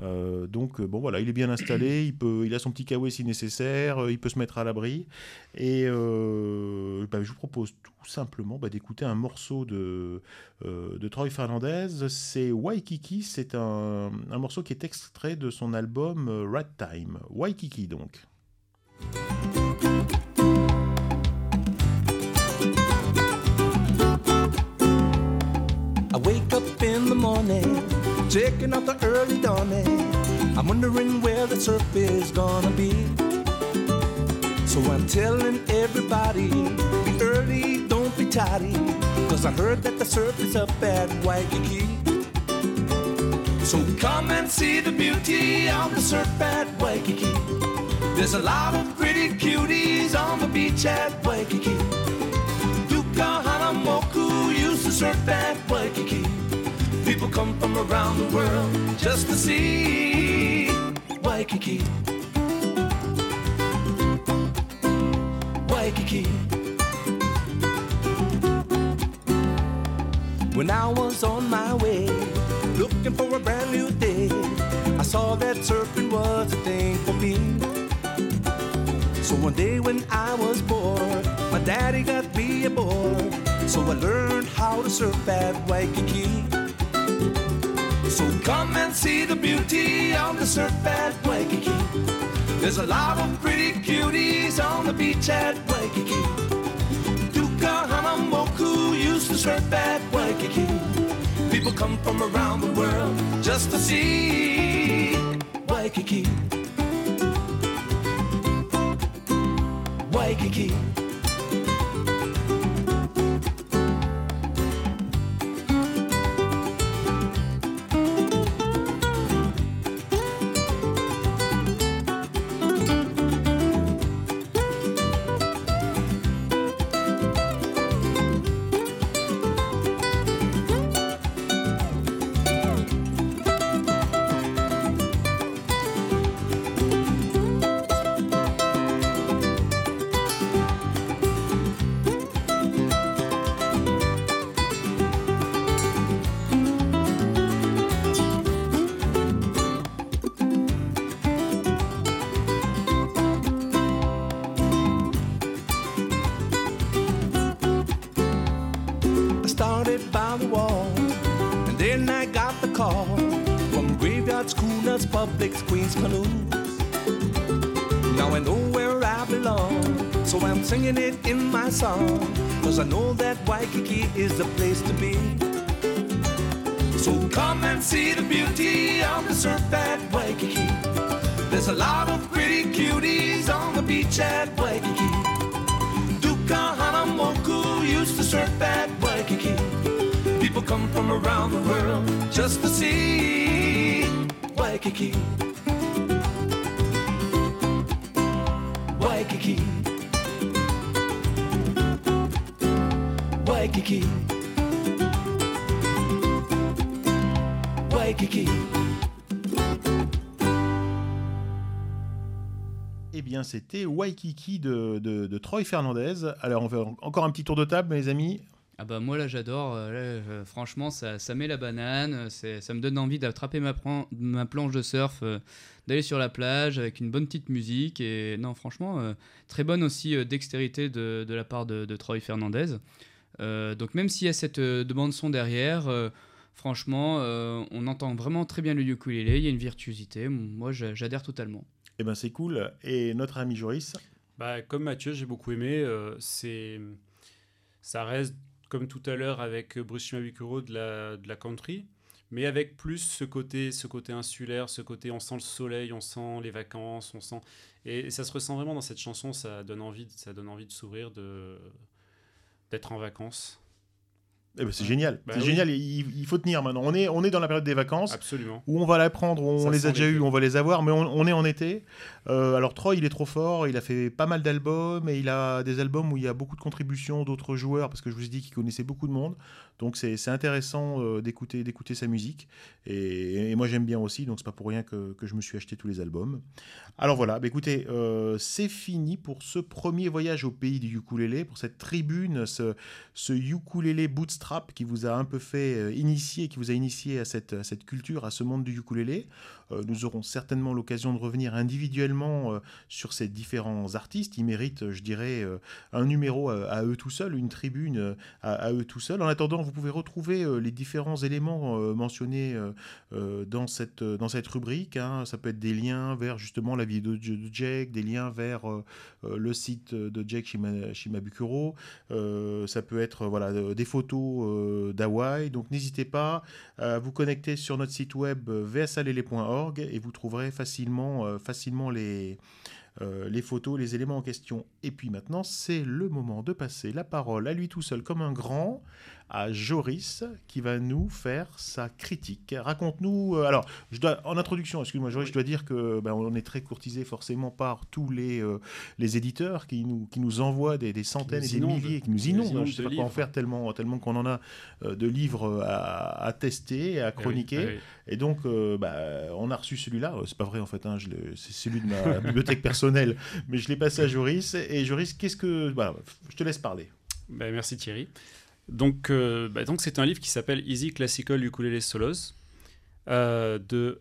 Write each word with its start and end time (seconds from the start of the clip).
Euh, 0.00 0.46
donc 0.46 0.80
bon 0.80 0.98
voilà, 1.00 1.20
il 1.20 1.28
est 1.28 1.32
bien 1.32 1.50
installé, 1.50 2.04
il 2.04 2.14
peut, 2.14 2.42
il 2.44 2.54
a 2.54 2.58
son 2.58 2.70
petit 2.70 2.84
kawaii 2.84 3.12
si 3.12 3.24
nécessaire, 3.24 3.98
euh, 3.98 4.12
il 4.12 4.18
peut 4.18 4.28
se 4.28 4.38
mettre 4.38 4.58
à 4.58 4.64
l'abri. 4.64 5.06
Et 5.54 5.84
euh, 5.86 7.06
bah, 7.10 7.22
je 7.22 7.28
vous 7.28 7.36
propose 7.36 7.74
tout 7.82 8.08
simplement 8.08 8.58
bah, 8.58 8.68
d'écouter 8.68 9.04
un 9.04 9.14
morceau 9.14 9.64
de, 9.64 10.22
de 10.64 11.08
Troy 11.08 11.30
Fernandez. 11.30 11.88
C'est 12.08 12.50
Waikiki, 12.50 13.22
c'est 13.22 13.54
un, 13.54 14.10
un, 14.30 14.38
morceau 14.38 14.62
qui 14.62 14.72
est 14.72 14.84
extrait 14.84 15.36
de 15.36 15.50
son 15.50 15.74
album 15.74 16.28
Rat 16.52 16.64
Time. 16.78 17.18
Waikiki 17.30 17.86
donc. 17.86 18.26
Checking 28.28 28.74
out 28.74 28.84
the 28.84 28.98
early 29.06 29.40
dawning. 29.40 29.86
I'm 30.56 30.68
wondering 30.68 31.22
where 31.22 31.46
the 31.46 31.56
surf 31.56 31.84
is 31.96 32.30
gonna 32.30 32.70
be. 32.70 32.92
So 34.66 34.80
I'm 34.92 35.06
telling 35.06 35.60
everybody, 35.70 36.50
be 36.50 37.22
early, 37.22 37.88
don't 37.88 38.14
be 38.18 38.26
tardy. 38.26 38.74
Cause 39.30 39.46
I 39.46 39.52
heard 39.52 39.82
that 39.82 39.98
the 39.98 40.04
surf 40.04 40.38
is 40.40 40.56
up 40.56 40.70
at 40.82 41.08
Waikiki. 41.24 41.86
So 43.64 43.82
come 43.98 44.30
and 44.30 44.50
see 44.50 44.80
the 44.80 44.92
beauty 44.92 45.70
on 45.70 45.94
the 45.94 46.00
surf 46.00 46.28
at 46.40 46.68
Waikiki. 46.82 47.32
There's 48.14 48.34
a 48.34 48.40
lot 48.40 48.74
of 48.74 48.94
pretty 48.98 49.30
cuties 49.30 50.14
on 50.14 50.40
the 50.40 50.48
beach 50.48 50.84
at 50.84 51.12
Waikiki. 51.24 51.76
Duka 52.90 53.42
Hanamoku 53.42 54.54
used 54.54 54.84
to 54.84 54.92
surf 54.92 55.28
at 55.28 55.56
Waikiki. 55.70 56.27
Come 57.38 57.56
from 57.60 57.78
around 57.78 58.18
the 58.18 58.36
world 58.36 58.98
just 58.98 59.28
to 59.28 59.34
see 59.34 60.68
Waikiki. 61.22 61.80
Waikiki. 65.68 66.24
When 70.56 70.68
I 70.68 70.88
was 70.88 71.22
on 71.22 71.48
my 71.48 71.74
way, 71.74 72.06
looking 72.76 73.12
for 73.12 73.32
a 73.36 73.38
brand 73.38 73.70
new 73.70 73.92
day, 73.92 74.28
I 74.98 75.04
saw 75.04 75.36
that 75.36 75.58
surfing 75.58 76.10
was 76.10 76.52
a 76.52 76.56
thing 76.64 76.96
for 77.04 77.12
me. 77.12 77.36
So 79.22 79.36
one 79.36 79.54
day 79.54 79.78
when 79.78 80.04
I 80.10 80.34
was 80.34 80.60
bored, 80.60 81.24
my 81.52 81.60
daddy 81.60 82.02
got 82.02 82.34
me 82.34 82.64
aboard. 82.64 83.32
So 83.68 83.80
I 83.82 83.94
learned 83.94 84.48
how 84.48 84.82
to 84.82 84.90
surf 84.90 85.28
at 85.28 85.54
Waikiki. 85.68 86.37
Come 88.48 88.74
and 88.78 88.94
see 88.94 89.26
the 89.26 89.36
beauty 89.36 90.14
on 90.14 90.36
the 90.36 90.46
surf 90.46 90.72
at 90.86 91.12
Waikiki. 91.26 91.70
There's 92.60 92.78
a 92.78 92.86
lot 92.86 93.18
of 93.18 93.38
pretty 93.42 93.72
cuties 93.72 94.58
on 94.58 94.86
the 94.86 94.92
beach 94.94 95.28
at 95.28 95.54
Waikiki. 95.68 96.22
Duka 97.34 97.84
Hanamoku 97.90 98.98
used 98.98 99.28
to 99.30 99.36
surf 99.36 99.70
at 99.70 100.00
Waikiki. 100.14 100.66
People 101.50 101.72
come 101.72 101.98
from 101.98 102.22
around 102.22 102.62
the 102.62 102.72
world 102.72 103.14
just 103.42 103.70
to 103.70 103.78
see 103.78 105.14
Waikiki. 105.68 106.24
Waikiki. 110.10 110.72
Surf 179.38 179.72
at 179.72 180.00
Waikiki. 180.12 180.66
There's 181.48 181.68
a 181.68 181.72
lot 181.72 182.08
of 182.08 182.20
pretty 182.32 182.64
cuties 182.64 183.48
on 183.48 183.72
the 183.72 183.82
beach 183.82 184.18
at 184.18 184.48
Waikiki. 184.58 185.10
Duka 186.22 186.74
Hanamoku 186.78 187.86
used 187.86 188.16
to 188.16 188.24
surf 188.24 188.60
at 188.60 188.90
Waikiki. 189.00 189.54
People 190.40 190.60
come 190.60 190.88
from 190.88 191.12
around 191.12 191.52
the 191.52 191.62
world 191.70 192.04
just 192.32 192.62
to 192.62 192.68
see. 192.68 194.08
Waikiki. 194.56 195.14
Waikiki 213.98 214.60
de, 214.60 215.00
de, 215.00 215.38
Troy 215.38 215.64
Fernandez. 215.64 216.32
Alors, 216.40 216.62
on 216.62 216.68
fait 216.68 216.76
encore 217.02 217.24
un 217.24 217.30
petit 217.32 217.42
tour 217.42 217.56
de 217.56 217.64
table, 217.64 217.92
mes 217.92 218.06
amis. 218.06 218.40
Ah 218.80 218.84
bah 218.84 219.00
moi 219.00 219.18
là 219.18 219.26
j'adore, 219.26 219.72
euh, 219.74 220.44
franchement 220.44 220.92
ça, 220.92 221.18
ça, 221.18 221.34
met 221.34 221.48
la 221.48 221.56
banane, 221.56 222.30
ça 222.30 222.74
me 222.74 222.78
donne 222.78 222.96
envie 222.96 223.18
d'attraper 223.18 223.58
ma, 223.58 223.74
planche 223.74 224.72
de 224.72 224.82
surf, 224.82 225.18
euh, 225.24 225.40
d'aller 225.88 226.02
sur 226.02 226.16
la 226.16 226.28
plage 226.28 226.78
avec 226.78 227.00
une 227.00 227.10
bonne 227.10 227.26
petite 227.26 227.48
musique 227.48 228.00
et 228.00 228.36
non 228.38 228.54
franchement 228.54 229.00
euh, 229.00 229.14
très 229.48 229.64
bonne 229.64 229.82
aussi 229.82 230.24
dextérité 230.24 230.88
de, 230.90 231.26
de, 231.26 231.34
la 231.34 231.42
part 231.42 231.66
de, 231.66 231.86
de 231.86 231.96
Troy 231.96 232.20
Fernandez. 232.20 232.76
donc 233.40 233.94
même 233.94 234.08
s'il 234.08 234.28
y 234.28 234.30
a 234.30 234.32
cette 234.32 234.60
demande 234.60 235.12
son 235.12 235.28
derrière, 235.28 235.90
franchement 236.54 237.16
on 237.72 237.86
entend 237.88 238.14
vraiment 238.14 238.44
très 238.44 238.62
bien 238.62 238.74
le 238.74 238.82
ukulélé, 238.82 239.38
il 239.38 239.42
y 239.42 239.48
a 239.48 239.50
une 239.50 239.56
virtuosité, 239.56 240.28
moi 240.28 240.70
j'adhère 240.70 241.24
totalement. 241.24 241.64
Eh 241.98 242.04
ben 242.04 242.14
c'est 242.14 242.30
cool. 242.30 242.72
Et 242.82 243.14
notre 243.14 243.38
ami 243.38 243.56
Joris 243.56 243.94
bah, 244.38 244.62
Comme 244.62 244.84
Mathieu 244.84 245.12
j'ai 245.12 245.26
beaucoup 245.26 245.52
aimé, 245.52 245.84
c'est 246.18 246.80
ça 247.82 248.04
reste 248.04 248.34
comme 248.68 248.86
tout 248.86 249.02
à 249.06 249.16
l'heure 249.16 249.40
avec 249.40 249.78
Bruce 249.78 250.04
Shimabukuro 250.04 250.60
de 250.60 250.74
la, 250.74 251.16
de 251.16 251.26
la 251.26 251.36
country, 251.36 251.86
mais 252.30 252.44
avec 252.44 252.76
plus 252.76 252.98
ce 252.98 253.24
côté, 253.24 253.72
ce 253.72 253.86
côté 253.86 254.12
insulaire, 254.12 254.68
ce 254.68 254.82
côté 254.82 255.10
on 255.10 255.20
sent 255.20 255.34
le 255.36 255.40
soleil, 255.40 255.92
on 255.92 256.00
sent 256.00 256.40
les 256.42 256.50
vacances, 256.50 257.14
on 257.14 257.20
sent 257.20 257.40
et, 257.88 258.10
ça 258.10 258.24
se 258.24 258.32
ressent 258.32 258.56
vraiment 258.56 258.74
dans 258.74 258.82
cette 258.82 258.98
chanson. 258.98 259.32
Ça 259.32 259.64
donne 259.64 259.80
envie, 259.80 260.08
ça 260.14 260.32
donne 260.32 260.48
envie 260.48 260.66
de 260.66 260.72
s'ouvrir, 260.72 261.10
de 261.10 261.58
d'être 262.70 262.92
en 262.92 262.98
vacances. 262.98 263.60
Eh 264.60 264.64
ben, 264.64 264.72
c'est 264.72 264.84
génial, 264.84 265.20
Bah 265.26 265.34
c'est 265.36 265.40
oui. 265.40 265.46
génial. 265.46 265.70
Il, 265.70 266.06
il 266.18 266.26
faut 266.26 266.38
tenir 266.38 266.62
maintenant. 266.62 266.82
On 266.84 266.92
est, 266.94 267.08
on 267.08 267.22
est 267.24 267.30
dans 267.30 267.40
la 267.40 267.46
période 267.48 267.64
des 267.64 267.74
vacances 267.74 268.12
Absolument. 268.12 268.62
où 268.66 268.80
on 268.82 268.86
va 268.86 268.98
la 268.98 269.08
prendre, 269.10 269.42
on 269.42 269.58
Ça 269.58 269.70
les 269.70 269.86
a 269.86 269.90
déjà 269.92 270.06
eu, 270.08 270.20
on 270.20 270.30
va 270.30 270.40
les 270.40 270.56
avoir, 270.56 270.82
mais 270.82 270.92
on, 270.92 271.00
on 271.00 271.26
est 271.26 271.32
en 271.32 271.44
été. 271.44 271.84
Euh, 272.28 272.54
alors 272.56 272.74
Troy, 272.74 272.94
il 272.96 273.04
est 273.04 273.08
trop 273.08 273.24
fort, 273.26 273.68
il 273.68 273.76
a 273.76 273.80
fait 273.80 274.10
pas 274.10 274.26
mal 274.26 274.42
d'albums 274.42 275.08
et 275.08 275.18
il 275.18 275.28
a 275.28 275.62
des 275.62 275.80
albums 275.80 276.12
où 276.12 276.16
il 276.16 276.24
y 276.24 276.28
a 276.28 276.34
beaucoup 276.34 276.56
de 276.56 276.60
contributions 276.60 277.24
d'autres 277.24 277.56
joueurs 277.56 277.88
parce 277.88 278.00
que 278.02 278.10
je 278.10 278.14
vous 278.14 278.24
ai 278.24 278.28
dit 278.28 278.42
qu'il 278.42 278.52
connaissait 278.54 278.84
beaucoup 278.84 279.06
de 279.06 279.12
monde. 279.12 279.34
Donc 279.78 279.96
c'est 279.96 280.16
c'est 280.16 280.30
intéressant 280.32 281.00
euh, 281.00 281.22
d'écouter 281.22 281.62
d'écouter 281.62 281.94
sa 281.94 282.08
musique 282.08 282.48
et, 282.84 283.50
et 283.52 283.54
moi 283.54 283.68
j'aime 283.68 283.84
bien 283.84 283.98
aussi, 284.00 284.26
donc 284.26 284.38
c'est 284.40 284.44
pas 284.44 284.50
pour 284.52 284.66
rien 284.68 284.82
que, 284.82 285.12
que 285.12 285.26
je 285.26 285.34
me 285.36 285.40
suis 285.40 285.56
acheté 285.56 285.76
tous 285.76 285.86
les 285.88 286.00
albums. 286.00 286.40
Alors 286.98 287.16
voilà, 287.16 287.38
bah 287.38 287.46
écoutez, 287.46 287.86
euh, 287.88 288.36
c'est 288.38 288.68
fini 288.68 289.16
pour 289.16 289.42
ce 289.42 289.60
premier 289.60 290.08
voyage 290.08 290.44
au 290.44 290.50
pays 290.50 290.80
du 290.80 290.96
ukulélé, 290.98 291.44
pour 291.44 291.56
cette 291.58 291.78
tribune, 291.78 292.44
ce, 292.44 292.74
ce 293.14 293.32
ukulélé 293.32 294.08
bootstrap 294.08 294.47
qui 294.74 294.84
vous 294.84 295.06
a 295.06 295.14
un 295.14 295.24
peu 295.24 295.38
fait 295.38 295.74
euh, 295.74 295.92
initier, 295.92 296.48
qui 296.48 296.56
vous 296.56 296.70
a 296.70 296.74
initié 296.74 297.18
à 297.18 297.24
cette, 297.24 297.52
à 297.52 297.64
cette 297.64 297.84
culture, 297.84 298.24
à 298.24 298.30
ce 298.30 298.44
monde 298.44 298.64
du 298.64 298.76
ukulélé. 298.78 299.26
Euh, 299.72 299.82
nous 299.86 300.04
aurons 300.04 300.22
certainement 300.22 300.74
l'occasion 300.74 301.12
de 301.12 301.18
revenir 301.18 301.54
individuellement 301.54 302.54
euh, 302.54 302.58
sur 302.88 303.12
ces 303.12 303.28
différents 303.28 303.94
artistes. 303.94 304.38
Ils 304.38 304.44
méritent, 304.44 304.82
euh, 304.82 304.92
je 304.92 305.02
dirais, 305.02 305.44
un 305.92 306.04
numéro 306.04 306.50
à, 306.50 306.84
eux 306.84 306.96
tout 306.96 307.10
seuls, 307.10 307.34
une 307.34 307.48
tribune 307.48 308.16
à, 308.42 308.72
eux 308.72 308.84
tout 308.84 309.00
seuls. 309.00 309.22
En 309.22 309.26
attendant, 309.26 309.62
vous 309.62 309.72
pouvez 309.72 309.90
retrouver 309.90 310.44
les 310.60 310.70
différents 310.70 311.16
éléments 311.16 311.78
mentionnés 311.94 312.56
dans, 313.12 313.66
cette, 313.66 314.02
rubrique. 314.48 314.96
hein. 314.96 315.24
Ça 315.24 315.38
peut 315.38 315.50
être 315.50 315.58
des 315.58 315.74
liens 315.74 316.14
vers 316.16 316.38
justement 316.38 316.76
la 316.76 316.84
vidéo 316.84 317.12
de, 317.12 317.18
de 317.18 317.48
Jake, 317.52 317.90
des 317.90 318.02
liens 318.02 318.30
vers 318.30 318.62
le 319.22 319.52
site 319.52 319.94
de 319.94 320.24
Jake 320.28 320.46
Shima- 320.46 320.92
Shimabukuro. 320.92 321.74
Ça 322.10 322.82
peut 322.82 323.00
être 323.00 323.26
voilà, 323.26 323.74
des 323.74 323.84
photos 323.84 324.94
d'Hawaï. 324.94 325.50
Donc 325.50 325.70
n'hésitez 325.70 326.04
pas 326.04 326.42
à 326.78 326.98
vous 326.98 327.12
connecter 327.12 327.56
sur 327.56 327.76
notre 327.78 327.92
site 327.92 328.14
web 328.14 328.48
euh, 328.48 328.64
et 329.78 329.98
vous 329.98 330.12
trouverez 330.12 330.50
facilement, 330.50 331.26
euh, 331.26 331.38
facilement 331.38 331.90
euh, 331.90 333.28
les 333.28 333.42
photos, 333.42 333.78
les 333.78 333.94
éléments 333.94 334.18
en 334.18 334.22
question. 334.22 334.64
Et 334.82 334.90
puis 334.90 335.10
maintenant, 335.10 335.42
c'est 335.42 335.82
le 335.84 336.08
moment 336.08 336.42
de 336.42 336.52
passer 336.52 336.92
la 336.92 337.04
parole 337.04 337.48
à 337.48 337.52
lui 337.52 337.68
tout 337.68 337.82
seul 337.82 338.02
comme 338.02 338.22
un 338.22 338.32
grand, 338.32 338.82
à 339.30 339.52
Joris, 339.52 340.24
qui 340.46 340.60
va 340.60 340.78
nous 340.78 341.08
faire 341.10 341.46
sa 341.58 341.88
critique. 341.88 342.54
Raconte-nous. 342.58 343.36
euh, 343.36 343.44
alors, 343.44 343.66
je 343.92 343.98
dois, 344.00 344.20
en 344.24 344.36
introduction, 344.38 344.80
excuse-moi, 344.82 345.10
Joris, 345.10 345.28
je 345.28 345.32
dois 345.32 345.42
dire 345.42 345.64
que 345.64 346.00
ben, 346.00 346.12
on 346.12 346.34
est 346.34 346.42
très 346.46 346.60
courtisé 346.62 347.04
forcément 347.04 347.50
par 347.50 347.86
tous 347.86 348.10
les, 348.10 348.40
euh, 348.40 348.58
les 348.98 349.16
éditeurs 349.16 349.66
qui 349.66 349.84
nous, 349.84 350.06
qui 350.10 350.20
nous 350.20 350.40
envoient 350.40 350.78
des, 350.78 350.92
des 350.92 351.04
centaines 351.04 351.44
et 351.44 351.48
des 351.48 351.60
milliers, 351.60 352.00
qui 352.00 352.10
nous 352.10 352.16
Qui 352.16 352.32
nous 352.32 352.40
inondent. 352.52 352.66
je 352.66 352.72
sais 352.72 352.82
de 352.82 352.88
pas 352.88 352.94
quoi 352.94 353.04
en 353.04 353.08
faire 353.10 353.30
tellement, 353.32 353.72
tellement 353.72 353.98
qu'on 353.98 354.16
en 354.16 354.26
a 354.26 354.40
euh, 354.84 354.94
de 354.94 355.06
livres 355.06 355.62
à, 355.62 356.24
à 356.24 356.32
tester, 356.32 357.00
à 357.00 357.08
Eh 357.08 357.12
oui, 357.16 357.22
chroniquer. 357.22 357.60
eh 357.62 357.66
oui. 357.66 357.78
Et 358.10 358.16
donc, 358.16 358.38
euh, 358.46 358.78
bah, 358.78 358.94
on 359.36 359.50
a 359.50 359.56
reçu 359.56 359.76
celui-là. 359.76 360.14
C'est 360.26 360.38
pas 360.38 360.44
vrai 360.44 360.60
en 360.60 360.66
fait, 360.66 360.86
hein, 360.86 360.96
c'est 361.36 361.52
celui 361.52 361.80
de 361.82 361.86
ma 361.86 362.20
bibliothèque 362.20 362.62
personnelle, 362.62 363.16
mais 363.48 363.58
je 363.58 363.68
l'ai 363.68 363.76
passé 363.76 364.00
à 364.02 364.06
Joris. 364.08 364.54
Et 364.54 364.84
Joris, 364.86 365.12
qu'est-ce 365.12 365.36
que, 365.36 365.70
voilà, 365.70 365.94
je 366.30 366.34
te 366.36 366.42
laisse 366.44 366.56
parler. 366.58 366.88
Bah, 367.28 367.50
merci 367.50 367.76
Thierry. 367.76 368.08
Donc, 368.68 369.10
euh, 369.10 369.48
bah, 369.48 369.64
donc 369.64 369.80
c'est 369.80 369.98
un 369.98 370.04
livre 370.04 370.20
qui 370.20 370.28
s'appelle 370.28 370.62
Easy 370.68 370.92
Classical 370.92 371.42
Ukulele 371.42 371.80
Solos 371.80 372.34
euh, 373.08 373.58
de 373.58 374.00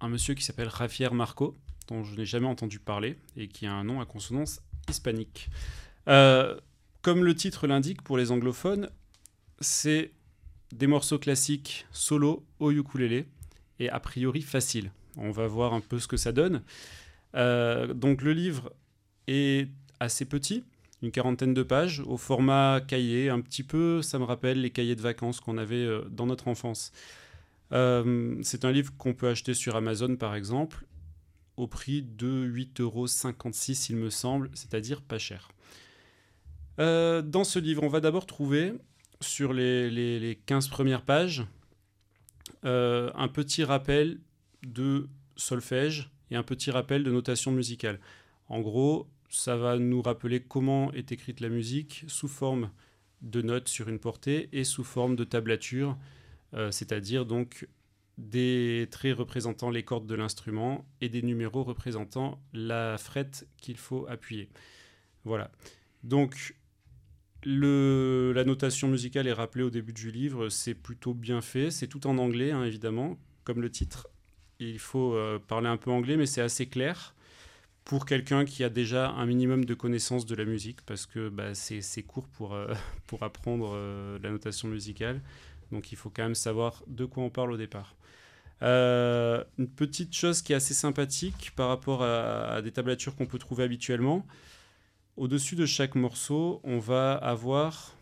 un 0.00 0.08
monsieur 0.08 0.34
qui 0.34 0.44
s'appelle 0.44 0.70
Javier 0.70 1.10
Marco, 1.10 1.56
dont 1.88 2.04
je 2.04 2.14
n'ai 2.16 2.26
jamais 2.26 2.46
entendu 2.46 2.78
parler 2.78 3.16
et 3.36 3.48
qui 3.48 3.66
a 3.66 3.72
un 3.72 3.84
nom 3.84 4.00
à 4.00 4.06
consonance 4.06 4.60
hispanique. 4.88 5.48
Euh, 6.08 6.58
comme 7.02 7.24
le 7.24 7.34
titre 7.34 7.66
l'indique 7.66 8.02
pour 8.02 8.18
les 8.18 8.30
anglophones, 8.30 8.90
c'est 9.60 10.12
des 10.72 10.86
morceaux 10.86 11.18
classiques 11.18 11.86
solo 11.92 12.44
au 12.58 12.72
ukulélé 12.72 13.26
et 13.78 13.88
a 13.90 14.00
priori 14.00 14.42
facile. 14.42 14.90
On 15.16 15.30
va 15.30 15.46
voir 15.46 15.72
un 15.72 15.80
peu 15.80 15.98
ce 15.98 16.08
que 16.08 16.16
ça 16.16 16.32
donne. 16.32 16.62
Donc 17.34 18.22
le 18.22 18.32
livre 18.32 18.72
est 19.26 19.68
assez 20.00 20.24
petit, 20.24 20.64
une 21.02 21.10
quarantaine 21.10 21.52
de 21.54 21.62
pages, 21.62 22.00
au 22.06 22.16
format 22.16 22.80
cahier, 22.80 23.28
un 23.28 23.40
petit 23.40 23.62
peu, 23.62 24.00
ça 24.02 24.18
me 24.18 24.24
rappelle 24.24 24.60
les 24.60 24.70
cahiers 24.70 24.96
de 24.96 25.02
vacances 25.02 25.40
qu'on 25.40 25.58
avait 25.58 25.76
euh, 25.84 26.02
dans 26.10 26.26
notre 26.26 26.48
enfance. 26.48 26.92
Euh, 27.72 28.36
c'est 28.42 28.64
un 28.64 28.72
livre 28.72 28.92
qu'on 28.96 29.12
peut 29.14 29.28
acheter 29.28 29.52
sur 29.54 29.76
Amazon 29.76 30.16
par 30.16 30.34
exemple, 30.34 30.86
au 31.56 31.66
prix 31.66 32.02
de 32.02 32.46
8,56 32.48 32.82
euros, 32.82 33.06
il 33.90 33.96
me 33.96 34.10
semble, 34.10 34.50
c'est-à-dire 34.54 35.02
pas 35.02 35.18
cher. 35.18 35.48
Euh, 36.78 37.22
dans 37.22 37.44
ce 37.44 37.58
livre, 37.58 37.82
on 37.82 37.88
va 37.88 38.00
d'abord 38.00 38.26
trouver, 38.26 38.74
sur 39.20 39.52
les, 39.54 39.90
les- 39.90 40.20
les 40.20 40.36
15 40.36 40.68
premières 40.68 41.02
pages, 41.02 41.44
un 42.62 43.28
petit 43.28 43.62
rappel 43.64 44.18
de 44.66 45.08
solfège 45.36 46.10
et 46.30 46.36
un 46.36 46.42
petit 46.42 46.70
rappel 46.70 47.04
de 47.04 47.10
notation 47.10 47.52
musicale. 47.52 48.00
En 48.48 48.60
gros, 48.60 49.06
ça 49.28 49.56
va 49.56 49.78
nous 49.78 50.02
rappeler 50.02 50.40
comment 50.40 50.92
est 50.92 51.12
écrite 51.12 51.40
la 51.40 51.48
musique 51.48 52.04
sous 52.08 52.28
forme 52.28 52.70
de 53.22 53.42
notes 53.42 53.68
sur 53.68 53.88
une 53.88 53.98
portée 53.98 54.48
et 54.52 54.64
sous 54.64 54.84
forme 54.84 55.16
de 55.16 55.24
tablature, 55.24 55.96
euh, 56.54 56.70
c'est-à-dire 56.70 57.26
donc 57.26 57.68
des 58.18 58.88
traits 58.90 59.16
représentant 59.16 59.70
les 59.70 59.82
cordes 59.82 60.06
de 60.06 60.14
l'instrument 60.14 60.86
et 61.00 61.08
des 61.08 61.22
numéros 61.22 61.64
représentant 61.64 62.40
la 62.52 62.96
frette 62.98 63.46
qu'il 63.58 63.76
faut 63.76 64.06
appuyer. 64.08 64.48
Voilà. 65.24 65.50
Donc 66.02 66.54
la 67.44 68.44
notation 68.44 68.88
musicale 68.88 69.26
est 69.26 69.32
rappelée 69.32 69.62
au 69.62 69.70
début 69.70 69.92
du 69.92 70.10
livre, 70.10 70.48
c'est 70.48 70.74
plutôt 70.74 71.14
bien 71.14 71.40
fait, 71.40 71.70
c'est 71.70 71.86
tout 71.86 72.06
en 72.06 72.18
anglais 72.18 72.50
hein, 72.50 72.64
évidemment, 72.64 73.18
comme 73.44 73.60
le 73.60 73.70
titre. 73.70 74.08
Il 74.58 74.78
faut 74.78 75.14
euh, 75.14 75.38
parler 75.38 75.68
un 75.68 75.76
peu 75.76 75.90
anglais, 75.90 76.16
mais 76.16 76.26
c'est 76.26 76.40
assez 76.40 76.66
clair 76.66 77.15
pour 77.86 78.04
quelqu'un 78.04 78.44
qui 78.44 78.64
a 78.64 78.68
déjà 78.68 79.10
un 79.10 79.26
minimum 79.26 79.64
de 79.64 79.72
connaissances 79.72 80.26
de 80.26 80.34
la 80.34 80.44
musique, 80.44 80.82
parce 80.82 81.06
que 81.06 81.28
bah, 81.28 81.54
c'est 81.54 82.02
court 82.02 82.26
pour, 82.26 82.52
euh, 82.52 82.74
pour 83.06 83.22
apprendre 83.22 83.72
euh, 83.74 84.18
la 84.22 84.30
notation 84.30 84.68
musicale. 84.68 85.22
Donc 85.72 85.92
il 85.92 85.96
faut 85.96 86.10
quand 86.10 86.24
même 86.24 86.34
savoir 86.34 86.82
de 86.88 87.04
quoi 87.04 87.22
on 87.22 87.30
parle 87.30 87.52
au 87.52 87.56
départ. 87.56 87.94
Euh, 88.62 89.44
une 89.56 89.68
petite 89.68 90.14
chose 90.14 90.42
qui 90.42 90.52
est 90.52 90.56
assez 90.56 90.74
sympathique 90.74 91.52
par 91.54 91.68
rapport 91.68 92.02
à, 92.02 92.54
à 92.54 92.62
des 92.62 92.72
tablatures 92.72 93.14
qu'on 93.14 93.26
peut 93.26 93.38
trouver 93.38 93.62
habituellement. 93.62 94.26
Au-dessus 95.16 95.54
de 95.54 95.64
chaque 95.64 95.94
morceau, 95.94 96.60
on 96.64 96.80
va 96.80 97.14
avoir 97.14 97.94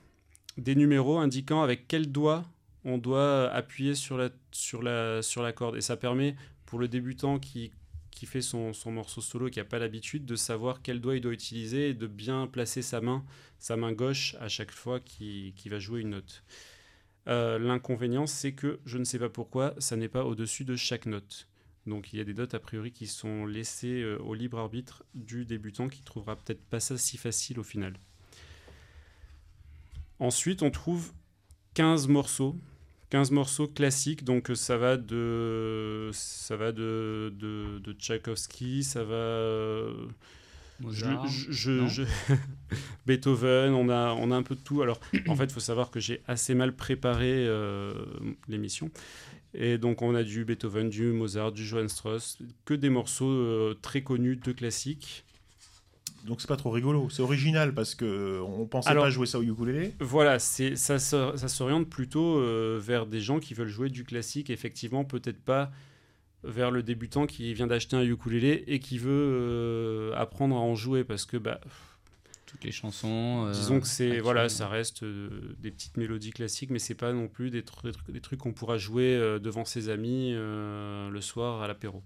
des 0.57 0.75
numéros 0.75 1.19
indiquant 1.19 1.63
avec 1.63 1.87
quel 1.89 2.11
doigt 2.11 2.45
on 2.87 2.97
doit 2.97 3.51
appuyer 3.51 3.95
sur 3.95 4.17
la, 4.17 4.31
sur 4.51 4.83
la, 4.83 5.21
sur 5.21 5.43
la 5.43 5.53
corde. 5.53 5.77
Et 5.77 5.83
ça 5.83 5.99
permet 5.99 6.37
pour 6.65 6.79
le 6.79 6.89
débutant 6.89 7.39
qui, 7.39 7.71
qui 8.15 8.27
fait 8.27 8.41
son, 8.41 8.73
morceau 8.87 9.21
solo, 9.21 9.51
qui 9.51 9.59
n'a 9.59 9.65
pas 9.65 9.79
l'habitude, 9.79 10.25
de 10.25 10.37
savoir 10.37 10.83
quel 10.83 11.01
doigt 11.01 11.17
il 11.17 11.21
doit 11.21 11.33
utiliser 11.33 11.91
et 11.91 11.95
de 11.95 12.07
bien 12.07 12.47
placer 12.47 12.83
sa 12.83 13.01
main, 13.01 13.25
sa 13.59 13.77
main 13.77 13.93
gauche 13.93 14.37
à 14.41 14.49
chaque 14.49 14.71
fois 14.71 15.01
qu'il 15.01 15.55
qu'il 15.55 15.71
va 15.71 15.79
jouer 15.79 16.01
une 16.01 16.11
note. 16.11 16.45
Euh, 17.27 17.59
L'inconvénient, 17.59 18.27
c'est 18.27 18.53
que 18.53 18.81
je 18.85 18.99
ne 18.99 19.05
sais 19.05 19.19
pas 19.19 19.29
pourquoi, 19.29 19.75
ça 19.79 19.97
n'est 19.97 20.09
pas 20.09 20.25
au-dessus 20.25 20.65
de 20.65 20.77
chaque 20.77 21.07
note. 21.07 21.49
Donc 21.87 22.13
il 22.13 22.19
y 22.19 22.21
a 22.21 22.25
des 22.25 22.35
notes 22.35 22.55
a 22.55 22.61
priori 22.61 22.93
qui 22.93 23.07
sont 23.07 23.47
laissées 23.47 24.01
euh, 24.01 24.19
au 24.19 24.35
libre 24.35 24.59
arbitre 24.59 25.05
du 25.15 25.45
débutant 25.45 25.89
qui 25.89 26.03
trouvera 26.03 26.37
peut-être 26.37 26.65
pas 26.65 26.81
ça 26.81 26.97
si 26.97 27.17
facile 27.19 27.59
au 27.59 27.63
final. 27.63 27.95
Ensuite, 30.19 30.63
on 30.63 30.71
trouve 30.71 31.13
15 31.75 32.09
morceaux. 32.09 32.57
15 33.15 33.31
morceaux 33.31 33.69
classiques, 33.69 34.25
donc 34.25 34.51
euh, 34.51 34.57
ça 34.57 34.77
va 34.77 34.97
de, 34.97 36.11
ça 36.13 36.57
va 36.57 36.73
de, 36.73 37.33
de, 37.39 37.79
de 37.79 37.93
Tchaïkovski, 37.93 38.83
ça 38.83 39.05
va... 39.05 39.15
euh, 39.15 39.93
Mozart, 40.81 41.29
je- 41.29 41.53
je- 41.53 41.71
non 41.71 41.87
je- 41.87 42.03
Beethoven, 43.07 43.73
on 43.73 43.89
a, 43.89 44.15
on 44.15 44.33
a 44.33 44.35
un 44.37 44.43
peu 44.43 44.57
de 44.57 44.61
tout. 44.61 44.83
Alors, 44.83 44.99
en 45.29 45.37
fait, 45.37 45.45
il 45.45 45.53
faut 45.53 45.61
savoir 45.61 45.93
que 45.93 46.01
j'ai 46.01 46.23
assez 46.27 46.55
mal 46.57 46.75
préparé 46.75 47.47
euh, 47.47 47.95
l'émission. 48.49 48.91
Et 49.55 49.79
donc, 49.79 50.03
on 50.03 50.17
a 50.17 50.25
du 50.25 50.45
Beethoven, 50.45 50.91
du 50.91 51.05
Mozart, 51.13 51.53
du 51.53 51.65
Johann 51.65 51.89
Strauss, 51.89 52.39
que 52.65 52.75
des 52.75 52.91
morceaux 52.91 53.31
euh, 53.31 53.79
très 53.81 54.03
connus 54.03 54.35
de 54.35 54.51
classiques. 54.51 55.25
Donc 56.25 56.41
c'est 56.41 56.49
pas 56.49 56.57
trop 56.57 56.71
rigolo, 56.71 57.11
c'est 57.11 57.21
original 57.23 57.75
parce 57.75 57.95
que 57.95 58.41
on 58.41 58.67
pensait 58.67 58.89
Alors- 58.89 59.05
pas 59.05 59.11
jouer 59.11 59.27
ça 59.27 59.39
au 59.39 59.43
ukulélé. 59.43 59.95
Voilà, 60.01 60.39
c'est 60.39 60.75
ça, 60.77 60.99
s'or- 60.99 61.39
ça 61.39 61.49
s'oriente 61.49 61.89
plutôt 61.91 62.39
euh, 62.39 62.81
vers 62.83 63.05
des 63.07 63.21
gens 63.21 63.41
qui 63.41 63.53
veulent 63.53 63.69
jouer 63.69 63.91
du 63.91 64.05
classique, 64.05 64.49
effectivement, 64.49 65.05
peut-être 65.05 65.43
pas 65.43 65.71
vers 66.43 66.71
le 66.71 66.83
débutant 66.83 67.27
qui 67.27 67.53
vient 67.55 67.67
d'acheter 67.67 67.97
un 67.97 68.03
ukulélé 68.03 68.65
et 68.67 68.79
qui 68.79 68.97
veut 68.99 69.11
euh, 69.13 70.13
apprendre 70.15 70.57
à 70.57 70.61
en 70.61 70.75
jouer 70.75 71.05
parce 71.05 71.27
que 71.27 71.37
bah, 71.37 71.61
Toutes 72.47 72.65
les 72.65 72.73
chansons. 72.73 73.47
euh, 73.47 73.53
disons 73.53 73.81
que 73.81 73.87
c'est 73.87 74.19
voilà, 74.21 74.49
ça 74.49 74.67
reste 74.69 75.03
euh, 75.03 75.29
des 75.59 75.71
petites 75.71 75.97
mélodies 75.99 76.31
classiques, 76.33 76.71
mais 76.71 76.79
c'est 76.79 76.95
pas 76.95 77.13
non 77.13 77.29
plus 77.29 77.51
des, 77.51 77.63
tru- 77.63 77.93
des 78.09 78.21
trucs 78.21 78.41
qu'on 78.41 78.53
pourra 78.55 78.79
jouer 78.79 79.15
euh, 79.15 79.39
devant 79.39 79.65
ses 79.67 79.89
amis 79.91 80.33
euh, 80.35 81.11
le 81.11 81.21
soir 81.21 81.61
à 81.63 81.69
l'apéro. 81.69 82.03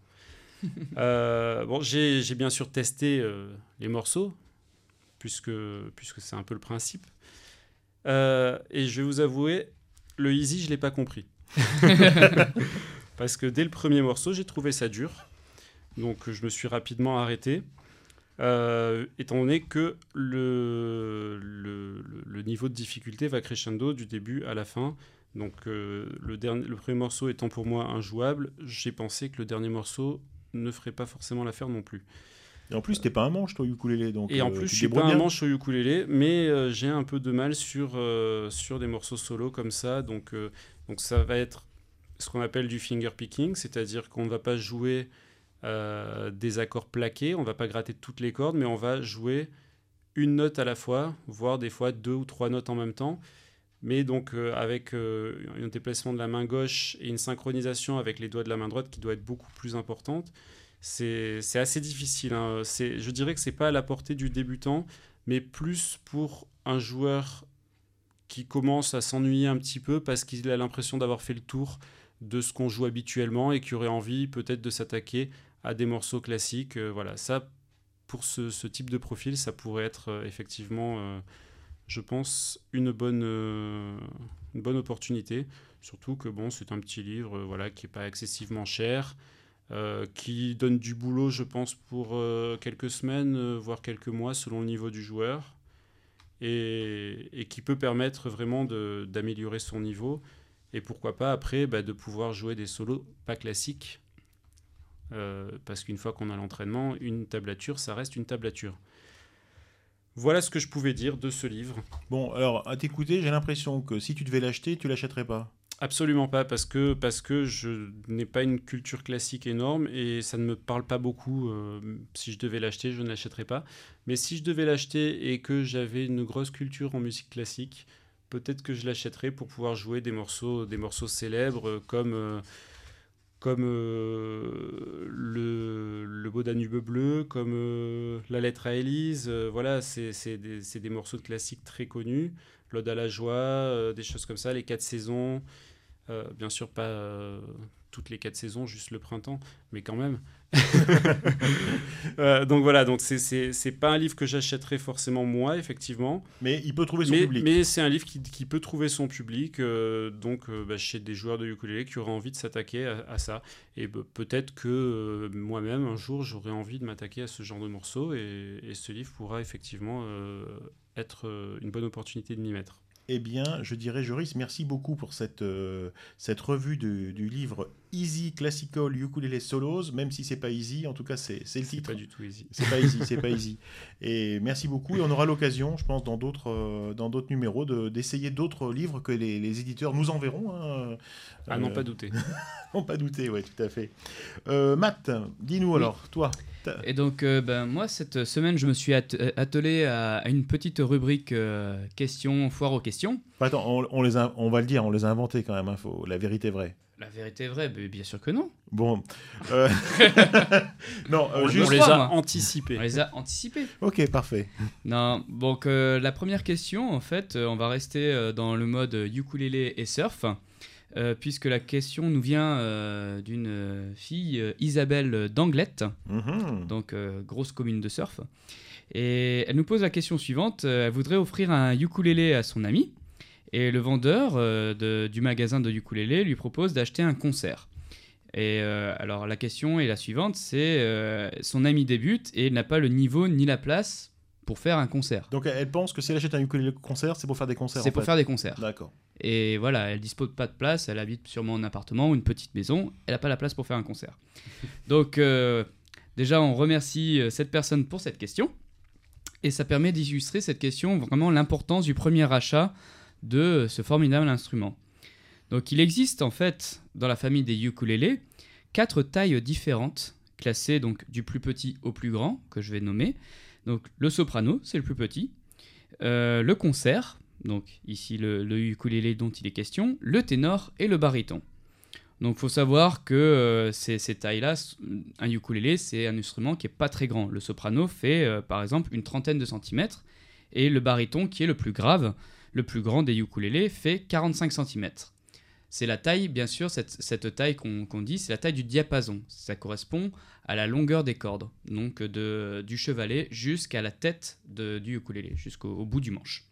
Euh, 0.97 1.65
bon, 1.65 1.81
j'ai 1.81 2.35
bien 2.35 2.51
sûr 2.51 2.69
testé 2.69 3.21
euh, 3.21 3.49
les 3.79 3.87
morceaux, 3.87 4.35
puisque, 5.21 5.53
puisque 5.95 6.21
c'est 6.21 6.35
un 6.35 6.43
peu 6.43 6.55
le 6.55 6.61
principe. 6.61 7.07
Euh, 8.07 8.59
et 8.71 8.87
je 8.87 9.01
vais 9.01 9.07
vous 9.07 9.21
avouer, 9.21 9.69
le 10.17 10.33
easy, 10.33 10.61
je 10.61 10.69
l'ai 10.69 10.77
pas 10.77 10.91
compris. 10.91 11.27
Parce 13.17 13.37
que 13.37 13.47
dès 13.47 13.65
le 13.65 13.71
premier 13.71 14.03
morceau, 14.03 14.33
j'ai 14.33 14.45
trouvé 14.45 14.73
ça 14.73 14.89
dur. 14.89 15.11
Donc 15.97 16.31
je 16.31 16.45
me 16.45 16.49
suis 16.49 16.69
rapidement 16.69 17.21
arrêté. 17.21 17.63
Euh, 18.41 19.07
étant 19.19 19.37
donné 19.37 19.61
que 19.63 19.97
le, 20.15 21.41
le, 21.43 22.05
le, 22.25 22.43
niveau 22.43 22.69
de 22.69 22.75
difficulté 22.75 23.27
va 23.27 23.41
crescendo 23.41 23.93
du 23.93 24.07
début 24.07 24.45
à 24.45 24.55
la 24.55 24.65
fin. 24.65 24.97
Donc 25.35 25.55
euh, 25.67 26.09
le, 26.21 26.37
dernier, 26.37 26.65
le 26.65 26.77
premier 26.77 26.97
morceau 26.97 27.29
étant 27.29 27.49
pour 27.49 27.67
moi 27.67 27.87
injouable, 27.87 28.53
j'ai 28.65 28.93
pensé 28.93 29.29
que 29.29 29.39
le 29.39 29.45
dernier 29.45 29.69
morceau 29.69 30.21
ne 30.55 30.71
ferait 30.71 30.93
pas 30.93 31.07
forcément 31.07 31.45
l'affaire 31.45 31.69
non 31.69 31.83
plus. 31.83 32.05
Et 32.71 32.75
en 32.75 32.83
plus, 32.83 33.01
t'es 33.01 33.11
pas 33.11 33.23
un 33.23 33.31
manche, 33.31 33.55
toi, 33.55 33.67
ukulélé. 33.67 34.13
Donc, 34.13 34.31
et 34.31 34.43
en 34.43 34.51
plus, 34.51 34.69
je 34.69 34.75
suis 34.75 34.89
pas 34.89 35.05
un 35.05 35.17
manche 35.17 35.43
au 35.43 35.47
ukulélé, 35.47 36.05
mais 36.07 36.71
j'ai 36.71 36.89
un 36.89 37.03
peu 37.03 37.19
de 37.19 37.31
mal 37.33 37.55
sur, 37.55 37.99
sur 38.51 38.79
des 38.79 38.87
morceaux 38.87 39.17
solo 39.17 39.51
comme 39.51 39.71
ça. 39.71 40.03
Donc, 40.03 40.35
donc 40.87 41.01
ça 41.01 41.25
va 41.25 41.39
être 41.39 41.65
ce 42.19 42.29
qu'on 42.31 42.41
appelle 42.41 42.69
du 42.69 42.79
finger 42.79 43.11
picking, 43.17 43.55
c'est-à-dire 43.55 44.09
qu'on 44.09 44.25
ne 44.25 44.31
va 44.31 44.39
pas 44.39 44.57
jouer 44.57 45.09
euh, 45.65 46.31
des 46.31 46.59
accords 46.59 46.87
plaqués, 46.87 47.35
on 47.35 47.41
ne 47.41 47.47
va 47.47 47.55
pas 47.55 47.69
gratter 47.69 47.95
toutes 47.95 48.21
les 48.21 48.33
cordes, 48.33 48.57
mais 48.57 48.67
on 48.67 48.77
va 48.77 49.01
jouer 49.01 49.49
une 50.15 50.37
note 50.37 50.59
à 50.59 50.65
la 50.65 50.75
fois, 50.75 51.15
voire 51.27 51.59
des 51.59 51.71
fois 51.71 51.93
deux 51.93 52.13
ou 52.13 52.25
trois 52.25 52.49
notes 52.49 52.71
en 52.71 52.75
même 52.75 52.93
temps. 52.93 53.21
Mais 53.83 54.03
donc 54.03 54.35
euh, 54.35 54.55
avec 54.55 54.93
euh, 54.93 55.47
un 55.63 55.69
déplacement 55.69 56.13
de 56.13 56.19
la 56.19 56.27
main 56.27 56.45
gauche 56.45 56.97
et 57.01 57.09
une 57.09 57.19
synchronisation 57.19 57.99
avec 57.99 58.19
les 58.19 58.29
doigts 58.29 58.43
de 58.43 58.49
la 58.49 58.57
main 58.57 58.69
droite 58.69 58.91
qui 58.91 59.01
doit 59.01 59.13
être 59.13 59.25
beaucoup 59.25 59.51
plus 59.53 59.77
importante, 59.77 60.33
c'est 60.81 61.41
assez 61.55 61.81
difficile. 61.81 62.35
Hein. 62.35 62.63
Je 62.65 63.11
dirais 63.11 63.35
que 63.35 63.41
c'est 63.41 63.53
pas 63.53 63.69
à 63.69 63.73
la 63.73 63.83
portée 63.83 64.15
du 64.15 64.31
débutant, 64.31 64.87
mais 65.27 65.41
plus 65.41 65.99
pour 66.05 66.47
un 66.65 66.79
joueur 66.79 67.45
qui 68.29 68.47
commence 68.47 68.95
à 68.95 69.01
s'ennuyer 69.01 69.47
un 69.47 69.57
petit 69.57 69.81
peu 69.81 70.01
parce 70.01 70.25
qu'il 70.25 70.49
a 70.51 70.57
l'impression 70.57 70.99
d'avoir 70.99 71.23
fait 71.23 71.35
le 71.35 71.41
tour 71.41 71.79
de 72.21 72.41
ce 72.41 72.53
qu'on 72.53 72.69
joue 72.69 72.85
habituellement 72.85 73.53
et 73.53 73.61
qui 73.61 73.75
aurait 73.75 73.89
envie 73.89 74.27
peut-être 74.27 74.61
de 74.61 74.71
s'attaquer 74.71 75.31
à 75.65 75.75
des 75.75 75.87
morceaux 75.87 76.21
classiques. 76.21 76.77
Euh, 76.77 76.91
voilà, 76.91 77.17
ça, 77.17 77.49
pour 78.07 78.25
ce, 78.25 78.67
type 78.67 78.91
de 78.91 78.99
profil, 78.99 79.37
ça 79.37 79.53
pourrait 79.53 79.85
être 79.85 80.23
effectivement, 80.25 81.21
je 81.89 82.01
pense, 82.01 82.61
une 82.73 82.93
bonne, 82.93 83.23
une 83.23 84.63
bonne 84.63 84.77
opportunité. 84.77 85.47
Surtout 85.83 86.17
que 86.17 86.29
bon, 86.29 86.51
c'est 86.51 86.71
un 86.71 86.79
petit 86.79 87.03
livre 87.03 87.41
voilà, 87.41 87.71
qui 87.71 87.87
n'est 87.87 87.93
pas 87.93 88.07
excessivement 88.07 88.65
cher. 88.65 89.17
qui 90.15 90.55
donne 90.55 90.79
du 90.79 90.95
boulot, 90.95 91.31
je 91.31 91.43
pense, 91.43 91.75
pour 91.75 92.11
quelques 92.61 92.91
semaines, 92.91 93.57
voire 93.57 93.83
quelques 93.83 94.09
mois, 94.09 94.35
selon 94.35 94.61
le 94.61 94.67
niveau 94.67 94.91
du 94.91 95.03
joueur, 95.03 95.57
et, 96.41 97.47
qui 97.51 97.63
peut 97.63 97.77
permettre 97.77 98.31
vraiment 98.31 98.65
d'améliorer 98.65 99.59
son 99.59 99.81
niveau 99.81 100.23
et 100.73 100.81
pourquoi 100.81 101.17
pas 101.17 101.33
après 101.33 101.67
bah, 101.67 101.83
de 101.83 101.93
pouvoir 101.93 102.33
jouer 102.33 102.55
des 102.55 102.67
solos 102.67 103.05
pas 103.27 103.37
classiques. 103.37 104.01
Euh, 105.13 105.51
parce 105.65 105.85
qu'une 105.85 105.97
fois 105.97 106.13
qu'on 106.13 106.29
a 106.31 106.37
l'entraînement, 106.37 106.95
une 107.01 107.27
tablature, 107.27 107.79
ça 107.79 107.95
reste 107.95 108.17
une 108.17 108.27
tablature. 108.27 108.79
Voilà 110.21 110.41
ce 110.41 110.51
que 110.51 110.59
je 110.59 110.67
pouvais 110.67 110.95
dire 110.95 111.17
de 111.17 111.31
ce 111.31 111.47
livre. 111.47 111.77
Bon, 112.11 112.33
alors 112.33 112.67
à 112.67 112.77
t'écouter, 112.77 113.23
j'ai 113.23 113.31
l'impression 113.31 113.81
que 113.81 114.01
si 114.01 114.17
tu 114.17 114.25
devais 114.25 114.41
l'acheter, 114.41 114.77
tu 114.77 114.89
l'achèterais 114.89 115.25
pas. 115.25 115.53
Absolument 115.81 116.27
pas, 116.27 116.45
parce 116.45 116.65
que, 116.65 116.93
parce 116.93 117.21
que 117.21 117.45
je 117.45 117.91
n'ai 118.09 118.27
pas 118.27 118.43
une 118.43 118.59
culture 118.59 119.05
classique 119.05 119.47
énorme 119.47 119.87
et 119.93 120.21
ça 120.23 120.37
ne 120.37 120.43
me 120.43 120.57
parle 120.57 120.85
pas 120.85 120.99
beaucoup. 120.99 121.51
Euh, 121.51 121.81
si 122.15 122.33
je 122.33 122.39
devais 122.41 122.59
l'acheter, 122.59 122.91
je 122.91 123.01
ne 123.03 123.07
l'achèterais 123.07 123.45
pas. 123.45 123.65
Mais 124.09 124.17
si 124.17 124.37
je 124.37 124.43
devais 124.43 124.65
l'acheter 124.65 125.33
et 125.33 125.41
que 125.41 125.63
j'avais 125.63 126.05
une 126.05 126.25
grosse 126.25 126.51
culture 126.51 126.97
en 126.97 126.99
musique 126.99 127.31
classique, 127.31 127.87
peut-être 128.29 128.63
que 128.63 128.75
je 128.75 128.87
l'achèterai 128.87 129.31
pour 129.31 129.47
pouvoir 129.47 129.77
jouer 129.77 130.01
des 130.01 130.11
morceaux, 130.11 130.67
des 130.67 130.79
morceaux 130.79 131.07
célèbres 131.07 131.81
comme, 131.87 132.13
euh, 132.13 132.41
comme 133.41 133.65
euh, 133.65 135.07
le, 135.09 136.31
Beau 136.31 136.43
Danube 136.43 136.77
bleu, 136.77 137.25
comme 137.25 137.53
euh, 137.55 138.21
La 138.29 138.41
lettre 138.41 138.67
à 138.67 138.75
Élise. 138.75 139.31
voilà, 139.31 139.81
c'est 139.81 140.37
des, 140.37 140.61
des, 140.61 140.91
morceaux 140.91 141.17
de 141.17 141.23
classiques 141.23 141.65
très 141.65 141.87
connus. 141.87 142.35
L'Ode 142.71 142.89
à 142.89 142.95
la 142.95 143.09
joie, 143.09 143.93
des 143.95 144.03
choses 144.03 144.27
comme 144.27 144.37
ça, 144.37 144.53
Les 144.53 144.63
Quatre 144.63 144.83
Saisons. 144.83 145.43
bien 146.37 146.51
sûr, 146.51 146.69
pas 146.69 147.41
toutes 147.91 148.11
les 148.11 148.19
quatre 148.19 148.37
saisons, 148.37 148.67
juste 148.67 148.91
le 148.91 148.99
printemps, 148.99 149.41
mais 149.73 149.83
quand 149.83 149.97
même. 149.97 150.21
Euh, 152.19 152.45
donc 152.45 152.65
voilà, 152.65 152.85
donc 152.85 153.01
c'est 153.01 153.73
pas 153.79 153.91
un 153.91 153.99
livre 153.99 154.17
que 154.17 154.27
j'achèterais 154.27 154.79
forcément 154.79 155.25
moi, 155.25 155.57
effectivement. 155.57 156.25
Mais 156.43 156.61
il 156.65 156.75
peut 156.75 156.85
trouver 156.85 157.05
son 157.05 157.13
public. 157.13 157.45
Mais 157.45 157.63
c'est 157.63 157.81
un 157.81 157.89
livre 157.89 158.05
qui, 158.05 158.21
qui, 158.21 158.45
peut 158.45 158.59
trouver 158.59 158.89
son 158.89 159.07
public, 159.07 159.61
euh, 159.61 160.11
donc 160.11 160.49
euh, 160.49 160.65
bah, 160.65 160.77
chez 160.77 160.99
des 160.99 161.15
joueurs 161.15 161.39
de 161.39 161.47
ukulélé 161.47 161.85
qui 161.85 161.99
auraient 162.01 162.11
envie 162.11 162.33
de 162.33 162.37
s'attaquer 162.37 162.87
à, 162.87 163.19
ça. 163.19 163.43
Et 163.77 163.87
bah, 163.87 164.01
peut-être 164.15 164.53
que 164.55 165.31
moi-même, 165.33 165.87
un 165.87 165.97
jour, 165.97 166.25
j'aurais 166.25 166.51
envie 166.51 166.81
de 166.81 166.85
m'attaquer 166.85 167.23
à 167.23 167.27
ce 167.29 167.45
genre 167.45 167.61
de 167.61 167.69
morceaux, 167.69 168.15
et, 168.15 168.59
et 168.65 168.75
ce 168.75 168.91
livre 168.91 169.13
pourra 169.13 169.41
effectivement 169.41 170.05
être 170.97 171.59
une 171.63 171.71
bonne 171.71 171.85
opportunité 171.85 172.35
de 172.35 172.41
m'y 172.41 172.53
mettre. 172.53 172.83
Eh 173.11 173.21
bien, 173.21 173.63
je 173.63 173.75
dirais, 173.75 174.03
Joris, 174.03 174.35
merci 174.35 174.65
beaucoup 174.65 174.97
pour 174.97 175.15
cette, 175.15 175.45
cette 176.19 176.41
revue 176.41 176.77
du, 176.77 177.29
livre 177.29 177.71
Easy 177.93 178.33
Classical 178.33 178.95
Ukulele 178.97 179.41
Solos, 179.41 179.93
même 179.93 180.11
si 180.11 180.25
c'est 180.25 180.37
pas 180.37 180.51
easy, 180.51 180.87
en 180.87 180.93
tout 180.93 181.05
cas, 181.05 181.17
c'est 181.17 181.43
le 181.55 181.67
titre. 181.67 181.91
pas 181.91 181.97
du 181.97 182.09
tout 182.09 182.23
easy. 182.23 182.47
C'est 182.51 182.69
pas 182.69 182.79
easy, 182.79 182.99
c'est 183.05 183.17
pas 183.17 183.29
easy. 183.31 183.59
Et 184.01 184.41
merci 184.41 184.69
beaucoup, 184.69 184.97
et 184.97 185.01
on 185.01 185.11
aura 185.11 185.27
l'occasion, 185.27 185.77
je 185.77 185.85
pense, 185.85 186.05
dans 186.05 186.17
d'autres 186.17 186.51
euh, 186.51 186.95
dans 186.95 187.11
d'autres 187.11 187.31
numéros, 187.31 187.65
d'essayer 187.91 188.31
d'autres 188.31 188.73
livres 188.73 189.01
que 189.01 189.13
les, 189.13 189.41
les, 189.41 189.61
éditeurs 189.61 189.95
nous 189.95 190.11
enverront. 190.11 190.53
Hein. 190.53 190.97
Ah, 191.47 191.59
non, 191.59 191.71
pas 191.71 191.83
douter. 191.83 192.11
non, 192.75 192.83
pas 192.83 192.97
douter, 192.97 193.29
oui, 193.29 193.43
tout 193.43 193.63
à 193.63 193.69
fait. 193.69 193.91
Euh, 194.49 194.77
Matt, 194.77 195.11
dis-nous 195.41 195.77
alors, 195.77 196.09
toi. 196.11 196.31
Et 196.85 196.93
donc, 196.93 197.23
euh, 197.23 197.41
ben, 197.41 197.67
moi, 197.67 197.89
cette 197.89 198.25
semaine, 198.25 198.59
je 198.59 198.67
me 198.67 198.73
suis 198.73 198.93
euh, 198.93 199.01
attelé 199.37 199.85
à, 199.85 200.23
une 200.29 200.45
petite 200.45 200.79
rubrique 200.81 201.33
euh, 201.33 201.83
questions, 201.97 202.51
foire 202.51 202.73
aux 202.73 202.81
questions. 202.81 203.21
Attends, 203.41 203.87
on, 203.91 204.03
les 204.03 204.17
on 204.37 204.51
va 204.51 204.61
le 204.61 204.67
dire, 204.67 204.85
on 204.85 204.91
les 204.91 205.05
a 205.05 205.11
inventés 205.11 205.43
quand 205.43 205.55
même, 205.55 205.69
hein, 205.69 205.77
faut, 205.77 206.05
la 206.07 206.19
vérité 206.19 206.49
est 206.49 206.53
vraie. 206.53 206.77
La 207.01 207.09
vérité 207.09 207.45
est 207.45 207.49
vraie, 207.49 207.69
bien 207.69 208.03
sûr 208.03 208.21
que 208.21 208.31
non. 208.31 208.51
Bon. 208.73 209.03
non, 211.09 211.29
on, 211.35 211.47
les 211.47 211.81
a 211.81 212.11
anticipés. 212.11 212.77
On 212.77 212.83
les 212.83 212.99
a 212.99 213.15
anticipés. 213.15 213.67
Ok, 213.81 214.11
parfait. 214.11 214.49
Non, 214.85 215.25
donc 215.29 215.67
la 215.67 216.13
première 216.13 216.43
question, 216.43 216.93
en 216.93 217.01
fait, 217.01 217.37
on 217.37 217.55
va 217.57 217.69
rester 217.69 218.33
dans 218.35 218.57
le 218.57 218.67
mode 218.67 218.95
ukulélé 219.15 219.75
et 219.77 219.85
surf. 219.85 220.25
Euh, 220.97 221.15
puisque 221.15 221.45
la 221.45 221.61
question 221.61 222.09
nous 222.09 222.23
vient 222.23 222.59
euh, 222.59 223.21
d'une 223.21 223.93
fille, 223.95 224.41
euh, 224.41 224.53
Isabelle 224.59 225.29
d'Anglette, 225.29 225.85
mhm. 226.09 226.67
donc 226.67 226.95
grosse 227.27 227.53
commune 227.53 227.81
de 227.81 227.89
surf. 227.89 228.21
Et 228.95 229.45
elle 229.47 229.57
nous 229.57 229.65
pose 229.65 229.83
la 229.83 229.91
question 229.91 230.17
suivante 230.17 230.65
elle 230.65 230.91
voudrait 230.91 231.17
offrir 231.17 231.51
un 231.51 231.79
ukulélé 231.79 232.33
à 232.33 232.43
son 232.43 232.65
ami, 232.65 232.91
et 233.53 233.71
le 233.71 233.79
vendeur 233.79 234.33
du 235.09 235.21
magasin 235.21 235.61
de 235.61 235.71
ukulélé 235.71 236.25
lui 236.25 236.37
propose 236.37 236.73
d'acheter 236.73 237.03
un 237.03 237.15
concert. 237.15 237.69
Et 238.35 238.61
alors 238.61 239.27
la 239.27 239.37
question 239.37 239.81
est 239.81 239.87
la 239.87 239.97
suivante 239.97 240.37
c'est 240.37 241.31
son 241.41 241.65
ami 241.65 241.85
débute 241.85 242.31
et 242.35 242.49
il 242.49 242.53
n'a 242.53 242.65
pas 242.65 242.79
le 242.79 242.89
niveau 242.89 243.27
ni 243.27 243.47
la 243.47 243.57
place 243.57 244.13
pour 244.49 244.59
faire 244.59 244.79
un 244.79 244.87
concert. 244.87 245.29
Donc 245.31 245.45
elle 245.45 245.71
pense 245.71 245.93
que 245.93 246.01
si 246.01 246.11
elle 246.11 246.17
achète 246.17 246.35
un 246.35 246.41
ukulélé 246.41 246.73
concert, 246.81 247.17
c'est 247.17 247.27
pour 247.27 247.37
faire 247.37 247.47
des 247.47 247.55
concerts. 247.55 247.83
C'est 247.83 247.91
pour 247.91 248.03
faire 248.03 248.17
des 248.17 248.25
concerts. 248.25 248.59
D'accord. 248.59 248.91
Et 249.21 249.59
voilà, 249.59 249.91
elle 249.91 250.01
dispose 250.01 250.31
pas 250.35 250.47
de 250.47 250.53
place, 250.53 250.89
elle 250.89 250.99
habite 250.99 251.29
sûrement 251.29 251.53
en 251.53 251.65
appartement 251.65 252.09
ou 252.09 252.15
une 252.15 252.23
petite 252.23 252.55
maison, 252.55 252.91
elle 253.07 253.13
n'a 253.13 253.19
pas 253.19 253.29
la 253.29 253.37
place 253.37 253.53
pour 253.53 253.67
faire 253.67 253.77
un 253.77 253.83
concert. 253.83 254.19
Donc 254.89 255.19
euh, 255.19 255.65
déjà, 256.17 256.41
on 256.41 256.55
remercie 256.55 257.21
euh, 257.21 257.29
cette 257.29 257.51
personne 257.51 257.85
pour 257.85 258.01
cette 258.01 258.17
question. 258.17 258.51
Et 259.43 259.51
ça 259.51 259.67
permet 259.67 259.93
d'illustrer 259.93 260.41
cette 260.41 260.59
question, 260.59 260.97
vraiment 260.97 261.31
l'importance 261.31 261.85
du 261.85 261.93
premier 261.93 262.33
achat 262.33 262.73
de 263.23 263.67
ce 263.69 263.83
formidable 263.83 264.29
instrument. 264.29 264.77
Donc 265.51 265.73
il 265.73 265.81
existe 265.81 266.23
en 266.23 266.31
fait 266.31 266.83
dans 266.95 267.09
la 267.09 267.17
famille 267.17 267.43
des 267.43 267.65
ukulélés 267.65 268.21
quatre 268.73 269.03
tailles 269.03 269.41
différentes, 269.43 270.15
classées 270.37 270.81
donc 270.81 271.05
du 271.11 271.23
plus 271.23 271.41
petit 271.41 271.77
au 271.83 271.93
plus 271.93 272.11
grand, 272.11 272.41
que 272.51 272.61
je 272.61 272.73
vais 272.73 272.81
nommer. 272.81 273.17
Donc 273.67 273.83
le 273.99 274.11
soprano, 274.11 274.61
c'est 274.63 274.79
le 274.79 274.85
plus 274.85 274.95
petit. 274.95 275.31
Euh, 276.03 276.43
le 276.43 276.55
concert, 276.55 277.19
donc 277.45 277.81
ici 277.87 278.19
le, 278.19 278.45
ukulélé 278.59 279.15
dont 279.15 279.31
il 279.31 279.47
est 279.47 279.53
question, 279.53 279.97
le 280.01 280.23
ténor 280.23 280.73
et 280.79 280.87
le 280.87 280.97
baryton. 280.97 281.43
Donc 282.21 282.37
faut 282.37 282.49
savoir 282.49 283.05
que 283.05 283.15
euh, 283.15 283.73
ces, 283.73 283.99
tailles-là, 284.15 284.55
un 285.19 285.31
ukulélé, 285.31 285.77
c'est 285.77 286.07
un 286.07 286.19
instrument 286.19 286.57
qui 286.57 286.67
est 286.67 286.71
pas 286.71 286.89
très 286.89 287.07
grand. 287.07 287.27
Le 287.27 287.41
soprano 287.41 287.87
fait 287.87 288.25
euh, 288.25 288.43
par 288.43 288.63
exemple 288.63 288.93
une 288.93 289.03
trentaine 289.03 289.39
de 289.39 289.45
centimètres, 289.45 290.05
et 290.53 290.71
le 290.71 290.81
baryton, 290.81 291.29
qui 291.29 291.43
est 291.43 291.47
le 291.47 291.55
plus 291.55 291.73
grave, 291.73 292.15
le 292.53 292.63
plus 292.63 292.83
grand 292.83 293.03
des 293.03 293.17
ukulélés, 293.17 293.69
fait 293.69 294.01
45 294.01 294.53
centimètres. 294.53 295.15
C'est 295.71 295.87
la 295.87 295.99
taille, 295.99 296.29
bien 296.29 296.47
sûr, 296.47 296.71
cette, 296.71 297.35
taille 297.35 297.55
qu'on 297.55 298.03
dit, 298.03 298.19
c'est 298.19 298.33
la 298.33 298.39
taille 298.39 298.55
du 298.55 298.65
diapason. 298.65 299.21
Ça 299.29 299.55
correspond 299.55 300.11
à 300.47 300.57
la 300.57 300.67
longueur 300.67 301.05
des 301.05 301.15
cordes, 301.15 301.49
donc 301.67 302.03
du 302.03 302.79
chevalet 302.79 303.29
jusqu'à 303.31 303.83
la 303.83 303.91
tête 303.91 304.39
du 304.47 304.97
ukulélé, 304.97 305.33
jusqu'au 305.37 305.85
bout 305.85 306.01
du 306.01 306.11
manche. 306.11 306.49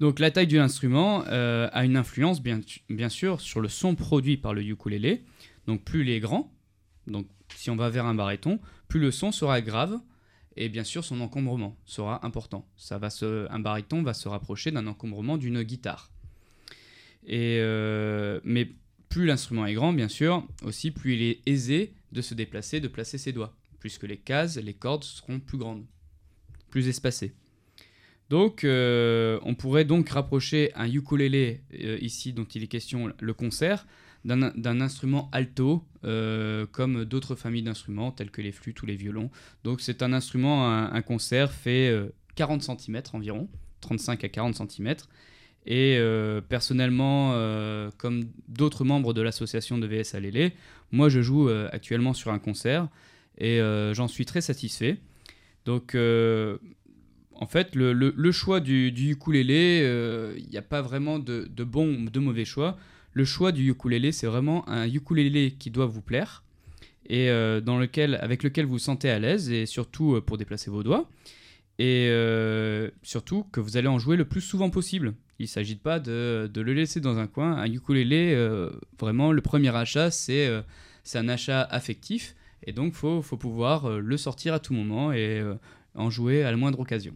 Donc 0.00 0.18
la 0.18 0.30
taille 0.30 0.46
de 0.46 0.58
l'instrument 0.58 1.24
euh, 1.28 1.68
a 1.72 1.84
une 1.84 1.96
influence 1.96 2.42
bien, 2.42 2.60
bien 2.90 3.08
sûr 3.08 3.40
sur 3.40 3.60
le 3.60 3.68
son 3.68 3.94
produit 3.94 4.36
par 4.36 4.52
le 4.52 4.62
ukulélé. 4.62 5.24
Donc 5.66 5.84
plus 5.84 6.02
il 6.02 6.10
est 6.10 6.20
grand, 6.20 6.52
donc 7.06 7.26
si 7.54 7.70
on 7.70 7.76
va 7.76 7.88
vers 7.88 8.04
un 8.04 8.14
baryton, 8.14 8.60
plus 8.88 9.00
le 9.00 9.10
son 9.10 9.32
sera 9.32 9.60
grave 9.60 9.98
et 10.56 10.68
bien 10.68 10.84
sûr 10.84 11.04
son 11.04 11.20
encombrement 11.20 11.76
sera 11.84 12.24
important. 12.24 12.66
Ça 12.76 12.98
va 12.98 13.10
se, 13.10 13.50
un 13.50 13.58
baryton 13.58 14.02
va 14.02 14.14
se 14.14 14.28
rapprocher 14.28 14.70
d'un 14.70 14.86
encombrement 14.86 15.36
d'une 15.36 15.62
guitare. 15.62 16.10
Et 17.26 17.58
euh, 17.60 18.40
mais 18.44 18.70
plus 19.08 19.26
l'instrument 19.26 19.66
est 19.66 19.74
grand, 19.74 19.92
bien 19.92 20.08
sûr, 20.08 20.46
aussi 20.62 20.90
plus 20.90 21.14
il 21.14 21.22
est 21.22 21.40
aisé 21.46 21.92
de 22.12 22.20
se 22.20 22.34
déplacer, 22.34 22.80
de 22.80 22.88
placer 22.88 23.18
ses 23.18 23.32
doigts, 23.32 23.54
puisque 23.80 24.04
les 24.04 24.16
cases, 24.16 24.56
les 24.56 24.74
cordes 24.74 25.04
seront 25.04 25.40
plus 25.40 25.58
grandes, 25.58 25.84
plus 26.70 26.88
espacées. 26.88 27.32
Donc, 28.28 28.64
euh, 28.64 29.38
on 29.42 29.54
pourrait 29.54 29.84
donc 29.84 30.08
rapprocher 30.08 30.72
un 30.74 30.90
ukulélé, 30.90 31.60
euh, 31.80 31.98
ici 32.00 32.32
dont 32.32 32.44
il 32.44 32.64
est 32.64 32.66
question, 32.66 33.12
le 33.18 33.34
concert, 33.34 33.86
d'un 34.26 34.80
instrument 34.80 35.28
alto, 35.32 35.84
euh, 36.04 36.66
comme 36.72 37.04
d'autres 37.04 37.34
familles 37.34 37.62
d'instruments, 37.62 38.10
tels 38.10 38.30
que 38.30 38.42
les 38.42 38.52
flûtes 38.52 38.82
ou 38.82 38.86
les 38.86 38.96
violons. 38.96 39.30
Donc, 39.64 39.80
c'est 39.80 40.02
un 40.02 40.12
instrument, 40.12 40.68
un, 40.68 41.02
concert 41.02 41.52
fait 41.52 41.94
40 42.34 42.62
cm 42.62 43.02
environ, 43.12 43.48
35 43.80 44.24
à 44.24 44.28
40 44.28 44.70
cm. 44.70 44.96
Et 45.66 45.98
personnellement, 46.48 47.32
comme 47.96 48.24
d'autres 48.48 48.84
membres 48.84 49.14
de 49.14 49.22
l'association 49.22 49.78
de 49.78 49.86
VS 49.86 50.14
Alélé, 50.14 50.52
moi 50.92 51.08
je 51.08 51.20
joue 51.22 51.48
actuellement 51.48 52.12
sur 52.12 52.30
un 52.30 52.38
concert 52.38 52.88
et 53.38 53.60
j'en 53.92 54.08
suis 54.08 54.26
très 54.26 54.40
satisfait. 54.40 54.98
Donc 55.64 55.94
en 57.38 57.46
fait, 57.46 57.74
le, 57.74 58.32
choix 58.32 58.60
du, 58.60 58.88
ukulélé, 58.88 59.78
il 59.78 59.84
euh, 59.84 60.38
n'y 60.50 60.56
a 60.56 60.62
pas 60.62 60.80
vraiment 60.80 61.18
de, 61.18 61.48
de 61.50 61.64
bon 61.64 62.06
ou 62.06 62.10
de 62.10 62.18
mauvais 62.18 62.44
choix. 62.44 62.78
Le 63.16 63.24
choix 63.24 63.50
du 63.50 63.70
ukulélé, 63.70 64.12
c'est 64.12 64.26
vraiment 64.26 64.68
un 64.68 64.86
ukulélé 64.86 65.52
qui 65.52 65.70
doit 65.70 65.86
vous 65.86 66.02
plaire 66.02 66.44
et 67.08 67.30
euh, 67.30 67.62
dans 67.62 67.78
lequel, 67.78 68.16
avec 68.16 68.42
lequel 68.42 68.66
vous 68.66 68.78
sentez 68.78 69.08
à 69.08 69.18
l'aise 69.18 69.50
et 69.50 69.64
surtout 69.64 70.16
euh, 70.16 70.20
pour 70.20 70.36
déplacer 70.36 70.70
vos 70.70 70.82
doigts. 70.82 71.08
Et 71.78 72.10
surtout 73.02 73.44
que 73.52 73.60
vous 73.60 73.78
allez 73.78 73.88
en 73.88 73.98
jouer 73.98 74.18
le 74.18 74.26
plus 74.26 74.42
souvent 74.42 74.68
possible. 74.68 75.14
Il 75.38 75.44
ne 75.44 75.48
s'agit 75.48 75.76
pas 75.76 75.98
de, 75.98 76.50
le 76.54 76.74
laisser 76.74 77.00
dans 77.00 77.16
un 77.16 77.26
coin. 77.26 77.52
Un 77.56 77.72
ukulélé, 77.72 78.36
vraiment, 78.98 79.32
le 79.32 79.40
premier 79.40 79.74
achat, 79.74 80.10
c'est 80.10 80.50
un 81.14 81.28
achat 81.30 81.62
affectif. 81.62 82.34
Et 82.64 82.72
donc, 82.72 82.92
faut, 82.92 83.22
faut, 83.22 83.38
pouvoir 83.38 83.90
le 83.98 84.16
sortir 84.18 84.52
à 84.52 84.58
tout 84.58 84.74
moment 84.74 85.12
et 85.12 85.42
en 85.94 86.10
jouer 86.10 86.44
à 86.44 86.50
la 86.50 86.56
moindre 86.58 86.80
occasion. 86.80 87.14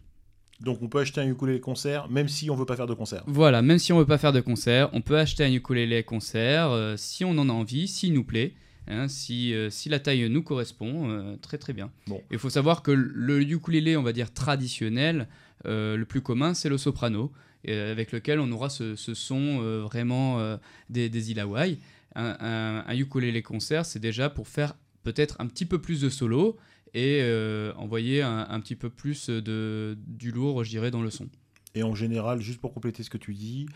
Donc 0.60 0.82
on 0.82 0.88
peut 0.88 1.00
acheter 1.00 1.20
un 1.20 1.28
ukulélé 1.28 1.60
concert 1.60 2.08
même 2.08 2.28
si 2.28 2.50
on 2.50 2.56
veut 2.56 2.66
pas 2.66 2.76
faire 2.76 2.86
de 2.86 2.94
concert. 2.94 3.22
Voilà, 3.26 3.62
même 3.62 3.78
si 3.78 3.92
on 3.92 3.98
veut 3.98 4.06
pas 4.06 4.18
faire 4.18 4.32
de 4.32 4.40
concert, 4.40 4.90
on 4.92 5.00
peut 5.00 5.18
acheter 5.18 5.44
un 5.44 5.52
ukulélé 5.52 6.02
concert 6.02 6.70
euh, 6.70 6.96
si 6.96 7.24
on 7.24 7.30
en 7.30 7.48
a 7.48 7.52
envie, 7.52 7.88
s'il 7.88 8.12
nous 8.12 8.24
plaît. 8.24 8.54
Hein, 8.86 9.08
si, 9.08 9.54
euh, 9.54 9.70
si, 9.70 9.88
la 9.88 10.00
taille 10.00 10.28
nous 10.28 10.42
correspond, 10.42 11.10
euh, 11.10 11.36
très 11.36 11.58
très 11.58 11.72
bien. 11.72 11.92
Bon. 12.08 12.20
Il 12.30 12.38
faut 12.38 12.50
savoir 12.50 12.82
que 12.82 12.90
le 12.90 13.42
ukulélé, 13.42 13.96
on 13.96 14.02
va 14.02 14.12
dire 14.12 14.32
traditionnel, 14.32 15.28
le 15.64 16.02
plus 16.04 16.22
commun, 16.22 16.54
c'est 16.54 16.70
le 16.70 16.78
soprano, 16.78 17.30
avec 17.68 18.12
lequel 18.12 18.40
on 18.40 18.50
aura 18.50 18.70
ce, 18.70 18.96
son 18.96 19.60
vraiment 19.82 20.58
des, 20.88 21.10
des 21.10 21.30
îles 21.30 21.40
Hawaï. 21.40 21.78
Un, 22.16 22.82
un 22.86 22.96
ukulélé 22.96 23.42
concert, 23.42 23.84
c'est 23.84 23.98
déjà 23.98 24.30
pour 24.30 24.48
faire 24.48 24.74
peut-être 25.04 25.36
un 25.38 25.46
petit 25.46 25.66
peu 25.66 25.80
plus 25.80 26.00
de 26.00 26.08
solo 26.08 26.56
et 26.94 27.20
euh, 27.22 27.72
envoyer 27.76 28.22
un, 28.22 28.60
petit 28.60 28.76
peu 28.76 28.90
plus 28.90 29.28
de, 29.30 29.96
du 30.06 30.32
lourd, 30.32 30.64
je 30.64 30.70
dirais, 30.70 30.90
dans 30.90 31.02
le 31.02 31.10
son. 31.10 31.28
Et 31.74 31.84
en 31.84 31.94
général, 31.94 32.40
juste 32.40 32.60
pour 32.60 32.74
compléter 32.74 33.04
ce 33.04 33.10
que 33.10 33.18
tu 33.18 33.32
dis, 33.32 33.66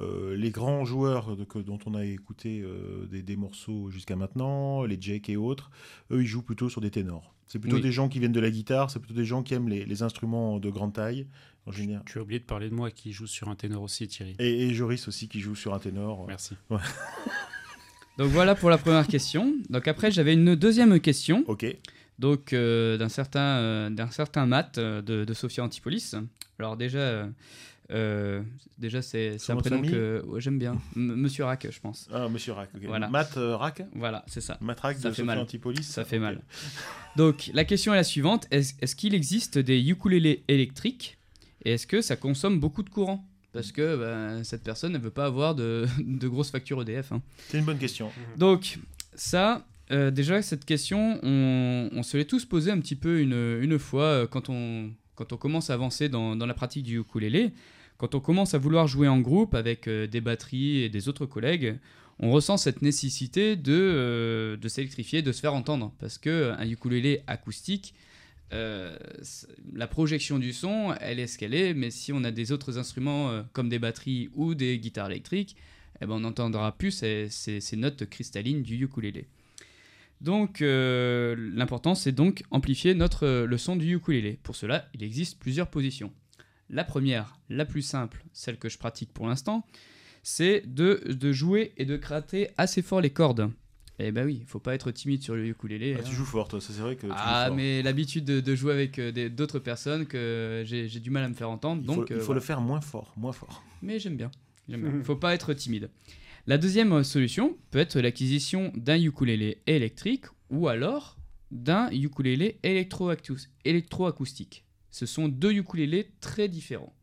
euh, 0.00 0.36
les 0.36 0.50
grands 0.50 0.84
joueurs 0.84 1.36
que, 1.48 1.60
dont 1.60 1.78
on 1.86 1.94
a 1.94 2.04
écouté 2.04 2.60
euh, 2.62 3.06
des, 3.06 3.22
des, 3.22 3.36
morceaux 3.36 3.90
jusqu'à 3.90 4.16
maintenant, 4.16 4.82
les 4.82 5.00
Jake 5.00 5.28
et 5.28 5.36
autres, 5.36 5.70
eux, 6.10 6.22
ils 6.22 6.26
jouent 6.26 6.42
plutôt 6.42 6.68
sur 6.68 6.80
des 6.80 6.90
ténors. 6.90 7.32
C'est 7.46 7.60
plutôt 7.60 7.78
des 7.78 7.92
gens 7.92 8.08
qui 8.08 8.18
viennent 8.18 8.32
de 8.32 8.40
la 8.40 8.50
guitare, 8.50 8.90
c'est 8.90 8.98
plutôt 8.98 9.14
des 9.14 9.24
gens 9.24 9.42
qui 9.42 9.54
aiment 9.54 9.68
les, 9.68 9.84
les 9.84 10.02
instruments 10.02 10.58
de 10.58 10.70
grande 10.70 10.94
taille. 10.94 11.26
En 11.66 11.72
général. 11.72 12.02
Tu 12.04 12.18
as 12.18 12.22
oublié 12.22 12.40
de 12.40 12.44
parler 12.44 12.68
de 12.68 12.74
moi 12.74 12.90
qui 12.90 13.12
joue 13.12 13.26
sur 13.26 13.48
un 13.48 13.54
ténor 13.54 13.82
aussi, 13.82 14.06
Thierry. 14.06 14.34
Et, 14.38 14.64
et 14.64 14.74
Joris 14.74 15.08
aussi 15.08 15.28
qui 15.28 15.40
joue 15.40 15.54
sur 15.54 15.72
un 15.72 15.78
ténor. 15.78 16.26
Merci. 16.28 16.56
Donc 18.18 18.28
voilà 18.28 18.54
pour 18.54 18.68
la 18.68 18.76
première 18.76 19.06
question. 19.06 19.54
Donc 19.70 19.88
après, 19.88 20.10
j'avais 20.10 20.34
une 20.34 20.54
deuxième 20.56 21.00
question. 21.00 21.42
Ok 21.46 21.64
donc 22.18 22.52
euh, 22.52 22.96
d'un 22.96 23.08
certain, 23.08 23.58
euh, 23.58 23.90
d'un 23.90 24.10
certain 24.10 24.46
Matt 24.46 24.78
euh, 24.78 25.02
de, 25.02 25.24
de, 25.24 25.34
Sophia 25.34 25.64
Antipolis. 25.64 26.14
Alors 26.58 26.76
déjà, 26.76 27.28
déjà 28.78 29.02
c'est, 29.02 29.36
un 29.48 29.56
prénom 29.56 29.82
que 29.82 30.24
j'aime 30.38 30.58
bien. 30.58 30.80
Monsieur 30.94 31.44
Rack, 31.44 31.66
je 31.70 31.80
pense. 31.80 32.08
Ah, 32.12 32.28
Monsieur 32.28 32.52
Rack, 32.52 32.70
ok. 32.74 32.82
Voilà. 32.86 33.08
Matt 33.08 33.32
Rack 33.36 33.82
Voilà, 33.94 34.24
c'est 34.26 34.40
ça. 34.40 34.56
Matt 34.60 34.80
Rack 34.80 35.00
de 35.00 35.12
Sophia 35.12 35.40
Antipolis 35.40 35.82
Ça 35.82 36.04
fait 36.04 36.18
mal. 36.18 36.40
Donc 37.16 37.50
la 37.52 37.64
question 37.64 37.92
est 37.92 37.96
la 37.96 38.04
suivante. 38.04 38.46
Est-ce, 38.50 38.74
est-ce 38.80 38.96
qu'il 38.96 39.14
existe 39.14 39.58
des 39.58 39.80
ukulélés 39.88 40.44
électriques 40.48 41.18
et 41.64 41.72
est-ce 41.72 41.86
que 41.86 42.02
ça 42.02 42.16
consomme 42.16 42.60
beaucoup 42.60 42.82
de 42.82 42.90
courant? 42.90 43.26
Parce 43.52 43.70
que 43.72 43.96
ben, 43.96 44.44
cette 44.44 44.62
personne 44.64 44.92
ne 44.92 44.98
veut 44.98 45.10
pas 45.10 45.26
avoir 45.26 45.54
de, 45.54 45.86
de 45.98 46.28
grosses 46.28 46.50
factures 46.50 46.82
EDF. 46.82 47.12
Hein. 47.12 47.22
C'est 47.48 47.58
une 47.58 47.64
bonne 47.64 47.78
question. 47.78 48.10
Donc, 48.36 48.78
ça, 49.14 49.64
euh, 49.90 50.10
déjà, 50.10 50.40
cette 50.42 50.64
question, 50.64 51.18
on, 51.22 52.02
se 52.02 52.16
l'est 52.16 52.24
tous 52.24 52.44
posé 52.44 52.70
un 52.70 52.80
petit 52.80 52.96
peu 52.96 53.20
une, 53.20 53.58
une 53.60 53.78
fois 53.78 54.04
euh, 54.04 54.26
quand, 54.26 54.48
on, 54.48 54.90
quand 55.14 55.32
on 55.32 55.36
commence 55.36 55.70
à 55.70 55.74
avancer 55.74 56.08
dans, 56.08 56.36
dans, 56.36 56.46
la 56.46 56.54
pratique 56.54 56.84
du 56.84 56.98
ukulélé. 56.98 57.52
Quand 57.98 58.14
on 58.14 58.20
commence 58.20 58.54
à 58.54 58.58
vouloir 58.58 58.86
jouer 58.86 59.08
en 59.08 59.20
groupe 59.20 59.54
avec 59.54 59.86
euh, 59.86 60.06
des 60.06 60.20
batteries 60.20 60.82
et 60.82 60.88
des 60.88 61.08
autres 61.08 61.26
collègues, 61.26 61.78
on 62.18 62.30
ressent 62.30 62.56
cette 62.56 62.80
nécessité 62.80 63.56
de, 63.56 64.58
de 64.60 64.68
s'électrifier, 64.68 65.20
de 65.20 65.32
se 65.32 65.40
faire 65.40 65.54
entendre. 65.54 65.92
Parce 65.98 66.16
qu'un 66.16 66.68
ukulélé 66.68 67.22
acoustique, 67.26 67.94
la 68.52 69.88
projection 69.88 70.38
du 70.38 70.52
son, 70.52 70.94
elle 71.00 71.18
est 71.18 71.26
ce 71.26 71.38
qu'elle 71.38 71.54
est, 71.54 71.74
mais 71.74 71.90
si 71.90 72.12
on 72.12 72.22
a 72.22 72.30
des 72.30 72.52
autres 72.52 72.78
instruments 72.78 73.42
comme 73.52 73.68
des 73.68 73.80
batteries 73.80 74.30
ou 74.34 74.54
des 74.54 74.78
guitares 74.78 75.10
électriques, 75.10 75.56
eh 76.00 76.06
ben 76.06 76.14
on 76.14 76.20
n'entendra 76.20 76.70
plus 76.70 76.92
ces, 76.92 77.28
ces, 77.30 77.60
ces, 77.60 77.76
notes 77.76 78.08
cristallines 78.08 78.62
du 78.62 78.76
ukulélé. 78.76 79.26
Donc 80.24 80.62
euh, 80.62 81.36
l'important 81.52 81.94
c'est 81.94 82.10
donc 82.10 82.44
amplifier 82.50 82.94
notre, 82.94 83.26
euh, 83.26 83.46
le 83.46 83.58
son 83.58 83.76
du 83.76 83.94
ukulélé. 83.94 84.38
Pour 84.42 84.56
cela, 84.56 84.88
il 84.94 85.02
existe 85.02 85.38
plusieurs 85.38 85.68
positions. 85.68 86.10
La 86.70 86.82
première, 86.82 87.38
la 87.50 87.66
plus 87.66 87.82
simple, 87.82 88.24
celle 88.32 88.58
que 88.58 88.70
je 88.70 88.78
pratique 88.78 89.12
pour 89.12 89.26
l'instant, 89.26 89.66
c'est 90.22 90.62
de, 90.66 91.02
de, 91.12 91.32
jouer 91.32 91.74
et 91.76 91.84
de 91.84 91.98
gratter 91.98 92.48
assez 92.56 92.80
fort 92.80 93.02
les 93.02 93.10
cordes. 93.10 93.50
Eh 93.98 94.12
ben 94.12 94.24
oui, 94.24 94.44
faut 94.46 94.60
pas 94.60 94.74
être 94.74 94.90
timide 94.92 95.22
sur 95.22 95.34
le 95.34 95.46
ukulélé. 95.46 95.94
Ah, 95.98 96.02
Tu 96.02 96.08
hein. 96.08 96.14
joues 96.14 96.24
fort, 96.24 96.48
toi, 96.48 96.58
c'est 96.58 96.72
vrai 96.72 96.96
que. 96.96 97.06
ah, 97.10 97.50
mais 97.54 97.82
l'habitude 97.82 98.24
de, 98.24 98.54
jouer 98.54 98.72
avec 98.72 98.98
euh, 98.98 99.28
d'autres 99.28 99.58
personnes 99.58 100.06
que 100.06 100.62
j'ai 100.64 100.88
du 100.88 101.10
mal 101.10 101.24
à 101.24 101.28
me 101.28 101.34
faire 101.34 101.50
entendre. 101.50 101.82
Il 101.82 101.86
donc, 101.86 102.08
faut, 102.08 102.14
il 102.14 102.20
faut 102.20 102.34
le 102.34 102.40
faire 102.40 102.62
moins 102.62 102.80
fort, 102.80 103.12
moins 103.18 103.32
fort. 103.32 103.62
Mais 103.82 103.98
j'aime 103.98 104.16
bien. 104.16 104.30
Il 104.68 104.80
ne 104.80 105.02
faut 105.04 105.16
pas 105.16 105.34
être 105.34 105.52
timide. 105.52 105.90
La 106.46 106.58
deuxième 106.58 106.92
euh, 106.92 107.02
solution 107.02 107.56
peut 107.70 107.78
être 107.78 107.98
l'acquisition 107.98 108.70
d'un 108.76 109.00
ukulélé 109.00 109.62
électrique 109.66 110.26
ou 110.50 110.68
alors 110.68 111.16
d'un 111.50 111.90
ukulélé 111.90 112.58
électroacoustique. 112.62 114.64
Ce 114.90 115.06
sont 115.06 115.28
deux 115.28 115.52
ukulélés 115.52 116.10
très 116.20 116.48
différents. 116.48 116.94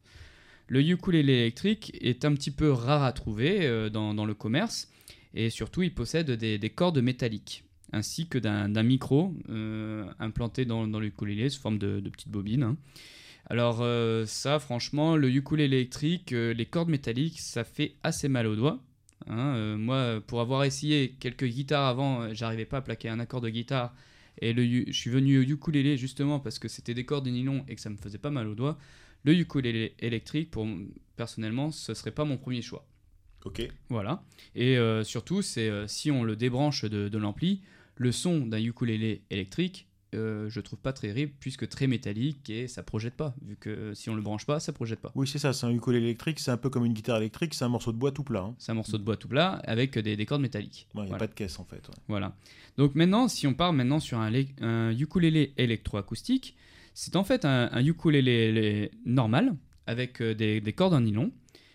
Le 0.67 0.81
ukulélé 0.81 1.33
électrique 1.33 1.97
est 2.01 2.23
un 2.23 2.35
petit 2.35 2.51
peu 2.51 2.71
rare 2.71 3.01
à 3.01 3.11
trouver 3.13 3.65
euh, 3.65 3.89
dans, 3.89 4.25
le 4.25 4.33
commerce 4.35 4.91
et 5.33 5.49
surtout 5.49 5.81
il 5.81 5.95
possède 5.95 6.29
des, 6.29 6.69
cordes 6.69 7.01
métalliques 7.01 7.63
ainsi 7.93 8.27
que 8.27 8.37
d'un 8.37 8.83
micro 8.83 9.33
euh, 9.49 10.05
implanté 10.19 10.65
dans, 10.65 10.87
dans, 10.87 10.99
le 10.99 11.07
ukulélé 11.07 11.49
sous 11.49 11.61
forme 11.61 11.79
de, 11.79 11.99
petites 11.99 12.29
bobines. 12.29 12.61
Hein. 12.61 12.77
Alors 13.49 13.83
ça 14.27 14.59
franchement 14.59 15.17
le 15.17 15.29
ukulélé 15.29 15.77
électrique, 15.77 16.29
les 16.29 16.65
cordes 16.67 16.89
métalliques 16.89 17.39
ça 17.39 17.63
fait 17.63 17.95
assez 18.03 18.29
mal 18.29 18.45
aux 18.45 18.55
doigts 18.55 18.83
Hein, 19.27 19.55
euh, 19.55 19.77
moi, 19.77 20.21
pour 20.25 20.41
avoir 20.41 20.63
essayé 20.63 21.15
quelques 21.19 21.45
guitares 21.45 21.85
avant, 21.85 22.21
euh, 22.21 22.29
j'arrivais 22.33 22.65
pas 22.65 22.77
à 22.77 22.81
plaquer 22.81 23.09
un 23.09 23.19
accord 23.19 23.41
de 23.41 23.49
guitare. 23.49 23.93
Et 24.39 24.53
le, 24.53 24.85
je 24.87 24.91
suis 24.91 25.09
venu 25.09 25.39
au 25.39 25.41
ukulélé 25.41 25.97
justement 25.97 26.39
parce 26.39 26.57
que 26.57 26.67
c'était 26.67 26.93
des 26.93 27.05
cordes 27.05 27.25
de 27.25 27.31
nylon 27.31 27.63
et 27.67 27.75
que 27.75 27.81
ça 27.81 27.89
me 27.89 27.97
faisait 27.97 28.17
pas 28.17 28.31
mal 28.31 28.47
aux 28.47 28.55
doigts. 28.55 28.77
Le 29.23 29.33
ukulélé 29.33 29.93
électrique, 29.99 30.49
pour 30.49 30.67
personnellement, 31.15 31.71
ce 31.71 31.93
serait 31.93 32.11
pas 32.11 32.25
mon 32.25 32.37
premier 32.37 32.61
choix. 32.61 32.87
Ok. 33.45 33.67
Voilà. 33.89 34.23
Et 34.55 34.77
euh, 34.77 35.03
surtout, 35.03 35.41
c'est 35.41 35.69
si 35.87 36.09
on 36.09 36.23
le 36.23 36.35
débranche 36.35 36.85
de, 36.85 37.07
de 37.09 37.17
l'ampli, 37.17 37.61
le 37.95 38.11
son 38.11 38.39
d'un 38.47 38.59
ukulélé 38.59 39.21
électrique 39.29 39.87
euh, 40.13 40.49
je 40.49 40.59
trouve 40.59 40.79
pas 40.79 40.91
très 40.93 41.07
terrible 41.07 41.31
puisque 41.39 41.67
très 41.69 41.87
métallique 41.87 42.49
et 42.49 42.67
ça 42.67 42.83
projette 42.83 43.13
pas. 43.13 43.33
Vu 43.45 43.55
que 43.55 43.69
euh, 43.69 43.93
si 43.93 44.09
on 44.09 44.15
le 44.15 44.21
branche 44.21 44.45
pas 44.45 44.59
ça 44.59 44.73
projette 44.73 44.99
pas. 44.99 45.11
Oui 45.15 45.27
c'est 45.27 45.39
ça 45.39 45.53
c'est 45.53 45.65
un 45.65 45.71
ukulélé 45.71 46.03
électrique 46.05 46.39
c'est 46.39 46.51
un 46.51 46.57
peu 46.57 46.69
comme 46.69 46.85
une 46.85 46.93
guitare 46.93 47.17
électrique 47.17 47.53
c'est 47.53 47.63
un 47.63 47.69
morceau 47.69 47.91
de 47.91 47.97
bois 47.97 48.11
tout 48.11 48.23
plat 48.23 48.41
hein. 48.41 48.55
c'est 48.57 48.71
un 48.71 48.75
morceau 48.75 48.97
de 48.97 49.03
bois 49.03 49.15
tout 49.17 49.27
plat 49.29 49.61
avec 49.65 49.97
des, 49.97 50.25
cordes 50.25 50.41
métalliques. 50.41 50.87
Il 50.95 51.01
n'y 51.03 51.13
a 51.13 51.17
pas 51.17 51.27
de 51.27 51.33
caisse 51.33 51.59
en 51.59 51.63
fait 51.65 51.89
voilà. 52.07 52.35
Donc 52.77 52.95
maintenant 52.95 53.27
si 53.27 53.47
on 53.47 53.53
part 53.53 53.71
maintenant 53.73 53.99
sur 53.99 54.17
un, 54.19 54.31
un 54.61 54.91
ukulélé 54.97 55.53
électroacoustique 55.57 56.55
c'est 56.93 57.15
en 57.15 57.23
fait 57.23 57.45
un, 57.45 57.69
ukulélé 57.83 58.91
normal 59.05 59.55
avec 59.87 60.21
euh, 60.21 60.33
des, 60.35 60.73
cordes 60.73 60.93
en 60.93 61.01
nylon 61.01 61.31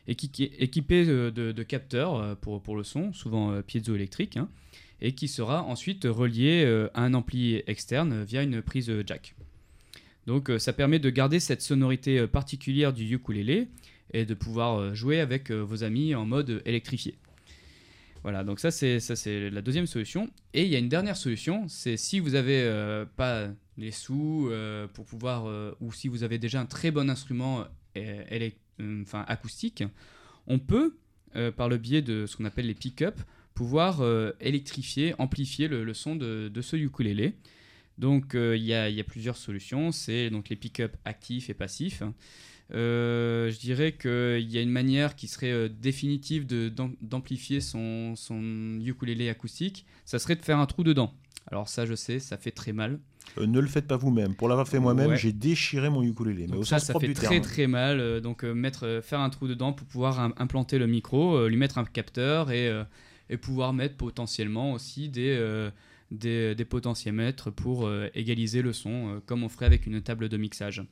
équi- 0.09 0.53
équipé 0.59 1.07
de, 1.07 1.31
de- 1.35 1.53
de 1.53 1.63
capteurs 1.63 2.37
pour, 2.39 2.63
pour 2.63 2.77
le 2.77 2.85
son, 2.85 3.13
souvent 3.13 3.61
piézoélectriques, 3.63 4.37
hein, 4.37 4.49
et 5.01 5.13
qui 5.13 5.29
sera 5.29 5.63
ensuite 5.65 6.05
relié 6.05 6.65
euh, 6.65 6.89
à 6.95 7.03
un 7.03 7.15
ampli 7.15 7.63
externe 7.67 8.13
euh, 8.13 8.25
via 8.25 8.43
une 8.43 8.63
prise 8.63 8.89
euh, 8.91 9.03
jack. 9.07 9.35
Donc 10.27 10.51
ça 10.59 10.73
permet 10.73 10.99
de 10.99 11.09
garder 11.09 11.39
cette 11.39 11.63
sonorité 11.63 12.27
particulière 12.27 12.93
du 12.93 13.05
ukulélé 13.15 13.69
et 14.13 14.25
de 14.25 14.35
pouvoir 14.35 14.93
jouer 14.93 15.21
avec 15.21 15.53
vos 15.53 15.85
amis 15.85 16.17
en 16.17 16.27
mode 16.27 16.63
électrifié. 16.65 17.15
Voilà, 18.25 18.43
donc 18.43 18.59
ça 18.59 18.73
c'est 18.73 18.99
ça 18.99 19.15
c'est 19.15 19.51
la 19.51 19.63
deuxième 19.63 19.87
solution. 19.87 20.29
Et 20.53 20.65
il 20.65 20.69
y 20.69 20.75
a 20.75 20.81
une 20.81 20.89
dernière 20.89 21.17
solution, 21.17 21.69
c'est 21.69 21.97
si 21.97 22.19
vous 22.19 22.35
avez 22.35 23.05
pas 23.15 23.47
les 23.79 23.93
sous 23.93 24.51
pour 24.95 25.05
pouvoir 25.05 25.45
ou 25.81 25.93
si 25.93 26.09
vous 26.09 26.25
avez 26.25 26.39
déjà 26.39 26.61
un 26.61 26.67
très 26.67 26.91
bon 26.91 27.09
instrument 27.09 27.65
enfin 29.03 29.25
acoustique, 29.29 29.85
on 30.49 30.59
peut 30.59 30.97
par 31.57 31.69
le 31.69 31.77
biais 31.77 32.03
de 32.03 32.27
ce 32.27 32.37
qu'on 32.37 32.47
appelle 32.47 32.67
les 32.67 32.75
pick-up 32.75 33.21
pouvoir 33.57 34.03
euh, 34.03 34.31
électrifier, 34.41 35.15
amplifier 35.19 35.67
le, 35.67 35.83
le 35.83 35.95
son 35.95 36.15
de, 36.15 36.49
de 36.49 36.61
ce 36.63 36.77
ukulélé. 36.77 37.35
Donc 37.99 38.35
euh, 38.35 38.57
il 38.57 38.63
y, 38.63 38.75
a, 38.75 38.89
il 38.91 38.95
y 38.95 39.01
a 39.01 39.05
plusieurs 39.05 39.37
solutions, 39.39 39.91
c'est 39.91 40.31
donc 40.31 40.49
les 40.51 40.57
pick-up 40.57 40.97
actifs 41.05 41.49
et 41.51 41.55
passifs. 41.55 42.03
Euh, 42.75 43.51
je 43.51 43.59
dirais 43.59 43.93
qu'il 43.93 44.51
y 44.51 44.59
a 44.59 44.61
une 44.61 44.71
manière 44.71 45.15
qui 45.17 45.29
serait 45.29 45.53
euh, 45.53 45.69
définitive 45.69 46.47
d'amplifier 47.01 47.61
son, 47.61 48.15
son 48.17 48.81
ukulélé 48.85 49.29
acoustique, 49.29 49.87
ça 50.05 50.19
serait 50.19 50.37
de 50.37 50.43
faire 50.43 50.59
un 50.59 50.67
trou 50.67 50.83
dedans. 50.85 51.15
Alors 51.51 51.69
ça 51.69 51.87
je 51.87 51.95
sais, 51.95 52.19
ça 52.19 52.37
fait 52.37 52.51
très 52.51 52.73
mal. 52.73 52.99
Ne 53.41 53.61
le 53.61 53.67
faites 53.67 53.87
pas 53.87 53.97
vous-même. 53.97 54.35
Pour 54.35 54.49
l'avoir 54.49 54.69
fait 54.69 54.79
moi-même, 54.79 55.11
Ouais. 55.11 55.17
j'ai 55.17 55.33
déchiré 55.33 55.91
mon 55.91 56.03
ukulélé. 56.03 56.47
Mais 56.49 56.57
au 56.57 56.65
ça, 56.65 56.79
sens 56.79 56.89
ça 56.89 56.99
fait 57.01 57.13
très 57.13 57.29
terme. 57.29 57.43
très 57.43 57.67
mal. 57.67 58.21
donc 58.21 58.43
mettre, 58.45 59.01
faire 59.03 59.21
un 59.21 59.31
trou 59.31 59.47
dedans 59.49 59.73
pour 59.73 59.87
pouvoir 59.87 60.21
im- 60.21 60.35
implanter 60.37 60.79
le 60.79 60.87
micro, 60.87 61.49
lui 61.49 61.57
mettre 61.57 61.79
un 61.79 61.85
capteur 61.85 62.51
et, 62.51 62.69
et 63.31 63.37
pouvoir 63.37 63.73
mettre 63.73 63.97
potentiellement 63.97 64.73
aussi 64.73 65.09
des, 65.09 65.37
euh, 65.39 65.71
des, 66.11 66.55
des 66.55 66.65
potentiomètres 66.65 67.51
pour 67.51 67.87
euh, 67.87 68.09
égaliser 68.15 68.63
le 68.63 68.73
son, 68.73 68.91
euh, 69.17 69.21
comme 69.27 69.43
on 69.45 69.49
ferait 69.49 69.67
avec 69.67 69.87
une 69.87 70.01
table 70.01 70.29
de 70.29 70.37
mixage. 70.37 70.83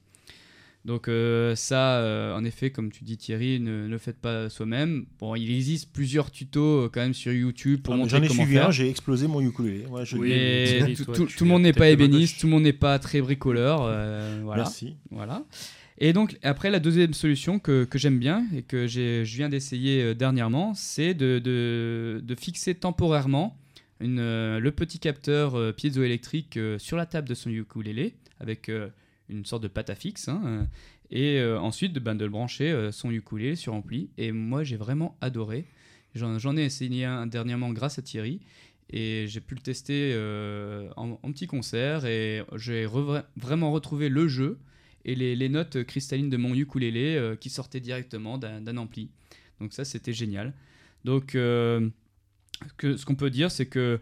Donc 0.85 1.09
euh, 1.09 1.57
ça, 1.57 1.97
euh, 2.01 2.37
en 2.37 2.45
effet, 2.45 2.71
comme 2.71 2.93
tu 2.93 3.05
dis 3.05 3.17
Thierry, 3.17 3.59
ne, 3.59 3.85
ne 3.85 3.89
le 3.89 3.97
faites 3.97 4.19
pas 4.19 4.51
soi-même. 4.51 5.07
Bon, 5.19 5.35
il 5.35 5.51
existe 5.51 5.91
plusieurs 5.95 6.31
tutos 6.31 6.61
euh, 6.85 6.91
quand 6.93 7.01
même 7.01 7.15
sur 7.15 7.33
YouTube 7.33 7.81
pour 7.81 7.95
Ah, 7.95 7.97
montrer 7.97 8.19
J'en 8.19 8.23
ai 8.25 8.29
comment 8.29 8.43
suivi 8.43 8.55
faire. 8.59 8.69
un, 8.69 8.71
j'ai 8.71 8.91
explosé 8.91 9.27
mon 9.27 9.41
ukulélé. 9.41 9.87
Ouais, 9.87 10.05
je- 10.05 10.19
Mais 10.19 10.65
Thierry, 10.67 10.95
tout, 10.95 11.05
toi, 11.07 11.15
tout- 11.15 11.25
tu 11.27 11.37
tout 11.37 11.45
le 11.45 11.51
monde 11.51 11.63
n'est 11.63 11.73
pas 11.73 11.89
ébéniste, 11.89 12.39
tout 12.39 12.47
le 12.49 12.53
monde 12.53 12.65
n'est 12.65 12.75
pas 12.75 12.99
très 12.99 13.23
bricoleur. 13.23 13.81
euh, 13.83 14.41
voilà. 14.45 14.65
Merci. 14.65 14.97
Voilà. 15.11 15.45
Et 15.99 16.13
donc, 16.13 16.39
après, 16.43 16.71
la 16.71 16.81
deuxième 16.81 17.15
solution 17.15 17.59
que, 17.59 17.87
j'aime 17.95 18.19
bien 18.19 18.47
et 18.55 18.63
que 18.63 18.87
je 18.87 19.23
viens 19.23 19.49
d'essayer 19.49 20.03
euh, 20.03 20.15
dernièrement, 20.15 20.75
c'est 20.75 21.15
de, 21.15 22.37
fixer 22.39 22.75
temporairement 22.75 23.57
euh, 24.03 24.59
le 24.59 24.73
petit 24.73 24.99
capteur 24.99 25.55
euh, 25.55 25.73
piézoélectrique 25.73 26.57
euh, 26.57 26.79
sur 26.79 26.97
la 26.97 27.07
table 27.07 27.29
de 27.29 27.35
son 27.35 27.51
ukulélé 27.51 28.15
avec 28.41 28.71
une 29.29 29.45
sorte 29.45 29.63
de 29.63 29.69
pâte 29.69 29.91
à 29.91 29.95
fixe. 29.95 30.29
hein, 30.29 30.67
et 31.11 31.41
ensuite, 31.43 31.95
ben, 31.95 32.15
de 32.15 32.25
le 32.25 32.31
brancher 32.31 32.89
son 32.91 33.11
ukulélé 33.11 33.55
sur 33.55 33.73
ampli. 33.73 34.11
Et 34.19 34.33
moi, 34.33 34.65
j'ai 34.65 34.77
vraiment 34.77 35.17
adoré. 35.21 35.65
J'en 36.15 36.57
ai 36.57 36.65
essayé 36.65 37.05
un 37.05 37.27
dernièrement 37.27 37.71
grâce 37.71 37.99
à 37.99 38.03
Thierry. 38.03 38.41
Et 38.91 39.27
j'ai 39.29 39.41
pu 39.41 39.55
le 39.55 39.61
tester 39.61 40.15
en, 40.97 41.17
petit 41.31 41.47
concert. 41.47 42.05
Et 42.05 42.43
j'ai 42.57 42.87
vraiment 43.37 43.71
retrouvé 43.71 44.09
le 44.09 44.27
jeu 44.27 44.59
et 45.05 45.15
les, 45.15 45.49
notes 45.49 45.85
cristallines 45.85 46.31
de 46.31 46.37
mon 46.37 46.55
ukulélé 46.55 47.17
euh, 47.17 47.37
qui 47.37 47.51
sortaient 47.51 47.81
directement 47.81 48.39
d'un 48.39 48.77
ampli. 48.77 49.11
Donc 49.61 49.73
ça, 49.73 49.85
c'était 49.85 50.13
génial. 50.13 50.55
Donc, 51.05 51.35
euh, 51.35 51.89
ce 52.81 53.05
qu'on 53.05 53.15
peut 53.15 53.31
dire, 53.31 53.51
c'est 53.51 53.67
que 53.67 54.01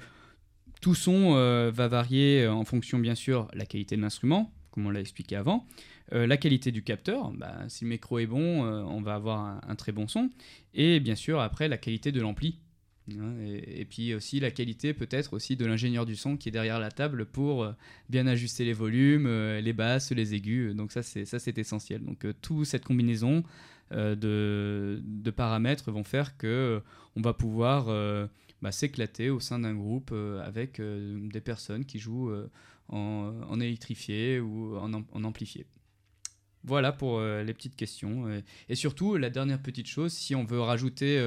tout 0.81 0.95
son 0.95 1.35
euh, 1.35 1.71
va 1.73 1.89
varier 1.89 2.47
en 2.47 2.65
fonction, 2.65 2.99
bien 2.99 3.15
sûr, 3.15 3.49
la 3.55 3.67
qualité 3.67 3.97
de 3.97 4.03
l'instrument, 4.03 4.53
comme 4.71 4.87
on 4.87 4.91
l'a 4.91 5.01
expliqué 5.01 5.37
avant, 5.37 5.67
la 6.11 6.37
qualité 6.37 6.73
du 6.73 6.83
capteur, 6.83 7.31
bah, 7.31 7.57
si 7.69 7.85
le 7.85 7.91
micro 7.91 8.19
est 8.19 8.27
bon, 8.27 8.65
on 8.65 9.01
va 9.01 9.15
avoir 9.15 9.61
un 9.67 9.75
très 9.77 9.93
bon 9.93 10.09
son, 10.09 10.29
et 10.75 11.01
bien 11.01 11.15
sûr, 11.15 11.41
après, 11.41 11.69
la 11.69 11.79
qualité 11.79 12.13
de 12.13 12.21
l'ampli. 12.21 12.59
Hein, 13.11 13.35
et, 13.41 13.85
puis 13.85 14.15
aussi 14.15 14.41
la 14.41 14.51
qualité 14.51 14.95
peut-être 14.95 15.35
aussi 15.35 15.57
de 15.57 15.67
l'ingénieur 15.67 16.07
du 16.07 16.17
son 16.17 16.37
qui 16.37 16.49
est 16.49 16.53
derrière 16.53 16.79
la 16.79 16.91
table 16.91 17.27
pour 17.27 17.65
euh, 17.65 17.73
bien 18.09 18.27
ajuster 18.27 18.65
les 18.65 18.73
volumes, 18.73 19.27
euh, 19.27 19.61
les 19.61 19.73
basses, 19.73 20.13
les 20.13 20.35
aigus. 20.35 20.75
Donc 20.75 20.93
ça 20.93 21.03
c'est 21.03 21.25
ça 21.25 21.39
c'est 21.39 21.59
essentiel. 21.59 22.05
Donc 22.05 22.25
euh, 22.25 22.33
toute 22.41 22.67
cette 22.67 22.85
combinaison 22.85 23.43
de, 23.91 25.03
de 25.05 25.31
paramètres 25.31 25.93
vont 25.93 26.05
faire 26.05 26.39
que 26.39 26.81
on 27.15 27.21
va 27.21 27.35
pouvoir 27.35 27.89
bah, 28.63 28.73
s'éclater 28.73 29.29
au 29.29 29.39
sein 29.39 29.59
d'un 29.59 29.75
groupe 29.75 30.15
avec 30.43 30.81
des 30.81 31.41
personnes 31.43 31.85
qui 31.85 31.99
jouent 31.99 32.33
en, 32.89 33.35
en 33.47 33.61
électrifié 33.61 34.41
ou 34.41 34.79
en, 34.79 34.95
en 34.95 35.25
amplifié. 35.25 35.67
Voilà 36.65 36.91
pour 36.91 37.21
les 37.21 37.53
petites 37.53 37.77
questions. 37.77 38.43
Et, 38.71 38.75
surtout, 38.75 39.19
la 39.19 39.29
dernière 39.29 39.61
petite 39.61 39.89
chose, 39.89 40.15
si 40.15 40.35
on 40.35 40.45
veut 40.45 40.61
rajouter 40.61 41.19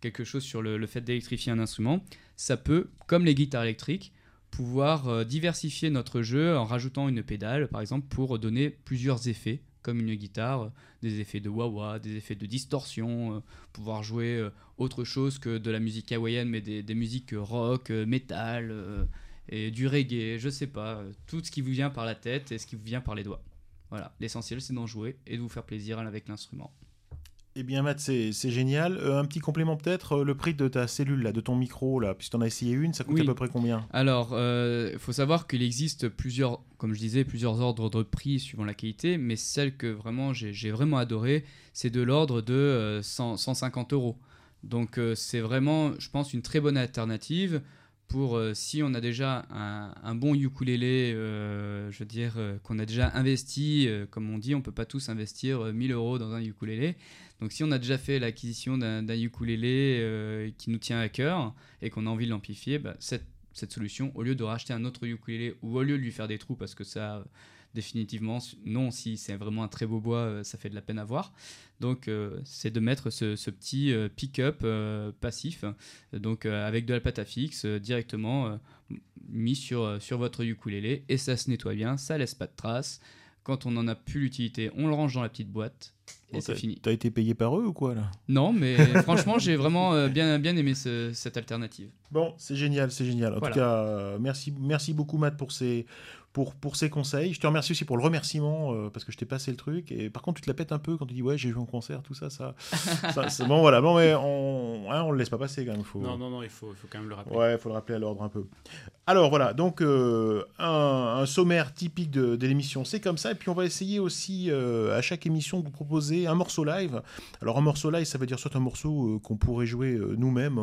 quelque 0.00 0.24
chose 0.24 0.42
sur 0.42 0.62
le, 0.62 0.86
fait 0.86 1.00
d'électrifier 1.00 1.52
un 1.52 1.58
instrument, 1.58 2.04
ça 2.36 2.56
peut, 2.56 2.90
comme 3.06 3.24
les 3.24 3.34
guitares 3.34 3.64
électriques, 3.64 4.12
pouvoir 4.50 5.08
euh, 5.08 5.24
diversifier 5.24 5.90
notre 5.90 6.22
jeu 6.22 6.56
en 6.56 6.64
rajoutant 6.64 7.08
une 7.08 7.22
pédale, 7.22 7.68
par 7.68 7.80
exemple, 7.80 8.06
pour 8.08 8.38
donner 8.38 8.70
plusieurs 8.70 9.28
effets, 9.28 9.62
comme 9.82 10.00
une 10.00 10.14
guitare, 10.14 10.70
des 11.02 11.20
effets 11.20 11.40
de 11.40 11.48
wah-wah, 11.48 11.98
des 11.98 12.16
effets 12.16 12.34
de 12.34 12.46
distorsion, 12.46 13.36
euh, 13.36 13.40
pouvoir 13.72 14.02
jouer 14.02 14.36
euh, 14.36 14.50
autre 14.76 15.04
chose 15.04 15.38
que 15.38 15.58
de 15.58 15.70
la 15.70 15.80
musique 15.80 16.12
hawaïenne, 16.12 16.48
mais 16.48 16.60
des, 16.60 16.82
des 16.82 16.94
musiques 16.94 17.34
rock, 17.34 17.90
euh, 17.90 19.04
et 19.50 19.70
du 19.70 19.86
reggae, 19.86 20.36
je 20.38 20.50
sais 20.50 20.66
pas, 20.66 21.02
tout 21.26 21.42
ce 21.42 21.50
qui 21.50 21.62
vous 21.62 21.70
vient 21.70 21.88
par 21.88 22.04
la 22.04 22.14
tête 22.14 22.52
et 22.52 22.58
ce 22.58 22.66
qui 22.66 22.76
vous 22.76 22.84
vient 22.84 23.00
par 23.00 23.14
les 23.14 23.22
doigts. 23.22 23.42
Voilà, 23.88 24.14
l'essentiel 24.20 24.60
c'est 24.60 24.74
d'en 24.74 24.86
jouer 24.86 25.16
et 25.26 25.38
de 25.38 25.40
vous 25.40 25.48
faire 25.48 25.64
plaisir 25.64 25.98
avec 25.98 26.28
l'instrument. 26.28 26.70
Eh 27.60 27.64
bien, 27.64 27.82
Matt, 27.82 27.98
c'est 27.98 28.32
génial. 28.32 28.98
Euh, 28.98 29.18
un 29.18 29.24
petit 29.24 29.40
complément 29.40 29.76
peut-être, 29.76 30.18
euh, 30.18 30.24
le 30.24 30.36
prix 30.36 30.54
de 30.54 30.68
ta 30.68 30.86
cellule, 30.86 31.22
là, 31.24 31.32
de 31.32 31.40
ton 31.40 31.56
micro, 31.56 31.98
là, 31.98 32.14
puisque 32.14 32.30
tu 32.30 32.36
en 32.36 32.40
as 32.40 32.46
essayé 32.46 32.70
une, 32.72 32.94
ça 32.94 33.02
coûte 33.02 33.14
Oui. 33.16 33.22
à 33.22 33.24
peu 33.24 33.34
près 33.34 33.48
combien? 33.48 33.84
Alors, 33.92 34.28
il 34.32 34.96
faut 35.00 35.10
savoir 35.10 35.48
qu'il 35.48 35.64
existe 35.64 36.08
plusieurs, 36.08 36.60
comme 36.76 36.94
je 36.94 37.00
disais, 37.00 37.24
plusieurs 37.24 37.60
ordres 37.60 37.90
de 37.90 38.04
prix 38.04 38.38
suivant 38.38 38.64
la 38.64 38.74
qualité, 38.74 39.18
mais 39.18 39.34
celle 39.34 39.76
que 39.76 39.88
vraiment 39.88 40.32
j'ai 40.32 40.70
vraiment 40.70 40.98
adoré, 40.98 41.44
c'est 41.72 41.90
de 41.90 42.00
l'ordre 42.00 42.42
de 42.42 42.54
euh, 42.54 43.02
100 43.02 43.36
150 43.38 43.92
euros. 43.92 44.16
Donc 44.62 44.96
euh, 44.98 45.16
c'est 45.16 45.40
vraiment, 45.40 45.98
je 45.98 46.10
pense, 46.10 46.32
une 46.34 46.42
très 46.42 46.60
bonne 46.60 46.76
alternative 46.76 47.60
pour 48.06 48.36
euh, 48.38 48.54
si 48.54 48.82
on 48.82 48.94
a 48.94 49.00
déjà 49.00 49.44
un, 49.50 49.92
un 50.02 50.14
bon 50.14 50.34
ukulélé, 50.34 51.12
euh, 51.14 51.90
je 51.90 51.98
veux 51.98 52.06
dire, 52.06 52.34
euh, 52.38 52.56
qu'on 52.62 52.78
a 52.78 52.86
déjà 52.86 53.10
investi, 53.14 53.86
euh, 53.86 54.06
comme 54.10 54.30
on 54.30 54.38
dit, 54.38 54.54
on 54.54 54.62
peut 54.62 54.72
pas 54.72 54.86
tous 54.86 55.10
investir 55.10 55.60
euh, 55.60 55.72
1000 55.72 55.92
euros 55.92 56.18
dans 56.18 56.32
un 56.32 56.40
ukulélé. 56.42 56.96
Donc 57.40 57.52
si 57.52 57.62
on 57.62 57.70
a 57.70 57.78
déjà 57.78 57.98
fait 57.98 58.18
l'acquisition 58.18 58.78
d'un 58.78 59.06
ukulélé 59.08 59.98
euh, 60.00 60.50
qui 60.58 60.70
nous 60.70 60.78
tient 60.78 60.98
à 60.98 61.08
cœur 61.08 61.54
et 61.82 61.90
qu'on 61.90 62.06
a 62.06 62.10
envie 62.10 62.26
de 62.26 62.30
l'amplifier, 62.30 62.78
bah, 62.78 62.96
cette, 62.98 63.24
solution, 63.70 64.12
au 64.14 64.22
lieu 64.22 64.34
de 64.34 64.44
racheter 64.44 64.72
un 64.72 64.84
autre 64.84 65.04
ukulélé 65.04 65.56
ou 65.62 65.78
au 65.78 65.82
lieu 65.82 65.98
de 65.98 66.02
lui 66.02 66.12
faire 66.12 66.28
des 66.28 66.38
trous, 66.38 66.56
parce 66.56 66.74
que 66.74 66.84
ça, 66.84 67.24
définitivement, 67.74 68.38
non, 68.64 68.90
si 68.90 69.16
c'est 69.16 69.36
vraiment 69.36 69.62
un 69.62 69.68
très 69.68 69.86
beau 69.86 70.00
bois, 70.00 70.18
euh, 70.18 70.44
ça 70.44 70.58
fait 70.58 70.68
de 70.68 70.74
la 70.74 70.82
peine 70.82 70.98
à 70.98 71.04
voir. 71.04 71.32
Donc 71.80 72.08
euh, 72.08 72.40
c'est 72.44 72.70
de 72.70 72.80
mettre 72.80 73.10
ce, 73.10 73.50
petit 73.50 73.94
pick-up 74.16 74.64
passif, 75.20 75.64
donc 76.12 76.44
avec 76.44 76.86
de 76.86 76.94
la 76.94 77.00
pâte 77.00 77.20
à 77.20 77.24
fixe, 77.24 77.66
directement 77.66 78.58
mis 79.28 79.54
sur, 79.54 80.00
sur 80.00 80.18
votre 80.18 80.42
ukulélé, 80.42 81.04
et 81.08 81.18
ça 81.18 81.36
se 81.36 81.50
nettoie 81.50 81.74
bien, 81.74 81.96
ça 81.96 82.18
laisse 82.18 82.34
pas 82.34 82.46
de 82.46 82.56
traces. 82.56 83.00
Quand 83.48 83.64
on 83.64 83.70
n'en 83.70 83.88
a 83.88 83.94
plus 83.94 84.20
l'utilité, 84.20 84.70
on 84.76 84.86
le 84.88 84.92
range 84.92 85.14
dans 85.14 85.22
la 85.22 85.30
petite 85.30 85.50
boîte, 85.50 85.94
et 86.30 86.36
Oh, 86.36 86.40
c'est 86.42 86.54
fini. 86.54 86.78
T'as 86.82 86.92
été 86.92 87.10
payé 87.10 87.32
par 87.32 87.58
eux 87.58 87.64
ou 87.64 87.72
quoi, 87.72 87.94
là? 87.94 88.10
Non, 88.28 88.52
mais 88.52 88.76
franchement, 89.04 89.38
j'ai 89.38 89.56
vraiment 89.56 89.94
euh, 89.94 90.08
bien, 90.08 90.38
bien 90.38 90.54
aimé 90.54 90.74
ce- 90.74 91.12
cette 91.14 91.38
alternative. 91.38 91.88
Bon, 92.10 92.34
c'est 92.36 92.56
génial, 92.56 92.90
c'est 92.92 93.06
génial. 93.06 93.32
En 93.34 93.38
Voilà. 93.38 93.54
tout 93.54 93.58
cas, 93.60 93.74
euh, 93.74 94.18
merci, 94.20 94.52
merci 94.60 94.92
beaucoup 94.92 95.16
Matt 95.16 95.38
pour 95.38 95.50
ces, 95.50 95.86
pour, 96.38 96.54
pour 96.54 96.76
ces 96.76 96.88
conseils. 96.88 97.34
Je 97.34 97.40
te 97.40 97.48
remercie 97.48 97.72
aussi 97.72 97.84
pour 97.84 97.96
le 97.96 98.04
remerciement 98.04 98.72
euh, 98.72 98.90
parce 98.90 99.04
que 99.04 99.10
je 99.10 99.16
t'ai 99.16 99.24
passé 99.24 99.50
le 99.50 99.56
truc. 99.56 99.90
Et 99.90 100.08
par 100.08 100.22
contre, 100.22 100.36
tu 100.36 100.42
te 100.42 100.48
la 100.48 100.54
pètes 100.54 100.70
un 100.70 100.78
peu 100.78 100.96
quand 100.96 101.04
tu 101.04 101.14
dis 101.14 101.20
ouais, 101.20 101.36
j'ai 101.36 101.50
joué 101.50 101.60
en 101.60 101.66
concert, 101.66 102.00
tout 102.00 102.14
ça, 102.14 102.30
ça. 102.30 102.54
ça 103.12 103.28
c'est 103.28 103.44
bon, 103.44 103.60
voilà. 103.60 103.80
Bon, 103.80 103.96
mais 103.96 104.14
on, 104.14 104.86
hein, 104.88 105.02
on 105.02 105.10
le 105.10 105.18
laisse 105.18 105.30
pas 105.30 105.36
passer 105.36 105.66
quand 105.66 105.72
même. 105.72 105.82
Faut... 105.82 105.98
Non, 105.98 106.16
non, 106.16 106.30
non, 106.30 106.44
il 106.44 106.48
faut, 106.48 106.72
faut 106.80 106.86
quand 106.88 107.00
même 107.00 107.08
le 107.08 107.16
rappeler. 107.16 107.36
Ouais, 107.36 107.54
il 107.54 107.58
faut 107.58 107.70
le 107.70 107.74
rappeler 107.74 107.96
à 107.96 107.98
l'ordre 107.98 108.22
un 108.22 108.28
peu. 108.28 108.44
Alors 109.08 109.30
voilà, 109.30 109.52
donc 109.54 109.80
euh, 109.80 110.44
un, 110.60 111.16
un 111.22 111.26
sommaire 111.26 111.72
typique 111.74 112.10
de, 112.10 112.36
de 112.36 112.46
l'émission, 112.46 112.84
c'est 112.84 113.00
comme 113.00 113.18
ça. 113.18 113.32
Et 113.32 113.34
puis 113.34 113.48
on 113.48 113.54
va 113.54 113.64
essayer 113.64 113.98
aussi 113.98 114.48
euh, 114.50 114.96
à 114.96 115.00
chaque 115.00 115.26
émission 115.26 115.58
de 115.58 115.64
vous 115.64 115.70
proposer 115.72 116.28
un 116.28 116.34
morceau 116.34 116.62
live. 116.62 117.02
Alors 117.42 117.58
un 117.58 117.62
morceau 117.62 117.90
live, 117.90 118.04
ça 118.04 118.18
veut 118.18 118.26
dire 118.26 118.38
soit 118.38 118.54
un 118.54 118.60
morceau 118.60 119.18
qu'on 119.24 119.36
pourrait 119.36 119.66
jouer 119.66 119.98
nous-mêmes 120.16 120.60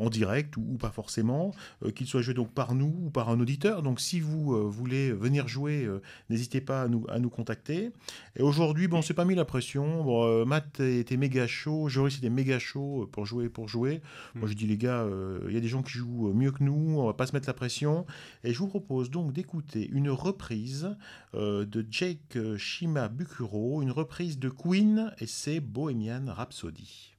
en 0.00 0.10
direct 0.10 0.56
ou, 0.56 0.64
ou 0.72 0.76
pas 0.76 0.90
forcément, 0.90 1.52
qu'il 1.94 2.08
soit 2.08 2.22
joué 2.22 2.34
donc 2.34 2.50
par 2.52 2.74
nous 2.74 2.92
ou 3.04 3.10
par 3.10 3.28
un 3.28 3.38
auditeur. 3.38 3.82
Donc 3.82 4.00
si 4.00 4.18
vous 4.18 4.68
voulez 4.70 5.03
voulez 5.12 5.28
venir 5.28 5.48
jouer, 5.48 5.84
euh, 5.84 6.00
n'hésitez 6.30 6.60
pas 6.60 6.82
à 6.82 6.88
nous, 6.88 7.04
à 7.08 7.18
nous 7.18 7.30
contacter. 7.30 7.90
Et 8.36 8.42
aujourd'hui, 8.42 8.88
bon, 8.88 9.02
c'est 9.02 9.14
pas 9.14 9.24
mis 9.24 9.34
la 9.34 9.44
pression. 9.44 10.04
Bon, 10.04 10.24
euh, 10.24 10.44
Matt 10.44 10.80
était 10.80 11.16
méga 11.16 11.46
chaud, 11.46 11.88
Joris 11.88 12.18
était 12.18 12.30
méga 12.30 12.58
chaud 12.58 13.08
pour 13.12 13.26
jouer, 13.26 13.48
pour 13.48 13.68
jouer. 13.68 14.02
Moi, 14.34 14.48
je 14.48 14.54
dis 14.54 14.66
les 14.66 14.76
gars, 14.76 15.02
euh, 15.02 15.40
il 15.48 15.54
y 15.54 15.56
a 15.56 15.60
des 15.60 15.68
gens 15.68 15.82
qui 15.82 15.92
jouent 15.92 16.32
mieux 16.32 16.50
que 16.50 16.62
nous, 16.62 16.96
on 16.98 17.06
va 17.06 17.14
pas 17.14 17.26
se 17.26 17.32
mettre 17.32 17.48
la 17.48 17.54
pression. 17.54 18.06
Et 18.42 18.52
je 18.52 18.58
vous 18.58 18.68
propose 18.68 19.10
donc 19.10 19.32
d'écouter 19.32 19.88
une 19.92 20.10
reprise 20.10 20.96
euh, 21.34 21.64
de 21.64 21.86
Jake 21.88 22.38
Shima 22.56 23.08
Bukuro, 23.08 23.82
une 23.82 23.90
reprise 23.90 24.38
de 24.38 24.48
Queen 24.48 25.12
et 25.18 25.26
c'est 25.26 25.60
Bohemian 25.60 26.26
Rhapsody. 26.28 27.13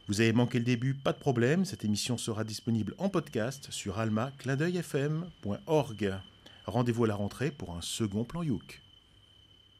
Vous 0.08 0.22
avez 0.22 0.32
manqué 0.34 0.58
le 0.60 0.66
début, 0.66 0.94
pas 0.94 1.12
de 1.12 1.18
problème, 1.18 1.66
cette 1.66 1.84
émission 1.84 2.18
sera 2.18 2.44
disponible 2.44 2.94
en 2.98 3.10
podcast 3.10 3.68
sur 3.72 4.00
alma-fm.org. 4.00 5.34
Rendez-vous 6.66 7.04
à 7.04 7.08
la 7.08 7.16
rentrée 7.16 7.52
pour 7.52 7.76
un 7.76 7.82
second 7.82 8.24
plan 8.24 8.44
Youk. 8.44 8.82